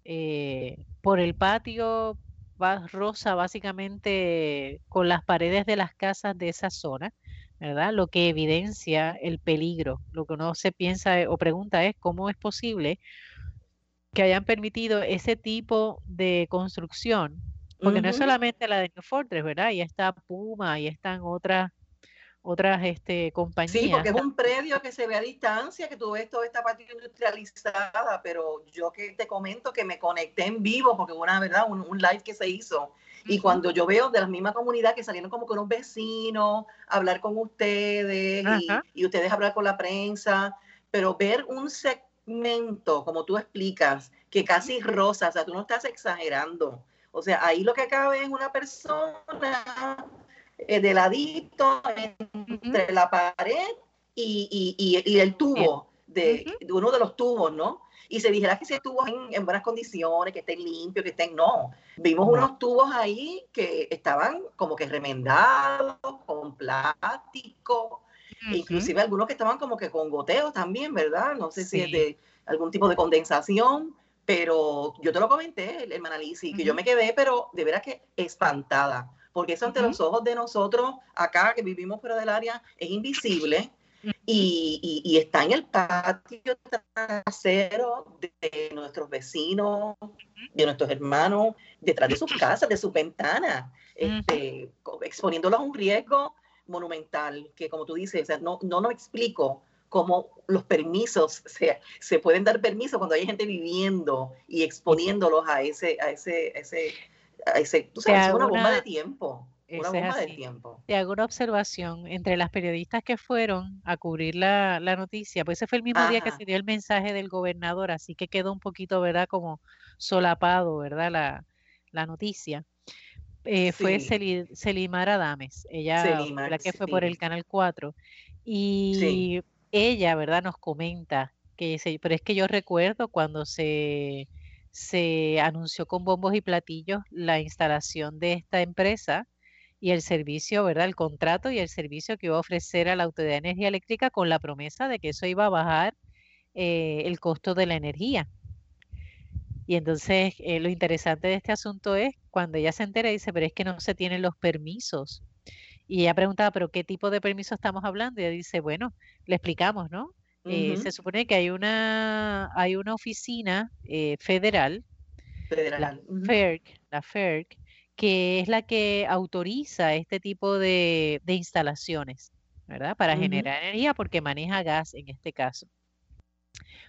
eh, 0.05 0.85
por 1.03 1.21
el 1.21 1.35
patio, 1.35 2.19
va 2.61 2.87
rosa 2.89 3.35
básicamente 3.35 4.81
con 4.89 5.09
las 5.09 5.25
paredes 5.25 5.67
de 5.67 5.77
las 5.77 5.95
casas 5.95 6.37
de 6.37 6.49
esa 6.49 6.71
zona, 6.71 7.11
¿verdad? 7.59 7.93
Lo 7.93 8.09
que 8.09 8.29
evidencia 8.29 9.13
el 9.21 9.39
peligro. 9.39 10.01
Lo 10.13 10.25
que 10.25 10.35
uno 10.35 10.55
se 10.55 10.73
piensa 10.73 11.17
o 11.29 11.37
pregunta 11.37 11.85
es 11.85 11.95
cómo 11.99 12.31
es 12.31 12.37
posible 12.37 12.99
que 14.13 14.23
hayan 14.23 14.45
permitido 14.45 15.03
ese 15.03 15.37
tipo 15.37 16.03
de 16.05 16.47
construcción, 16.51 17.41
porque 17.79 18.03
no 18.03 18.09
es 18.09 18.17
solamente 18.17 18.69
la 18.69 18.79
de 18.79 18.91
New 18.95 19.03
Fortress, 19.03 19.45
¿verdad? 19.45 19.67
Ahí 19.67 19.81
está 19.81 20.13
Puma, 20.13 20.73
ahí 20.73 20.87
están 20.87 21.21
otras 21.23 21.71
otras 22.43 22.81
este, 22.85 23.33
compañías. 23.33 23.73
Sí, 23.73 23.91
porque 23.91 24.09
es 24.09 24.15
un 24.15 24.35
predio 24.35 24.81
que 24.81 24.93
se 24.93 25.07
ve 25.07 25.15
a 25.15 25.21
distancia, 25.21 25.89
que 25.89 25.97
tú 25.97 26.13
ves 26.13 26.31
toda 26.31 26.47
esta 26.47 26.63
parte 26.63 26.87
industrializada, 26.91 28.21
pero 28.23 28.65
yo 28.67 28.91
que 28.93 29.13
te 29.13 29.27
comento 29.27 29.73
que 29.73 29.85
me 29.85 29.99
conecté 29.99 30.47
en 30.47 30.63
vivo, 30.63 30.97
porque 30.97 31.13
una 31.13 31.39
verdad, 31.39 31.65
un, 31.69 31.99
live 31.99 32.23
que 32.25 32.35
se 32.35 32.49
hizo. 32.49 32.93
Y 33.27 33.39
cuando 33.39 33.71
yo 33.71 33.85
veo 33.85 34.09
de 34.09 34.21
la 34.21 34.27
misma 34.27 34.55
comunidad 34.55 34.95
que 34.95 35.05
salieron 35.05 35.31
como 35.31 35.45
con 35.45 35.59
unos 35.59 35.69
vecinos, 35.69 36.65
hablar 36.87 37.21
con 37.21 37.37
ustedes 37.37 38.45
y, 38.45 38.69
y, 38.95 39.05
ustedes 39.05 39.31
hablar 39.31 39.53
con 39.53 39.65
la 39.65 39.77
prensa, 39.77 40.57
pero 40.91 41.17
ver 41.17 41.45
un 41.47 41.69
segmento, 41.69 43.05
como 43.05 43.27
tú 43.27 43.37
explicas, 43.37 44.11
que 44.31 44.45
casi 44.45 44.81
rosa, 44.81 45.29
o 45.29 45.33
sea, 45.33 45.45
tú 45.45 45.53
no 45.53 45.61
estás 45.61 45.85
exagerando. 45.85 46.83
O 47.13 47.21
sea, 47.21 47.45
ahí 47.45 47.63
lo 47.63 47.75
que 47.75 47.89
cabe 47.89 48.23
es 48.23 48.29
una 48.29 48.53
persona 48.53 50.07
eh, 50.67 50.81
de 50.81 50.95
ladito 50.95 51.83
entre 52.53 52.93
la 52.93 53.11
pared 53.11 53.69
y, 54.15 54.77
y, 54.79 55.19
el 55.19 55.35
tubo, 55.35 55.91
de, 56.07 56.45
uno 56.69 56.91
de 56.91 56.99
los 56.99 57.17
tubos, 57.17 57.53
¿no? 57.53 57.83
Y 58.09 58.21
se 58.21 58.31
dijera 58.31 58.59
que 58.59 58.65
ese 58.65 58.81
tubo 58.81 59.07
en, 59.07 59.33
en 59.33 59.45
buenas 59.45 59.63
condiciones, 59.63 60.33
que 60.33 60.41
estén 60.41 60.59
limpios, 60.59 61.05
que 61.05 61.11
estén, 61.11 61.35
no. 61.35 61.71
Vimos 61.97 62.29
unos 62.29 62.59
tubos 62.59 62.91
ahí 62.93 63.47
que 63.53 63.89
estaban 63.91 64.43
como 64.57 64.75
que 64.75 64.87
remendados, 64.87 65.97
con 66.27 66.57
plástico, 66.57 68.03
inclusive 68.53 69.01
algunos 69.01 69.27
que 69.27 69.35
estaban 69.35 69.59
como 69.59 69.77
que 69.77 69.91
con 69.91 70.11
goteos 70.11 70.53
también, 70.53 70.93
¿verdad? 70.93 71.37
No 71.37 71.51
sé 71.51 71.65
si 71.65 71.81
es 71.83 71.93
de 71.93 72.19
algún 72.47 72.71
tipo 72.71 72.89
de 72.89 72.97
condensación, 72.97 73.95
pero 74.25 74.95
yo 75.03 75.13
te 75.13 75.21
lo 75.21 75.29
comenté, 75.29 75.85
el, 75.85 75.93
el 75.93 76.57
que 76.57 76.65
yo 76.65 76.75
me 76.75 76.85
quedé, 76.85 77.13
pero 77.15 77.49
de 77.53 77.65
veras 77.65 77.83
que 77.83 78.03
espantada 78.17 79.11
porque 79.33 79.55
eso 79.55 79.67
ante 79.67 79.83
los 79.83 80.01
ojos 80.01 80.25
de 80.25 80.35
nosotros 80.35 80.95
acá 81.15 81.55
que 81.55 81.63
vivimos 81.63 82.01
fuera 82.01 82.17
del 82.17 82.29
área 82.29 82.63
es 82.79 82.91
invisible 82.91 83.71
y, 84.27 85.19
está 85.21 85.45
en 85.45 85.53
el 85.53 85.67
patio 85.67 86.57
trasero 86.95 88.19
de 88.21 88.71
nuestros 88.75 89.11
vecinos, 89.11 89.97
de 90.55 90.65
nuestros 90.65 90.91
hermanos, 90.91 91.55
detrás 91.81 92.09
de 92.09 92.17
sus 92.17 92.33
casas, 92.37 92.69
de 92.69 92.77
sus 92.77 92.93
ventanas, 92.93 93.71
este, 93.95 94.71
exponiéndolos 95.03 95.61
a 95.61 95.63
un 95.63 95.75
riesgo 95.75 96.35
monumental, 96.67 97.51
que 97.55 97.69
como 97.69 97.85
tú 97.85 97.95
dices, 97.95 98.29
no, 98.41 98.59
no 98.63 98.81
nos 98.81 98.93
explico 98.93 99.63
cómo 99.89 100.31
los 100.47 100.65
permisos, 100.65 101.43
se, 101.47 101.81
se 101.99 102.19
pueden 102.19 102.45
dar 102.45 102.61
permisos 102.61 102.99
cuando 102.99 103.17
hay 103.17 103.27
gente 103.27 103.45
viviendo 103.45 104.33
y 104.49 104.63
exponiéndolos 104.63 105.47
a 105.47 105.63
ese, 105.63 105.99
a 106.01 106.11
ese, 106.11 106.53
a 106.55 106.61
ese 106.61 106.95
tú 107.93 108.01
sabes, 108.01 108.29
es 108.29 108.35
una 108.35 108.47
bomba 108.47 108.71
de 108.73 108.83
tiempo. 108.83 109.49
Una 109.69 109.91
bomba 109.91 110.17
de 110.17 110.27
tiempo. 110.27 110.83
Te 110.87 110.97
hago 110.97 111.13
una 111.13 111.25
observación 111.25 112.07
entre 112.07 112.37
las 112.37 112.51
periodistas 112.51 113.05
que 113.05 113.17
fueron 113.17 113.81
a 113.85 113.97
cubrir 113.97 114.35
la, 114.35 114.81
noticia, 114.81 115.45
pues 115.45 115.59
ese 115.59 115.67
fue 115.67 115.79
el 115.79 115.85
mismo 115.85 116.07
día 116.09 116.21
que 116.21 116.33
se 116.33 116.45
dio 116.45 116.57
el 116.57 116.65
mensaje 116.65 117.13
del 117.13 117.29
gobernador, 117.29 117.91
así 117.91 118.15
que 118.15 118.29
quedó 118.29 118.53
un 118.53 118.61
poquito, 118.61 119.01
¿verdad? 119.01 119.29
Como 119.29 119.61
solapado, 119.97 120.79
¿verdad? 120.79 121.11
La, 121.11 121.45
la 121.93 122.07
noticia. 122.07 122.65
Eh, 123.45 123.73
fue 123.73 124.01
Selimara 124.01 125.15
Adames, 125.15 125.67
ella, 125.71 126.21
la 126.31 126.59
que 126.59 126.73
fue 126.73 126.87
por 126.87 127.05
el 127.05 127.17
Canal 127.17 127.45
4, 127.47 127.95
y 128.45 129.43
ella, 129.73 130.15
¿verdad? 130.15 130.43
Nos 130.43 130.59
comenta 130.59 131.33
que, 131.57 131.81
pero 132.03 132.15
es 132.15 132.21
que 132.21 132.35
yo 132.35 132.47
recuerdo 132.47 133.09
cuando 133.09 133.47
se 133.47 134.29
se 134.71 135.41
anunció 135.41 135.87
con 135.87 136.05
bombos 136.05 136.35
y 136.35 136.41
platillos 136.41 137.01
la 137.11 137.41
instalación 137.41 138.19
de 138.19 138.35
esta 138.35 138.63
empresa 138.63 139.27
y 139.81 139.93
el 139.93 140.03
servicio, 140.03 140.65
¿verdad? 140.65 140.85
El 140.85 140.95
contrato 140.95 141.51
y 141.51 141.59
el 141.59 141.69
servicio 141.69 142.17
que 142.19 142.27
iba 142.27 142.37
a 142.37 142.41
ofrecer 142.41 142.89
a 142.89 142.97
la 142.97 143.05
Autoridad 143.05 143.33
de 143.35 143.39
Energía 143.39 143.69
Eléctrica 143.69 144.11
con 144.11 144.29
la 144.29 144.39
promesa 144.39 144.89
de 144.89 144.99
que 144.99 145.11
eso 145.11 145.27
iba 145.27 145.47
a 145.47 145.49
bajar 145.49 145.95
eh, 146.55 147.03
el 147.07 147.19
costo 147.21 147.55
de 147.55 147.67
la 147.67 147.75
energía. 147.77 148.29
Y 149.67 149.77
entonces 149.77 150.35
eh, 150.41 150.61
lo 150.61 150.69
interesante 150.69 151.29
de 151.29 151.35
este 151.35 151.53
asunto 151.53 151.95
es 151.97 152.15
cuando 152.31 152.59
ella 152.59 152.73
se 152.73 152.83
entera 152.83 153.09
y 153.11 153.15
dice, 153.15 153.33
pero 153.33 153.47
es 153.47 153.53
que 153.53 153.65
no 153.65 153.81
se 153.81 153.95
tienen 153.95 154.23
los 154.23 154.37
permisos. 154.37 155.23
Y 155.87 156.03
ella 156.03 156.15
preguntaba, 156.15 156.51
pero 156.51 156.71
¿qué 156.71 156.85
tipo 156.85 157.11
de 157.11 157.21
permiso 157.21 157.55
estamos 157.55 157.85
hablando? 157.85 158.21
Y 158.21 158.25
ella 158.25 158.33
dice, 158.33 158.61
bueno, 158.61 158.95
le 159.27 159.37
explicamos, 159.37 159.91
¿no? 159.91 160.15
Eh, 160.51 160.77
se 160.79 160.91
supone 160.91 161.27
que 161.27 161.37
hay 161.37 161.51
una, 161.51 162.51
hay 162.57 162.75
una 162.75 162.95
oficina 162.95 163.71
eh, 163.85 164.17
federal, 164.19 164.85
La, 166.91 167.03
FERC, 167.03 167.57
que 167.95 168.41
es 168.41 168.49
la 168.49 168.63
que 168.63 169.07
autoriza 169.09 169.95
este 169.95 170.19
tipo 170.19 170.59
de, 170.59 171.21
instalaciones, 171.27 172.33
¿verdad? 172.67 172.97
Para 172.97 173.17
generar 173.17 173.63
energía 173.63 173.95
porque 173.95 174.21
maneja 174.21 174.63
gas 174.65 174.95
en 174.95 175.09
este 175.09 175.33
caso. 175.33 175.67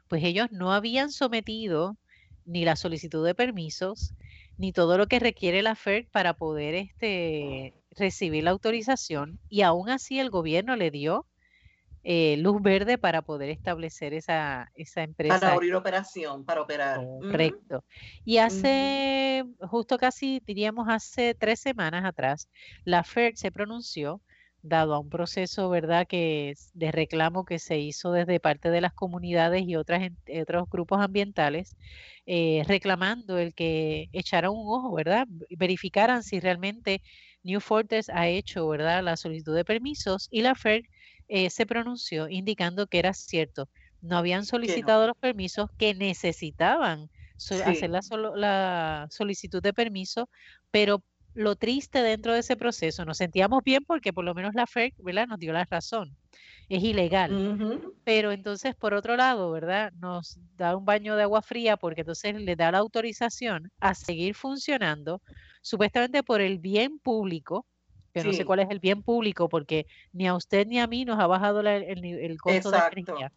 Pues 0.08 0.24
ellos 0.24 0.48
no 0.52 0.74
habían 0.74 1.12
sometido 1.12 1.98
ni 2.46 2.66
la 2.66 2.76
solicitud 2.76 3.26
de 3.26 3.36
permisos, 3.36 4.14
ni 4.58 4.74
todo 4.74 4.98
lo 4.98 5.08
que 5.08 5.20
requiere 5.20 5.62
la 5.62 5.76
FERC 5.76 6.10
para 6.10 6.34
poder 6.34 6.74
este, 6.76 7.74
recibir 7.92 8.44
la 8.44 8.52
autorización, 8.52 9.40
y 9.50 9.62
aún 9.62 9.90
así 9.90 10.20
el 10.20 10.32
gobierno 10.32 10.76
le 10.76 10.90
dio 10.90 11.28
eh, 12.04 12.38
luz 12.38 12.62
verde 12.62 12.98
para 12.98 13.22
poder 13.22 13.50
establecer 13.50 14.14
esa, 14.14 14.68
esa 14.76 15.04
empresa. 15.04 15.40
Para 15.40 15.54
abrir 15.54 15.76
operación, 15.76 16.46
para 16.46 16.62
operar. 16.62 17.00
Correcto. 17.20 17.86
Y 18.24 18.38
hace, 18.38 19.44
justo 19.60 19.98
casi 19.98 20.42
diríamos 20.46 20.88
hace 20.90 21.36
tres 21.36 21.60
semanas 21.60 22.04
atrás, 22.06 22.50
la 22.84 23.04
FERC 23.04 23.36
se 23.36 23.52
pronunció 23.52 24.22
dado 24.64 24.94
a 24.94 25.00
un 25.00 25.10
proceso, 25.10 25.70
¿verdad?, 25.70 26.06
que 26.08 26.54
de 26.74 26.92
reclamo 26.92 27.46
que 27.46 27.58
se 27.58 27.80
hizo 27.80 28.12
desde 28.12 28.40
parte 28.40 28.70
de 28.70 28.80
las 28.80 28.94
comunidades 28.94 29.64
y 29.66 29.76
otras, 29.76 30.08
otros 30.40 30.70
grupos 30.70 31.02
ambientales, 31.02 31.76
eh, 32.28 32.64
reclamando 32.68 33.40
el 33.40 33.56
que 33.56 34.06
echaran 34.12 34.52
un 34.52 34.66
ojo, 34.68 34.94
¿verdad?, 34.94 35.26
verificaran 35.58 36.22
si 36.22 36.40
realmente 36.40 37.02
New 37.42 37.60
Fortress 37.60 38.10
ha 38.10 38.28
hecho, 38.28 38.68
¿verdad?, 38.68 39.04
la 39.04 39.18
solicitud 39.18 39.56
de 39.56 39.66
permisos 39.66 40.28
y 40.30 40.42
la 40.44 40.54
FERC 40.54 40.86
eh, 41.32 41.50
se 41.50 41.66
pronunció 41.66 42.28
indicando 42.30 42.88
que 42.88 43.00
era 43.00 43.14
cierto. 43.14 43.70
No 44.02 44.18
habían 44.18 44.46
solicitado 44.46 45.08
los 45.08 45.18
permisos 45.18 45.70
que 45.78 45.94
necesitaban 45.96 47.10
hacer 47.66 47.90
la, 47.90 48.02
la 48.36 49.08
solicitud 49.10 49.62
de 49.62 49.74
permiso, 49.74 50.30
pero 50.72 51.04
lo 51.34 51.56
triste 51.56 52.02
dentro 52.04 52.34
de 52.34 52.40
ese 52.40 52.58
proceso, 52.58 53.06
nos 53.06 53.18
sentíamos 53.18 53.64
bien 53.64 53.84
porque 53.86 54.14
por 54.14 54.26
lo 54.26 54.34
menos 54.34 54.54
la 54.54 54.68
FERC, 54.68 54.96
¿verdad? 55.00 55.28
Nos 55.28 55.40
dio 55.40 55.54
la 55.54 55.66
razón. 55.70 56.18
Es 56.70 56.84
ilegal. 56.84 57.42
Pero 58.04 58.32
entonces, 58.32 58.76
por 58.76 58.94
otro 58.94 59.16
lado, 59.16 59.52
¿verdad? 59.52 59.92
Nos 59.94 60.40
da 60.56 60.76
un 60.76 60.86
baño 60.86 61.16
de 61.16 61.24
agua 61.24 61.42
fría 61.42 61.78
porque 61.78 62.02
entonces 62.02 62.36
le 62.36 62.56
da 62.56 62.72
la 62.72 62.80
autorización 62.80 63.72
a 63.80 63.94
seguir 63.96 64.36
funcionando, 64.36 65.22
supuestamente 65.62 66.24
por 66.24 66.42
el 66.42 66.60
bien 66.60 67.00
público, 67.00 67.66
que 68.14 68.24
no 68.24 68.34
sé 68.34 68.46
cuál 68.46 68.60
es 68.60 68.70
el 68.70 68.80
bien 68.80 69.04
público 69.04 69.50
porque 69.50 69.86
ni 70.14 70.28
a 70.28 70.36
usted 70.36 70.68
ni 70.68 70.80
a 70.80 70.88
mí 70.88 71.06
nos 71.06 71.20
ha 71.20 71.28
bajado 71.28 71.62
el, 71.62 71.68
el, 72.04 72.42
costo 72.42 72.72
de 72.72 72.78
energía. 72.78 73.32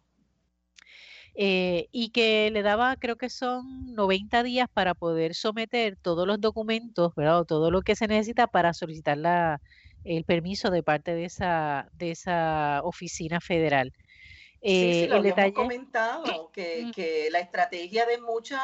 Eh, 1.37 1.89
y 1.91 2.11
que 2.11 2.49
le 2.51 2.61
daba, 2.61 2.95
creo 2.95 3.17
que 3.17 3.29
son 3.29 3.93
90 3.93 4.41
días 4.43 4.69
para 4.73 4.93
poder 4.93 5.35
someter 5.35 5.97
todos 6.01 6.25
los 6.25 6.39
documentos, 6.39 7.13
¿verdad? 7.13 7.41
O 7.41 7.45
todo 7.45 7.71
lo 7.71 7.81
que 7.81 7.97
se 7.97 8.07
necesita 8.07 8.47
para 8.47 8.73
solicitar 8.73 9.17
la, 9.17 9.59
el 10.05 10.23
permiso 10.23 10.69
de 10.69 10.81
parte 10.81 11.13
de 11.13 11.25
esa, 11.25 11.89
de 11.93 12.11
esa 12.11 12.79
oficina 12.83 13.41
federal. 13.41 13.91
sí, 14.61 14.69
sí, 14.69 15.03
eh, 15.03 15.07
lo 15.09 15.17
habíamos 15.17 15.51
comentado, 15.51 16.23
que, 16.53 16.91
que, 16.95 17.27
la 17.31 17.39
estrategia 17.39 18.05
de 18.05 18.17
muchas 18.19 18.61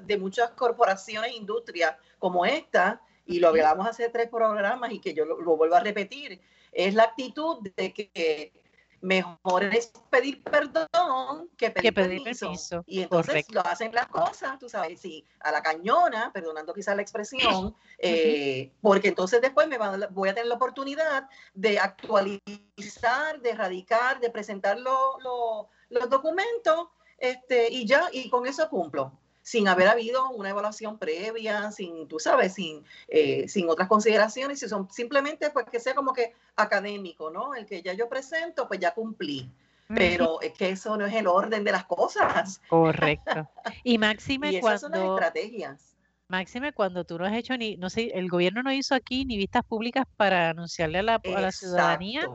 de 0.00 0.16
muchas 0.16 0.50
corporaciones 0.52 1.32
e 1.32 1.36
industrias 1.36 1.94
como 2.18 2.46
esta, 2.46 3.02
y 3.28 3.38
lo 3.38 3.48
hablamos 3.48 3.86
hace 3.86 4.08
tres 4.08 4.28
programas 4.28 4.90
y 4.90 5.00
que 5.00 5.14
yo 5.14 5.24
lo, 5.24 5.40
lo 5.40 5.56
vuelvo 5.56 5.76
a 5.76 5.80
repetir, 5.80 6.40
es 6.72 6.94
la 6.94 7.04
actitud 7.04 7.58
de 7.76 7.92
que 7.92 8.52
mejor 9.00 9.64
es 9.64 9.92
pedir 10.10 10.42
perdón 10.42 11.48
que 11.56 11.70
pedir, 11.70 11.94
permiso. 11.94 12.52
Y 12.86 13.02
entonces 13.02 13.46
lo 13.52 13.64
hacen 13.64 13.92
las 13.94 14.08
cosas, 14.08 14.58
tú 14.58 14.68
sabes, 14.68 15.00
sí, 15.00 15.24
a 15.40 15.52
la 15.52 15.62
cañona, 15.62 16.32
perdonando 16.32 16.74
quizás 16.74 16.96
la 16.96 17.02
expresión, 17.02 17.76
eh, 17.98 18.72
porque 18.80 19.08
entonces 19.08 19.40
después 19.40 19.68
me 19.68 19.78
voy 20.10 20.28
a 20.28 20.34
tener 20.34 20.46
la 20.46 20.54
oportunidad 20.54 21.28
de 21.54 21.78
actualizar, 21.78 23.40
de 23.40 23.50
erradicar, 23.50 24.20
de 24.20 24.30
presentar 24.30 24.78
los 24.78 26.10
documentos, 26.10 26.88
este, 27.18 27.68
y 27.70 27.86
ya, 27.86 28.08
y 28.12 28.30
con 28.30 28.46
eso 28.46 28.68
cumplo 28.68 29.12
sin 29.48 29.66
haber 29.66 29.88
habido 29.88 30.28
una 30.28 30.50
evaluación 30.50 30.98
previa, 30.98 31.72
sin, 31.72 32.06
tú 32.06 32.18
sabes, 32.18 32.52
sin, 32.52 32.84
eh, 33.08 33.48
sin 33.48 33.70
otras 33.70 33.88
consideraciones, 33.88 34.60
si 34.60 34.68
son 34.68 34.90
simplemente 34.90 35.48
pues 35.48 35.64
que 35.70 35.80
sea 35.80 35.94
como 35.94 36.12
que 36.12 36.34
académico, 36.54 37.30
¿no? 37.30 37.54
El 37.54 37.64
que 37.64 37.80
ya 37.80 37.94
yo 37.94 38.10
presento, 38.10 38.68
pues 38.68 38.78
ya 38.78 38.92
cumplí. 38.92 39.50
Pero 39.94 40.42
es 40.42 40.52
que 40.52 40.68
eso 40.68 40.98
no 40.98 41.06
es 41.06 41.14
el 41.14 41.26
orden 41.26 41.64
de 41.64 41.72
las 41.72 41.86
cosas. 41.86 42.60
Correcto. 42.68 43.48
Y 43.84 43.96
máxime 43.96 44.52
y 44.52 44.60
cuando... 44.60 44.80
Son 44.80 44.90
las 44.92 45.00
estrategias. 45.00 45.96
Máxime 46.28 46.72
cuando 46.74 47.04
tú 47.04 47.18
no 47.18 47.24
has 47.24 47.34
hecho 47.34 47.56
ni, 47.56 47.76
no 47.76 47.88
sé, 47.88 48.10
el 48.14 48.28
gobierno 48.28 48.62
no 48.62 48.70
hizo 48.72 48.94
aquí 48.94 49.24
ni 49.24 49.38
vistas 49.38 49.62
públicas 49.66 50.04
para 50.16 50.50
anunciarle 50.50 50.98
a 50.98 51.02
la, 51.02 51.22
a 51.24 51.40
la 51.40 51.52
ciudadanía 51.52 52.28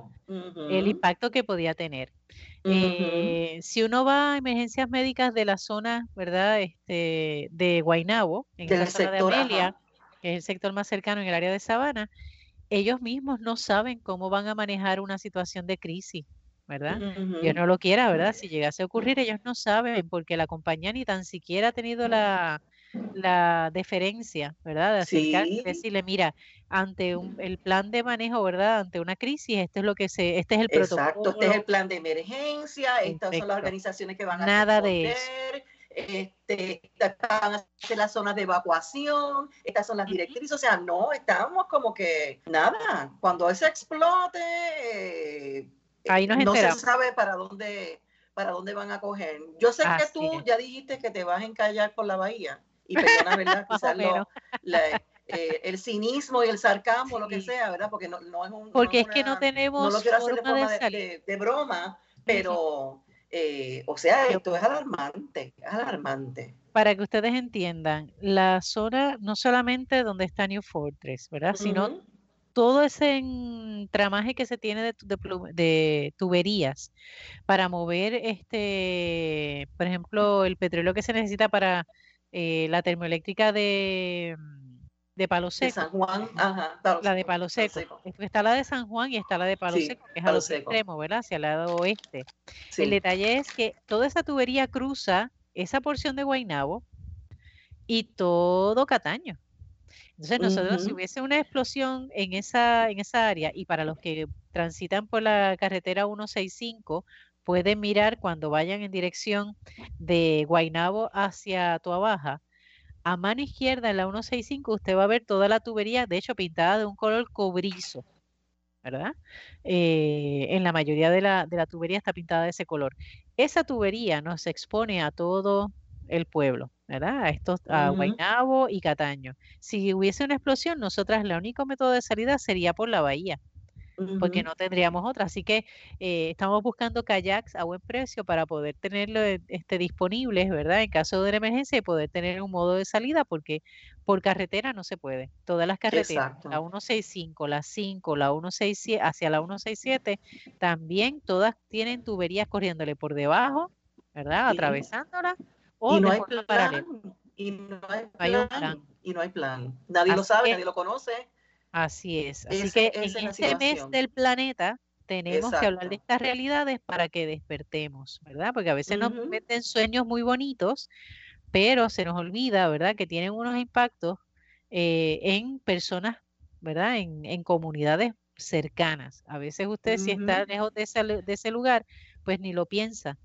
el 0.67 0.87
impacto 0.87 1.31
que 1.31 1.43
podía 1.43 1.75
tener. 1.75 2.13
Eh, 2.67 3.59
si 3.61 3.83
uno 3.83 4.05
va 4.05 4.33
a 4.33 4.37
emergencias 4.37 4.89
médicas 4.89 5.33
de 5.33 5.45
la 5.45 5.57
zona, 5.57 6.07
¿verdad? 6.15 6.61
Este, 6.61 7.49
de 7.51 7.81
Guainabo, 7.81 8.47
en 8.57 8.77
la 8.79 8.87
zona 8.87 9.11
de 9.11 9.19
Amelia, 9.19 9.75
que 10.21 10.31
es 10.31 10.37
el 10.37 10.43
sector 10.43 10.73
más 10.73 10.87
cercano 10.87 11.21
en 11.21 11.27
el 11.27 11.33
área 11.35 11.51
de 11.51 11.59
Sabana, 11.59 12.09
ellos 12.69 13.01
mismos 13.01 13.39
no 13.41 13.57
saben 13.57 13.99
cómo 13.99 14.29
van 14.29 14.47
a 14.47 14.55
manejar 14.55 15.01
una 15.01 15.17
situación 15.19 15.67
de 15.67 15.77
crisis, 15.77 16.25
¿verdad? 16.67 17.03
Dios 17.39 17.55
no 17.55 17.67
lo 17.67 17.77
quiera, 17.79 18.09
¿verdad? 18.11 18.33
Si 18.33 18.49
llegase 18.49 18.83
a 18.83 18.85
ocurrir, 18.87 19.19
ellos 19.19 19.39
no 19.45 19.55
saben 19.55 20.09
porque 20.09 20.37
la 20.37 20.47
compañía 20.47 20.93
ni 20.93 21.05
tan 21.05 21.25
siquiera 21.25 21.69
ha 21.69 21.71
tenido 21.73 22.07
la, 22.07 22.61
la 23.13 23.69
deferencia, 23.71 24.55
¿verdad? 24.63 24.95
De 24.95 24.99
acercarse 24.99 25.61
decirle, 25.65 26.03
mira, 26.03 26.35
ante 26.69 27.15
un, 27.15 27.35
el 27.39 27.57
plan 27.57 27.91
de 27.91 28.03
manejo, 28.03 28.41
¿verdad? 28.43 28.79
Ante 28.81 28.99
una 28.99 29.15
crisis, 29.15 29.59
este 29.59 29.79
es 29.79 29.85
lo 29.85 29.95
que 29.95 30.09
se, 30.09 30.39
este 30.39 30.55
es 30.55 30.61
el 30.61 30.69
protocolo. 30.69 31.07
Exacto, 31.07 31.29
este 31.31 31.45
es 31.47 31.55
el 31.55 31.63
plan 31.63 31.87
de 31.87 31.95
emergencia, 31.95 32.97
estas 32.99 33.35
son 33.37 33.47
las 33.47 33.57
organizaciones 33.57 34.17
que 34.17 34.25
van 34.25 34.41
a 34.41 34.45
Nada 34.45 34.81
de 34.81 35.11
eso. 35.11 35.19
Este, 35.95 36.91
van 36.97 37.53
a 37.53 37.67
ser 37.77 37.97
las 37.97 38.11
zonas 38.11 38.35
de 38.35 38.41
evacuación, 38.41 39.49
estas 39.63 39.85
son 39.85 39.97
las 39.97 40.07
directrices, 40.07 40.51
o 40.51 40.57
sea, 40.57 40.77
no, 40.77 41.11
estamos 41.11 41.67
como 41.67 41.93
que 41.93 42.41
nada, 42.47 43.11
cuando 43.19 43.47
eso 43.49 43.67
explote, 43.67 44.39
eh, 44.91 45.69
Ahí 46.09 46.27
nos 46.27 46.43
no 46.43 46.53
se 46.53 46.71
sabe 46.73 47.13
para 47.13 47.35
dónde 47.35 48.01
para 48.33 48.51
dónde 48.51 48.73
van 48.73 48.91
a 48.91 48.99
coger. 48.99 49.39
Yo 49.59 49.71
sé 49.71 49.83
que 49.83 50.05
tú 50.11 50.41
ya 50.43 50.57
dijiste 50.57 50.97
que 50.97 51.11
te 51.11 51.23
vas 51.23 51.43
a 51.43 51.45
encallar 51.45 51.93
por 51.93 52.05
la 52.07 52.15
bahía 52.15 52.59
y 52.93 53.03
perdona, 53.03 53.35
¿verdad? 53.35 53.67
Quizás 53.71 53.97
eh, 55.27 55.61
el 55.63 55.77
cinismo 55.77 56.43
y 56.43 56.49
el 56.49 56.57
sarcasmo, 56.57 57.17
lo 57.17 57.27
que 57.27 57.41
sea, 57.41 57.71
¿verdad? 57.71 57.89
Porque 57.89 58.07
no, 58.07 58.19
no 58.19 58.45
es 58.45 58.51
un... 58.51 58.71
Porque 58.71 59.01
es 59.01 59.07
que 59.07 59.23
no 59.23 59.39
tenemos... 59.39 59.85
No 59.85 59.97
lo 59.97 60.01
quiero 60.01 60.17
hacer 60.17 60.35
de 60.35 60.41
forma 60.41 60.67
de, 60.67 61.37
broma, 61.37 61.99
pero, 62.25 63.03
eh, 63.31 63.83
o 63.87 63.97
sea, 63.97 64.27
esto 64.27 64.55
es 64.55 64.61
alarmante, 64.61 65.53
es 65.57 65.73
alarmante. 65.73 66.55
Para 66.73 66.93
que 66.95 67.03
ustedes 67.03 67.33
entiendan, 67.33 68.11
la 68.19 68.61
zona 68.61 69.17
no 69.21 69.35
solamente 69.35 70.03
donde 70.03 70.25
está 70.25 70.47
New 70.47 70.61
Fortress, 70.61 71.29
¿verdad? 71.29 71.55
Sino 71.55 72.01
todo 72.53 72.83
ese 72.83 73.23
tramaje 73.91 74.35
que 74.35 74.45
se 74.45 74.57
tiene 74.57 74.83
de, 74.83 74.95
de, 75.53 76.13
tuberías 76.17 76.91
para 77.45 77.67
mover, 77.69 78.13
este, 78.13 79.67
por 79.77 79.87
ejemplo, 79.87 80.45
el 80.45 80.57
petróleo 80.57 80.93
que 80.93 81.01
se 81.01 81.13
necesita 81.13 81.49
para 81.49 81.87
eh, 82.35 82.65
la 82.71 82.81
termoeléctrica 82.81 83.51
de, 83.51 84.35
mm, 84.39 84.87
de 85.15 85.27
Palo 85.27 85.51
Seco. 85.51 85.75
San 85.75 85.89
Juan, 85.91 86.27
ajá, 86.35 86.81
la 87.03 87.13
de 87.13 87.23
Palo 87.23 87.47
Seco. 87.47 88.01
Está 88.17 88.41
la 88.41 88.53
de 88.53 88.63
San 88.63 88.87
Juan 88.87 89.11
y 89.11 89.17
está 89.17 89.37
la 89.37 89.45
de 89.45 89.55
Palo 89.55 89.77
Seco, 89.77 90.03
que 90.11 90.19
es 90.19 90.25
al 90.25 90.37
otro 90.37 90.55
extremo, 90.55 90.97
¿verdad? 90.97 91.19
Hacia 91.19 91.35
el 91.35 91.43
lado 91.43 91.75
oeste. 91.75 92.25
El 92.75 92.89
detalle 92.89 93.37
es 93.37 93.53
que 93.53 93.75
toda 93.85 94.07
esa 94.07 94.23
tubería 94.23 94.67
cruza 94.67 95.31
esa 95.53 95.79
porción 95.79 96.15
de 96.15 96.23
Guainabo 96.23 96.83
y 97.85 98.05
todo 98.05 98.87
Cataño. 98.87 99.37
Entonces 100.13 100.39
nosotros 100.39 100.83
si 100.83 100.91
hubiese 100.91 101.21
una 101.21 101.39
explosión 101.39 102.09
en 102.15 102.33
esa, 102.33 102.89
en 102.89 102.99
esa 102.99 103.29
área 103.29 103.51
y 103.53 103.65
para 103.65 103.85
los 103.85 103.99
que 103.99 104.27
transitan 104.51 105.07
por 105.07 105.21
la 105.21 105.55
carretera 105.59 106.05
165 106.05 107.05
pueden 107.43 107.79
mirar 107.79 108.19
cuando 108.19 108.49
vayan 108.49 108.81
en 108.81 108.91
dirección 108.91 109.55
de 109.99 110.45
Guainabo 110.47 111.09
hacia 111.13 111.79
Tuabaja. 111.79 112.41
A 113.03 113.17
mano 113.17 113.41
izquierda 113.41 113.89
en 113.89 113.97
la 113.97 114.03
165 114.05 114.73
usted 114.75 114.95
va 114.97 115.03
a 115.05 115.07
ver 115.07 115.25
toda 115.25 115.47
la 115.49 115.59
tubería, 115.59 116.07
de 116.07 116.17
hecho 116.17 116.35
pintada 116.35 116.79
de 116.79 116.85
un 116.85 116.95
color 116.95 117.29
cobrizo, 117.31 118.05
¿verdad? 118.83 119.13
Eh, 119.63 120.47
en 120.49 120.63
la 120.63 120.71
mayoría 120.73 121.09
de 121.09 121.21
la, 121.21 121.45
de 121.47 121.57
la 121.57 121.65
tubería 121.65 121.97
está 121.97 122.13
pintada 122.13 122.43
de 122.43 122.51
ese 122.51 122.65
color. 122.65 122.95
Esa 123.37 123.63
tubería 123.63 124.21
nos 124.21 124.47
expone 124.47 125.01
a 125.01 125.11
todo 125.11 125.71
el 126.07 126.25
pueblo, 126.25 126.71
¿verdad? 126.87 127.23
A 127.23 127.29
estos, 127.29 127.61
a 127.69 127.89
Guainabo 127.89 128.67
y 128.69 128.81
Cataño. 128.81 129.35
Si 129.59 129.93
hubiese 129.93 130.23
una 130.25 130.35
explosión, 130.35 130.79
nosotras, 130.79 131.23
el 131.23 131.33
único 131.33 131.65
método 131.65 131.91
de 131.91 132.01
salida 132.01 132.37
sería 132.39 132.73
por 132.73 132.89
la 132.89 133.01
bahía 133.01 133.39
porque 134.19 134.43
no 134.43 134.55
tendríamos 134.55 135.03
otra. 135.05 135.25
Así 135.25 135.43
que 135.43 135.65
eh, 135.99 136.29
estamos 136.29 136.61
buscando 136.63 137.03
kayaks 137.03 137.55
a 137.55 137.63
buen 137.63 137.81
precio 137.81 138.23
para 138.23 138.45
poder 138.45 138.75
tenerlo 138.79 139.19
eh, 139.21 139.41
este, 139.47 139.77
disponibles, 139.77 140.49
¿verdad? 140.49 140.81
En 140.81 140.89
caso 140.89 141.21
de 141.21 141.29
una 141.29 141.37
emergencia 141.37 141.77
y 141.77 141.81
poder 141.81 142.09
tener 142.09 142.41
un 142.41 142.51
modo 142.51 142.75
de 142.75 142.85
salida, 142.85 143.25
porque 143.25 143.61
por 144.05 144.21
carretera 144.21 144.73
no 144.73 144.83
se 144.83 144.97
puede. 144.97 145.29
Todas 145.45 145.67
las 145.67 145.79
carreteras, 145.79 146.33
la 146.43 146.59
165, 146.59 147.47
la 147.47 147.63
5, 147.63 148.15
la 148.15 148.31
167, 148.31 149.01
hacia 149.01 149.29
la 149.29 149.39
167, 149.39 150.19
también 150.57 151.21
todas 151.21 151.55
tienen 151.69 152.03
tuberías 152.03 152.47
corriéndole 152.47 152.95
por 152.95 153.13
debajo, 153.13 153.71
¿verdad? 154.13 154.49
Atravesándola. 154.49 155.35
O 155.79 155.97
y 155.97 156.01
no 156.01 156.11
hay 156.11 156.21
plan. 156.21 156.85
Y 157.35 157.51
no 157.51 157.79
hay 157.89 158.05
plan. 158.05 158.81
Y 159.01 159.13
no 159.13 159.21
hay 159.21 159.29
plan. 159.29 159.77
Nadie 159.87 160.15
lo 160.15 160.23
sabe, 160.23 160.51
nadie 160.51 160.65
lo 160.65 160.73
conoce. 160.73 161.11
Así 161.73 162.19
es. 162.19 162.45
Así 162.45 162.71
que 162.71 162.93
en 163.01 163.17
este 163.17 163.55
mes 163.55 163.87
del 163.89 164.09
planeta 164.09 164.79
tenemos 165.07 165.55
que 165.55 165.65
hablar 165.65 165.89
de 165.89 165.95
estas 165.95 166.21
realidades 166.21 166.79
para 166.85 167.09
que 167.09 167.25
despertemos, 167.27 168.19
¿verdad? 168.23 168.51
Porque 168.53 168.69
a 168.71 168.75
veces 168.75 168.99
nos 168.99 169.13
meten 169.23 169.63
sueños 169.63 170.05
muy 170.05 170.21
bonitos, 170.21 170.89
pero 171.51 171.89
se 171.89 172.05
nos 172.05 172.17
olvida, 172.19 172.69
¿verdad? 172.69 172.95
Que 172.95 173.07
tienen 173.07 173.31
unos 173.33 173.57
impactos 173.57 174.19
eh, 174.71 175.19
en 175.23 175.59
personas, 175.61 176.17
¿verdad? 176.61 176.97
En, 176.99 177.25
en 177.25 177.43
comunidades 177.43 178.13
cercanas. 178.37 179.23
A 179.27 179.39
veces 179.39 179.67
usted 179.67 179.97
si 179.99 180.11
está 180.11 180.45
lejos 180.45 180.73
de 180.75 180.83
ese, 180.83 181.03
de 181.03 181.33
ese 181.33 181.51
lugar, 181.51 181.85
pues 182.23 182.39
ni 182.39 182.53
lo 182.53 182.67
piensa. 182.67 183.19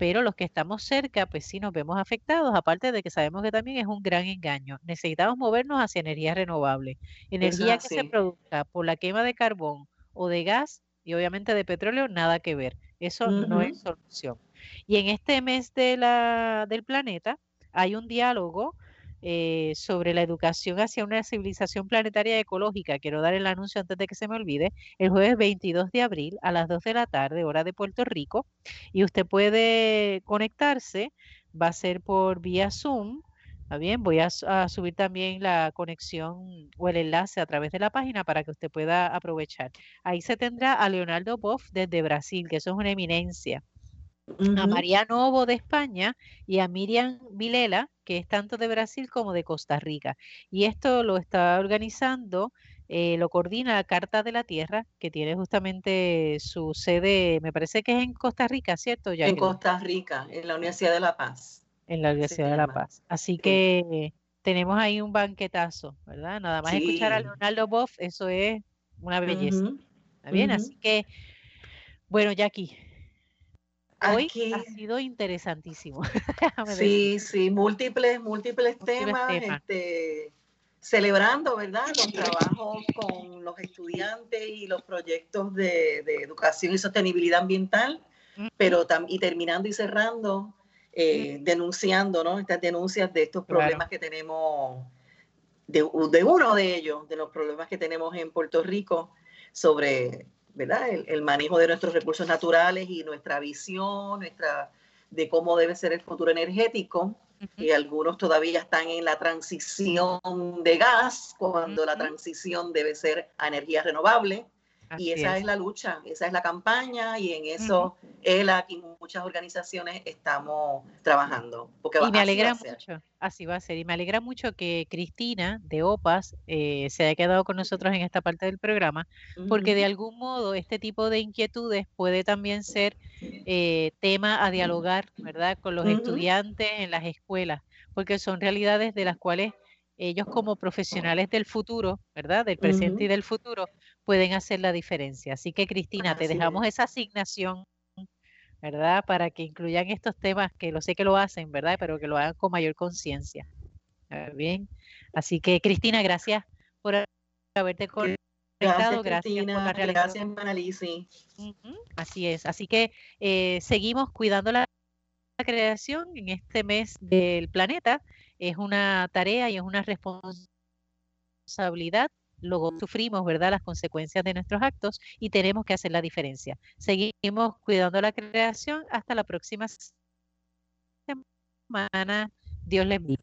Pero 0.00 0.22
los 0.22 0.34
que 0.34 0.44
estamos 0.44 0.82
cerca, 0.82 1.26
pues 1.26 1.44
sí 1.44 1.60
nos 1.60 1.74
vemos 1.74 1.98
afectados, 1.98 2.54
aparte 2.54 2.90
de 2.90 3.02
que 3.02 3.10
sabemos 3.10 3.42
que 3.42 3.50
también 3.50 3.76
es 3.76 3.86
un 3.86 4.02
gran 4.02 4.24
engaño. 4.24 4.78
Necesitamos 4.82 5.36
movernos 5.36 5.78
hacia 5.78 6.00
energía 6.00 6.34
renovable. 6.34 6.96
Energía 7.30 7.76
que 7.76 7.86
se 7.86 8.04
produzca 8.04 8.64
por 8.64 8.86
la 8.86 8.96
quema 8.96 9.22
de 9.22 9.34
carbón 9.34 9.86
o 10.14 10.28
de 10.28 10.42
gas 10.42 10.80
y 11.04 11.12
obviamente 11.12 11.54
de 11.54 11.66
petróleo, 11.66 12.08
nada 12.08 12.40
que 12.40 12.54
ver. 12.54 12.78
Eso 12.98 13.30
no 13.30 13.60
es 13.60 13.82
solución. 13.82 14.38
Y 14.86 14.96
en 14.96 15.08
este 15.08 15.42
mes 15.42 15.74
de 15.74 15.98
la, 15.98 16.64
del 16.66 16.82
planeta 16.82 17.38
hay 17.70 17.94
un 17.94 18.08
diálogo 18.08 18.74
eh, 19.22 19.72
sobre 19.76 20.14
la 20.14 20.22
educación 20.22 20.80
hacia 20.80 21.04
una 21.04 21.22
civilización 21.22 21.88
planetaria 21.88 22.38
ecológica. 22.38 22.98
Quiero 22.98 23.20
dar 23.20 23.34
el 23.34 23.46
anuncio 23.46 23.80
antes 23.80 23.98
de 23.98 24.06
que 24.06 24.14
se 24.14 24.28
me 24.28 24.36
olvide. 24.36 24.72
El 24.98 25.10
jueves 25.10 25.36
22 25.36 25.90
de 25.92 26.02
abril 26.02 26.38
a 26.42 26.52
las 26.52 26.68
2 26.68 26.82
de 26.82 26.94
la 26.94 27.06
tarde, 27.06 27.44
hora 27.44 27.64
de 27.64 27.72
Puerto 27.72 28.04
Rico. 28.04 28.46
Y 28.92 29.04
usted 29.04 29.26
puede 29.26 30.22
conectarse. 30.24 31.12
Va 31.60 31.68
a 31.68 31.72
ser 31.72 32.00
por 32.00 32.40
vía 32.40 32.70
Zoom. 32.70 33.22
¿Está 33.62 33.78
bien? 33.78 34.02
Voy 34.02 34.18
a, 34.20 34.30
subir 34.30 34.94
también 34.94 35.42
la 35.42 35.70
conexión 35.72 36.70
o 36.76 36.88
el 36.88 36.96
enlace 36.96 37.40
a 37.40 37.46
través 37.46 37.70
de 37.72 37.78
la 37.78 37.90
página 37.90 38.24
para 38.24 38.42
que 38.44 38.50
usted 38.50 38.70
pueda 38.70 39.06
aprovechar. 39.14 39.70
Ahí 40.02 40.22
se 40.22 40.36
tendrá 40.36 40.74
a 40.74 40.88
Leonardo 40.88 41.36
Boff 41.38 41.68
desde 41.72 42.02
Brasil, 42.02 42.48
que 42.48 42.56
eso 42.56 42.70
es 42.70 42.76
una 42.76 42.90
eminencia 42.90 43.62
a 44.56 44.66
María 44.66 45.04
Novo 45.08 45.46
de 45.46 45.54
España 45.54 46.16
y 46.46 46.58
a 46.60 46.68
Miriam 46.68 47.18
Vilela, 47.32 47.90
que 48.04 48.18
es 48.18 48.26
tanto 48.26 48.56
de 48.56 48.68
Brasil 48.68 49.08
como 49.10 49.32
de 49.32 49.44
Costa 49.44 49.78
Rica. 49.78 50.16
Y 50.50 50.64
esto 50.64 51.02
lo 51.02 51.16
está 51.16 51.58
organizando, 51.58 52.52
eh, 52.88 53.16
lo 53.18 53.28
coordina 53.28 53.74
la 53.74 53.84
Carta 53.84 54.22
de 54.22 54.32
la 54.32 54.44
Tierra, 54.44 54.86
que 54.98 55.10
tiene 55.10 55.34
justamente 55.34 56.38
su 56.40 56.72
sede, 56.74 57.38
me 57.42 57.52
parece 57.52 57.82
que 57.82 57.96
es 57.96 58.02
en 58.02 58.14
Costa 58.14 58.48
Rica, 58.48 58.76
¿cierto? 58.76 59.12
En 59.12 59.36
Costa 59.36 59.78
Rica, 59.78 60.26
en 60.30 60.48
la 60.48 60.56
Universidad 60.56 60.92
de 60.92 61.00
La 61.00 61.16
Paz. 61.16 61.66
En 61.86 62.02
la 62.02 62.10
Universidad 62.10 62.50
de 62.50 62.56
La 62.56 62.66
Paz. 62.66 63.02
Así 63.08 63.38
que 63.38 64.12
tenemos 64.42 64.78
ahí 64.78 65.00
un 65.00 65.12
banquetazo, 65.12 65.96
¿verdad? 66.06 66.40
Nada 66.40 66.62
más 66.62 66.74
escuchar 66.74 67.12
a 67.12 67.20
Leonardo 67.20 67.66
Boff, 67.66 67.92
eso 67.98 68.28
es 68.28 68.62
una 69.00 69.20
belleza. 69.20 69.72
¿Está 70.16 70.30
bien? 70.30 70.50
Así 70.50 70.76
que, 70.76 71.06
bueno, 72.08 72.32
Jackie, 72.32 72.76
Hoy 74.08 74.52
ha 74.54 74.62
sido 74.62 74.98
interesantísimo. 74.98 76.02
sí, 76.66 77.18
sí, 77.18 77.50
múltiples, 77.50 78.20
múltiples, 78.20 78.78
temas, 78.78 79.30
Este, 79.32 80.32
celebrando, 80.80 81.56
¿verdad? 81.56 81.86
Los 81.88 82.12
trabajos 82.12 82.84
con 82.94 83.44
los 83.44 83.58
estudiantes 83.58 84.48
y 84.48 84.66
los 84.66 84.82
proyectos 84.82 85.54
de, 85.54 85.98
educación 86.22 86.72
y 86.72 86.78
sostenibilidad 86.78 87.40
ambiental, 87.40 88.02
pero 88.56 88.86
y 89.08 89.18
terminando 89.18 89.68
y 89.68 89.74
cerrando, 89.74 90.54
eh, 90.92 91.38
denunciando, 91.42 92.24
¿no? 92.24 92.38
Estas 92.38 92.60
denuncias 92.60 93.12
de 93.12 93.24
estos 93.24 93.44
problemas 93.44 93.88
que 93.88 93.98
tenemos, 93.98 94.86
de, 95.66 95.80
de 96.10 96.24
uno 96.24 96.54
de 96.54 96.74
ellos, 96.74 97.06
de 97.06 97.16
los 97.16 97.30
problemas 97.30 97.68
que 97.68 97.76
tenemos 97.76 98.14
en 98.14 98.30
Puerto 98.30 98.62
Rico 98.62 99.12
sobre 99.52 100.26
el, 100.56 101.22
manejo 101.22 101.58
de 101.58 101.68
nuestros 101.68 101.92
recursos 101.92 102.26
naturales 102.26 102.88
y 102.88 103.04
nuestra 103.04 103.40
visión, 103.40 104.20
nuestra 104.20 104.70
de 105.10 105.28
cómo 105.28 105.56
debe 105.56 105.74
ser 105.74 105.92
el 105.92 106.00
futuro 106.00 106.30
energético. 106.30 107.14
Y 107.56 107.70
algunos 107.70 108.18
todavía 108.18 108.60
están 108.60 108.88
en 108.88 109.04
la 109.04 109.18
transición 109.18 110.20
de 110.62 110.76
gas, 110.76 111.34
cuando 111.38 111.86
la 111.86 111.96
transición 111.96 112.72
debe 112.72 112.94
ser 112.94 113.30
a 113.38 113.48
energía 113.48 113.82
renovable 113.82 114.46
y 114.98 115.12
esa 115.12 115.38
es. 115.38 115.44
la 115.44 115.56
lucha, 115.56 116.00
esa 116.04 116.26
es 116.26 116.32
la 116.32 116.42
campaña 116.42 117.18
y 117.18 117.32
en 117.32 117.44
eso 117.46 117.96
él 118.22 118.50
y 118.68 118.82
muchas 119.00 119.24
organizaciones 119.24 120.02
estamos 120.04 120.84
trabajando. 121.02 121.70
Porque 121.82 121.98
y 122.06 122.10
me 122.10 122.20
alegra 122.20 122.54
mucho, 122.54 123.02
así 123.18 123.46
va 123.46 123.56
a 123.56 123.60
ser, 123.60 123.78
y 123.78 123.84
me 123.84 123.92
alegra 123.92 124.20
mucho 124.20 124.52
que 124.52 124.86
Cristina 124.90 125.60
de 125.64 125.82
OPAS 125.82 126.36
eh, 126.46 126.88
se 126.90 127.04
haya 127.04 127.14
quedado 127.14 127.44
con 127.44 127.56
nosotros 127.56 127.94
en 127.94 128.02
esta 128.02 128.20
parte 128.20 128.46
del 128.46 128.58
programa, 128.58 129.06
porque 129.48 129.74
de 129.74 129.84
algún 129.84 130.18
modo 130.18 130.54
este 130.54 130.78
tipo 130.78 131.10
de 131.10 131.20
inquietudes 131.20 131.86
puede 131.96 132.24
también 132.24 132.64
ser 132.64 132.96
eh, 133.20 133.92
tema 134.00 134.44
a 134.44 134.50
dialogar, 134.50 135.06
¿verdad?, 135.16 135.58
con 135.60 135.74
los 135.74 135.86
estudiantes 135.86 136.68
en 136.78 136.90
las 136.90 137.04
escuelas, 137.04 137.62
porque 137.94 138.18
son 138.18 138.40
realidades 138.40 138.94
de 138.94 139.04
las 139.04 139.16
cuales 139.16 139.52
ellos 140.00 140.26
como 140.26 140.56
profesionales 140.56 141.28
del 141.28 141.44
futuro, 141.44 142.00
¿verdad? 142.14 142.46
Del 142.46 142.56
presente 142.56 143.04
y 143.04 143.08
del 143.08 143.22
futuro, 143.22 143.66
pueden 144.10 144.32
hacer 144.32 144.58
la 144.58 144.72
diferencia. 144.72 145.34
Así 145.34 145.52
que, 145.52 145.68
Cristina, 145.68 146.16
te 146.16 146.26
dejamos 146.26 146.66
esa 146.66 146.82
asignación, 146.82 147.62
¿verdad? 148.60 149.04
Para 149.06 149.30
que 149.30 149.44
incluyan 149.44 149.88
estos 149.88 150.16
temas, 150.16 150.50
que 150.58 150.72
lo 150.72 150.80
sé 150.80 150.96
que 150.96 151.04
lo 151.04 151.16
hacen, 151.16 151.52
¿verdad? 151.52 151.76
Pero 151.78 152.00
que 152.00 152.08
lo 152.08 152.18
hagan 152.18 152.34
con 152.34 152.50
mayor 152.50 152.74
conciencia. 152.74 153.46
Bien. 154.34 154.68
Así 155.12 155.40
que, 155.40 155.60
Cristina, 155.60 156.02
gracias 156.02 156.44
por 156.82 156.96
haberte 157.54 157.86
conectado. 157.86 158.16
Gracias, 158.60 159.02
gracias 159.04 159.44
por 159.44 159.46
la 159.46 159.72
realización. 159.74 160.34
Gracias, 160.34 160.82
Así 161.94 162.26
es. 162.26 162.46
Así 162.46 162.66
que 162.66 162.90
eh, 163.20 163.60
seguimos 163.62 164.10
cuidando 164.10 164.50
la 164.50 164.66
creación 165.38 166.08
en 166.16 166.30
este 166.30 166.64
mes 166.64 166.96
del 167.00 167.48
planeta 167.48 168.02
es 168.40 168.56
una 168.56 169.08
tarea 169.12 169.50
y 169.50 169.56
es 169.56 169.62
una 169.62 169.82
responsabilidad. 169.82 172.10
Luego 172.40 172.70
sufrimos, 172.78 173.24
¿verdad?, 173.24 173.50
las 173.50 173.62
consecuencias 173.62 174.24
de 174.24 174.34
nuestros 174.34 174.62
actos 174.62 174.98
y 175.18 175.30
tenemos 175.30 175.64
que 175.64 175.74
hacer 175.74 175.92
la 175.92 176.02
diferencia. 176.02 176.56
Seguimos 176.78 177.54
cuidando 177.64 178.00
la 178.00 178.12
creación. 178.12 178.84
Hasta 178.90 179.14
la 179.14 179.24
próxima 179.24 179.66
semana. 181.68 182.30
Dios 182.64 182.86
les 182.86 182.98
bendiga. 183.00 183.22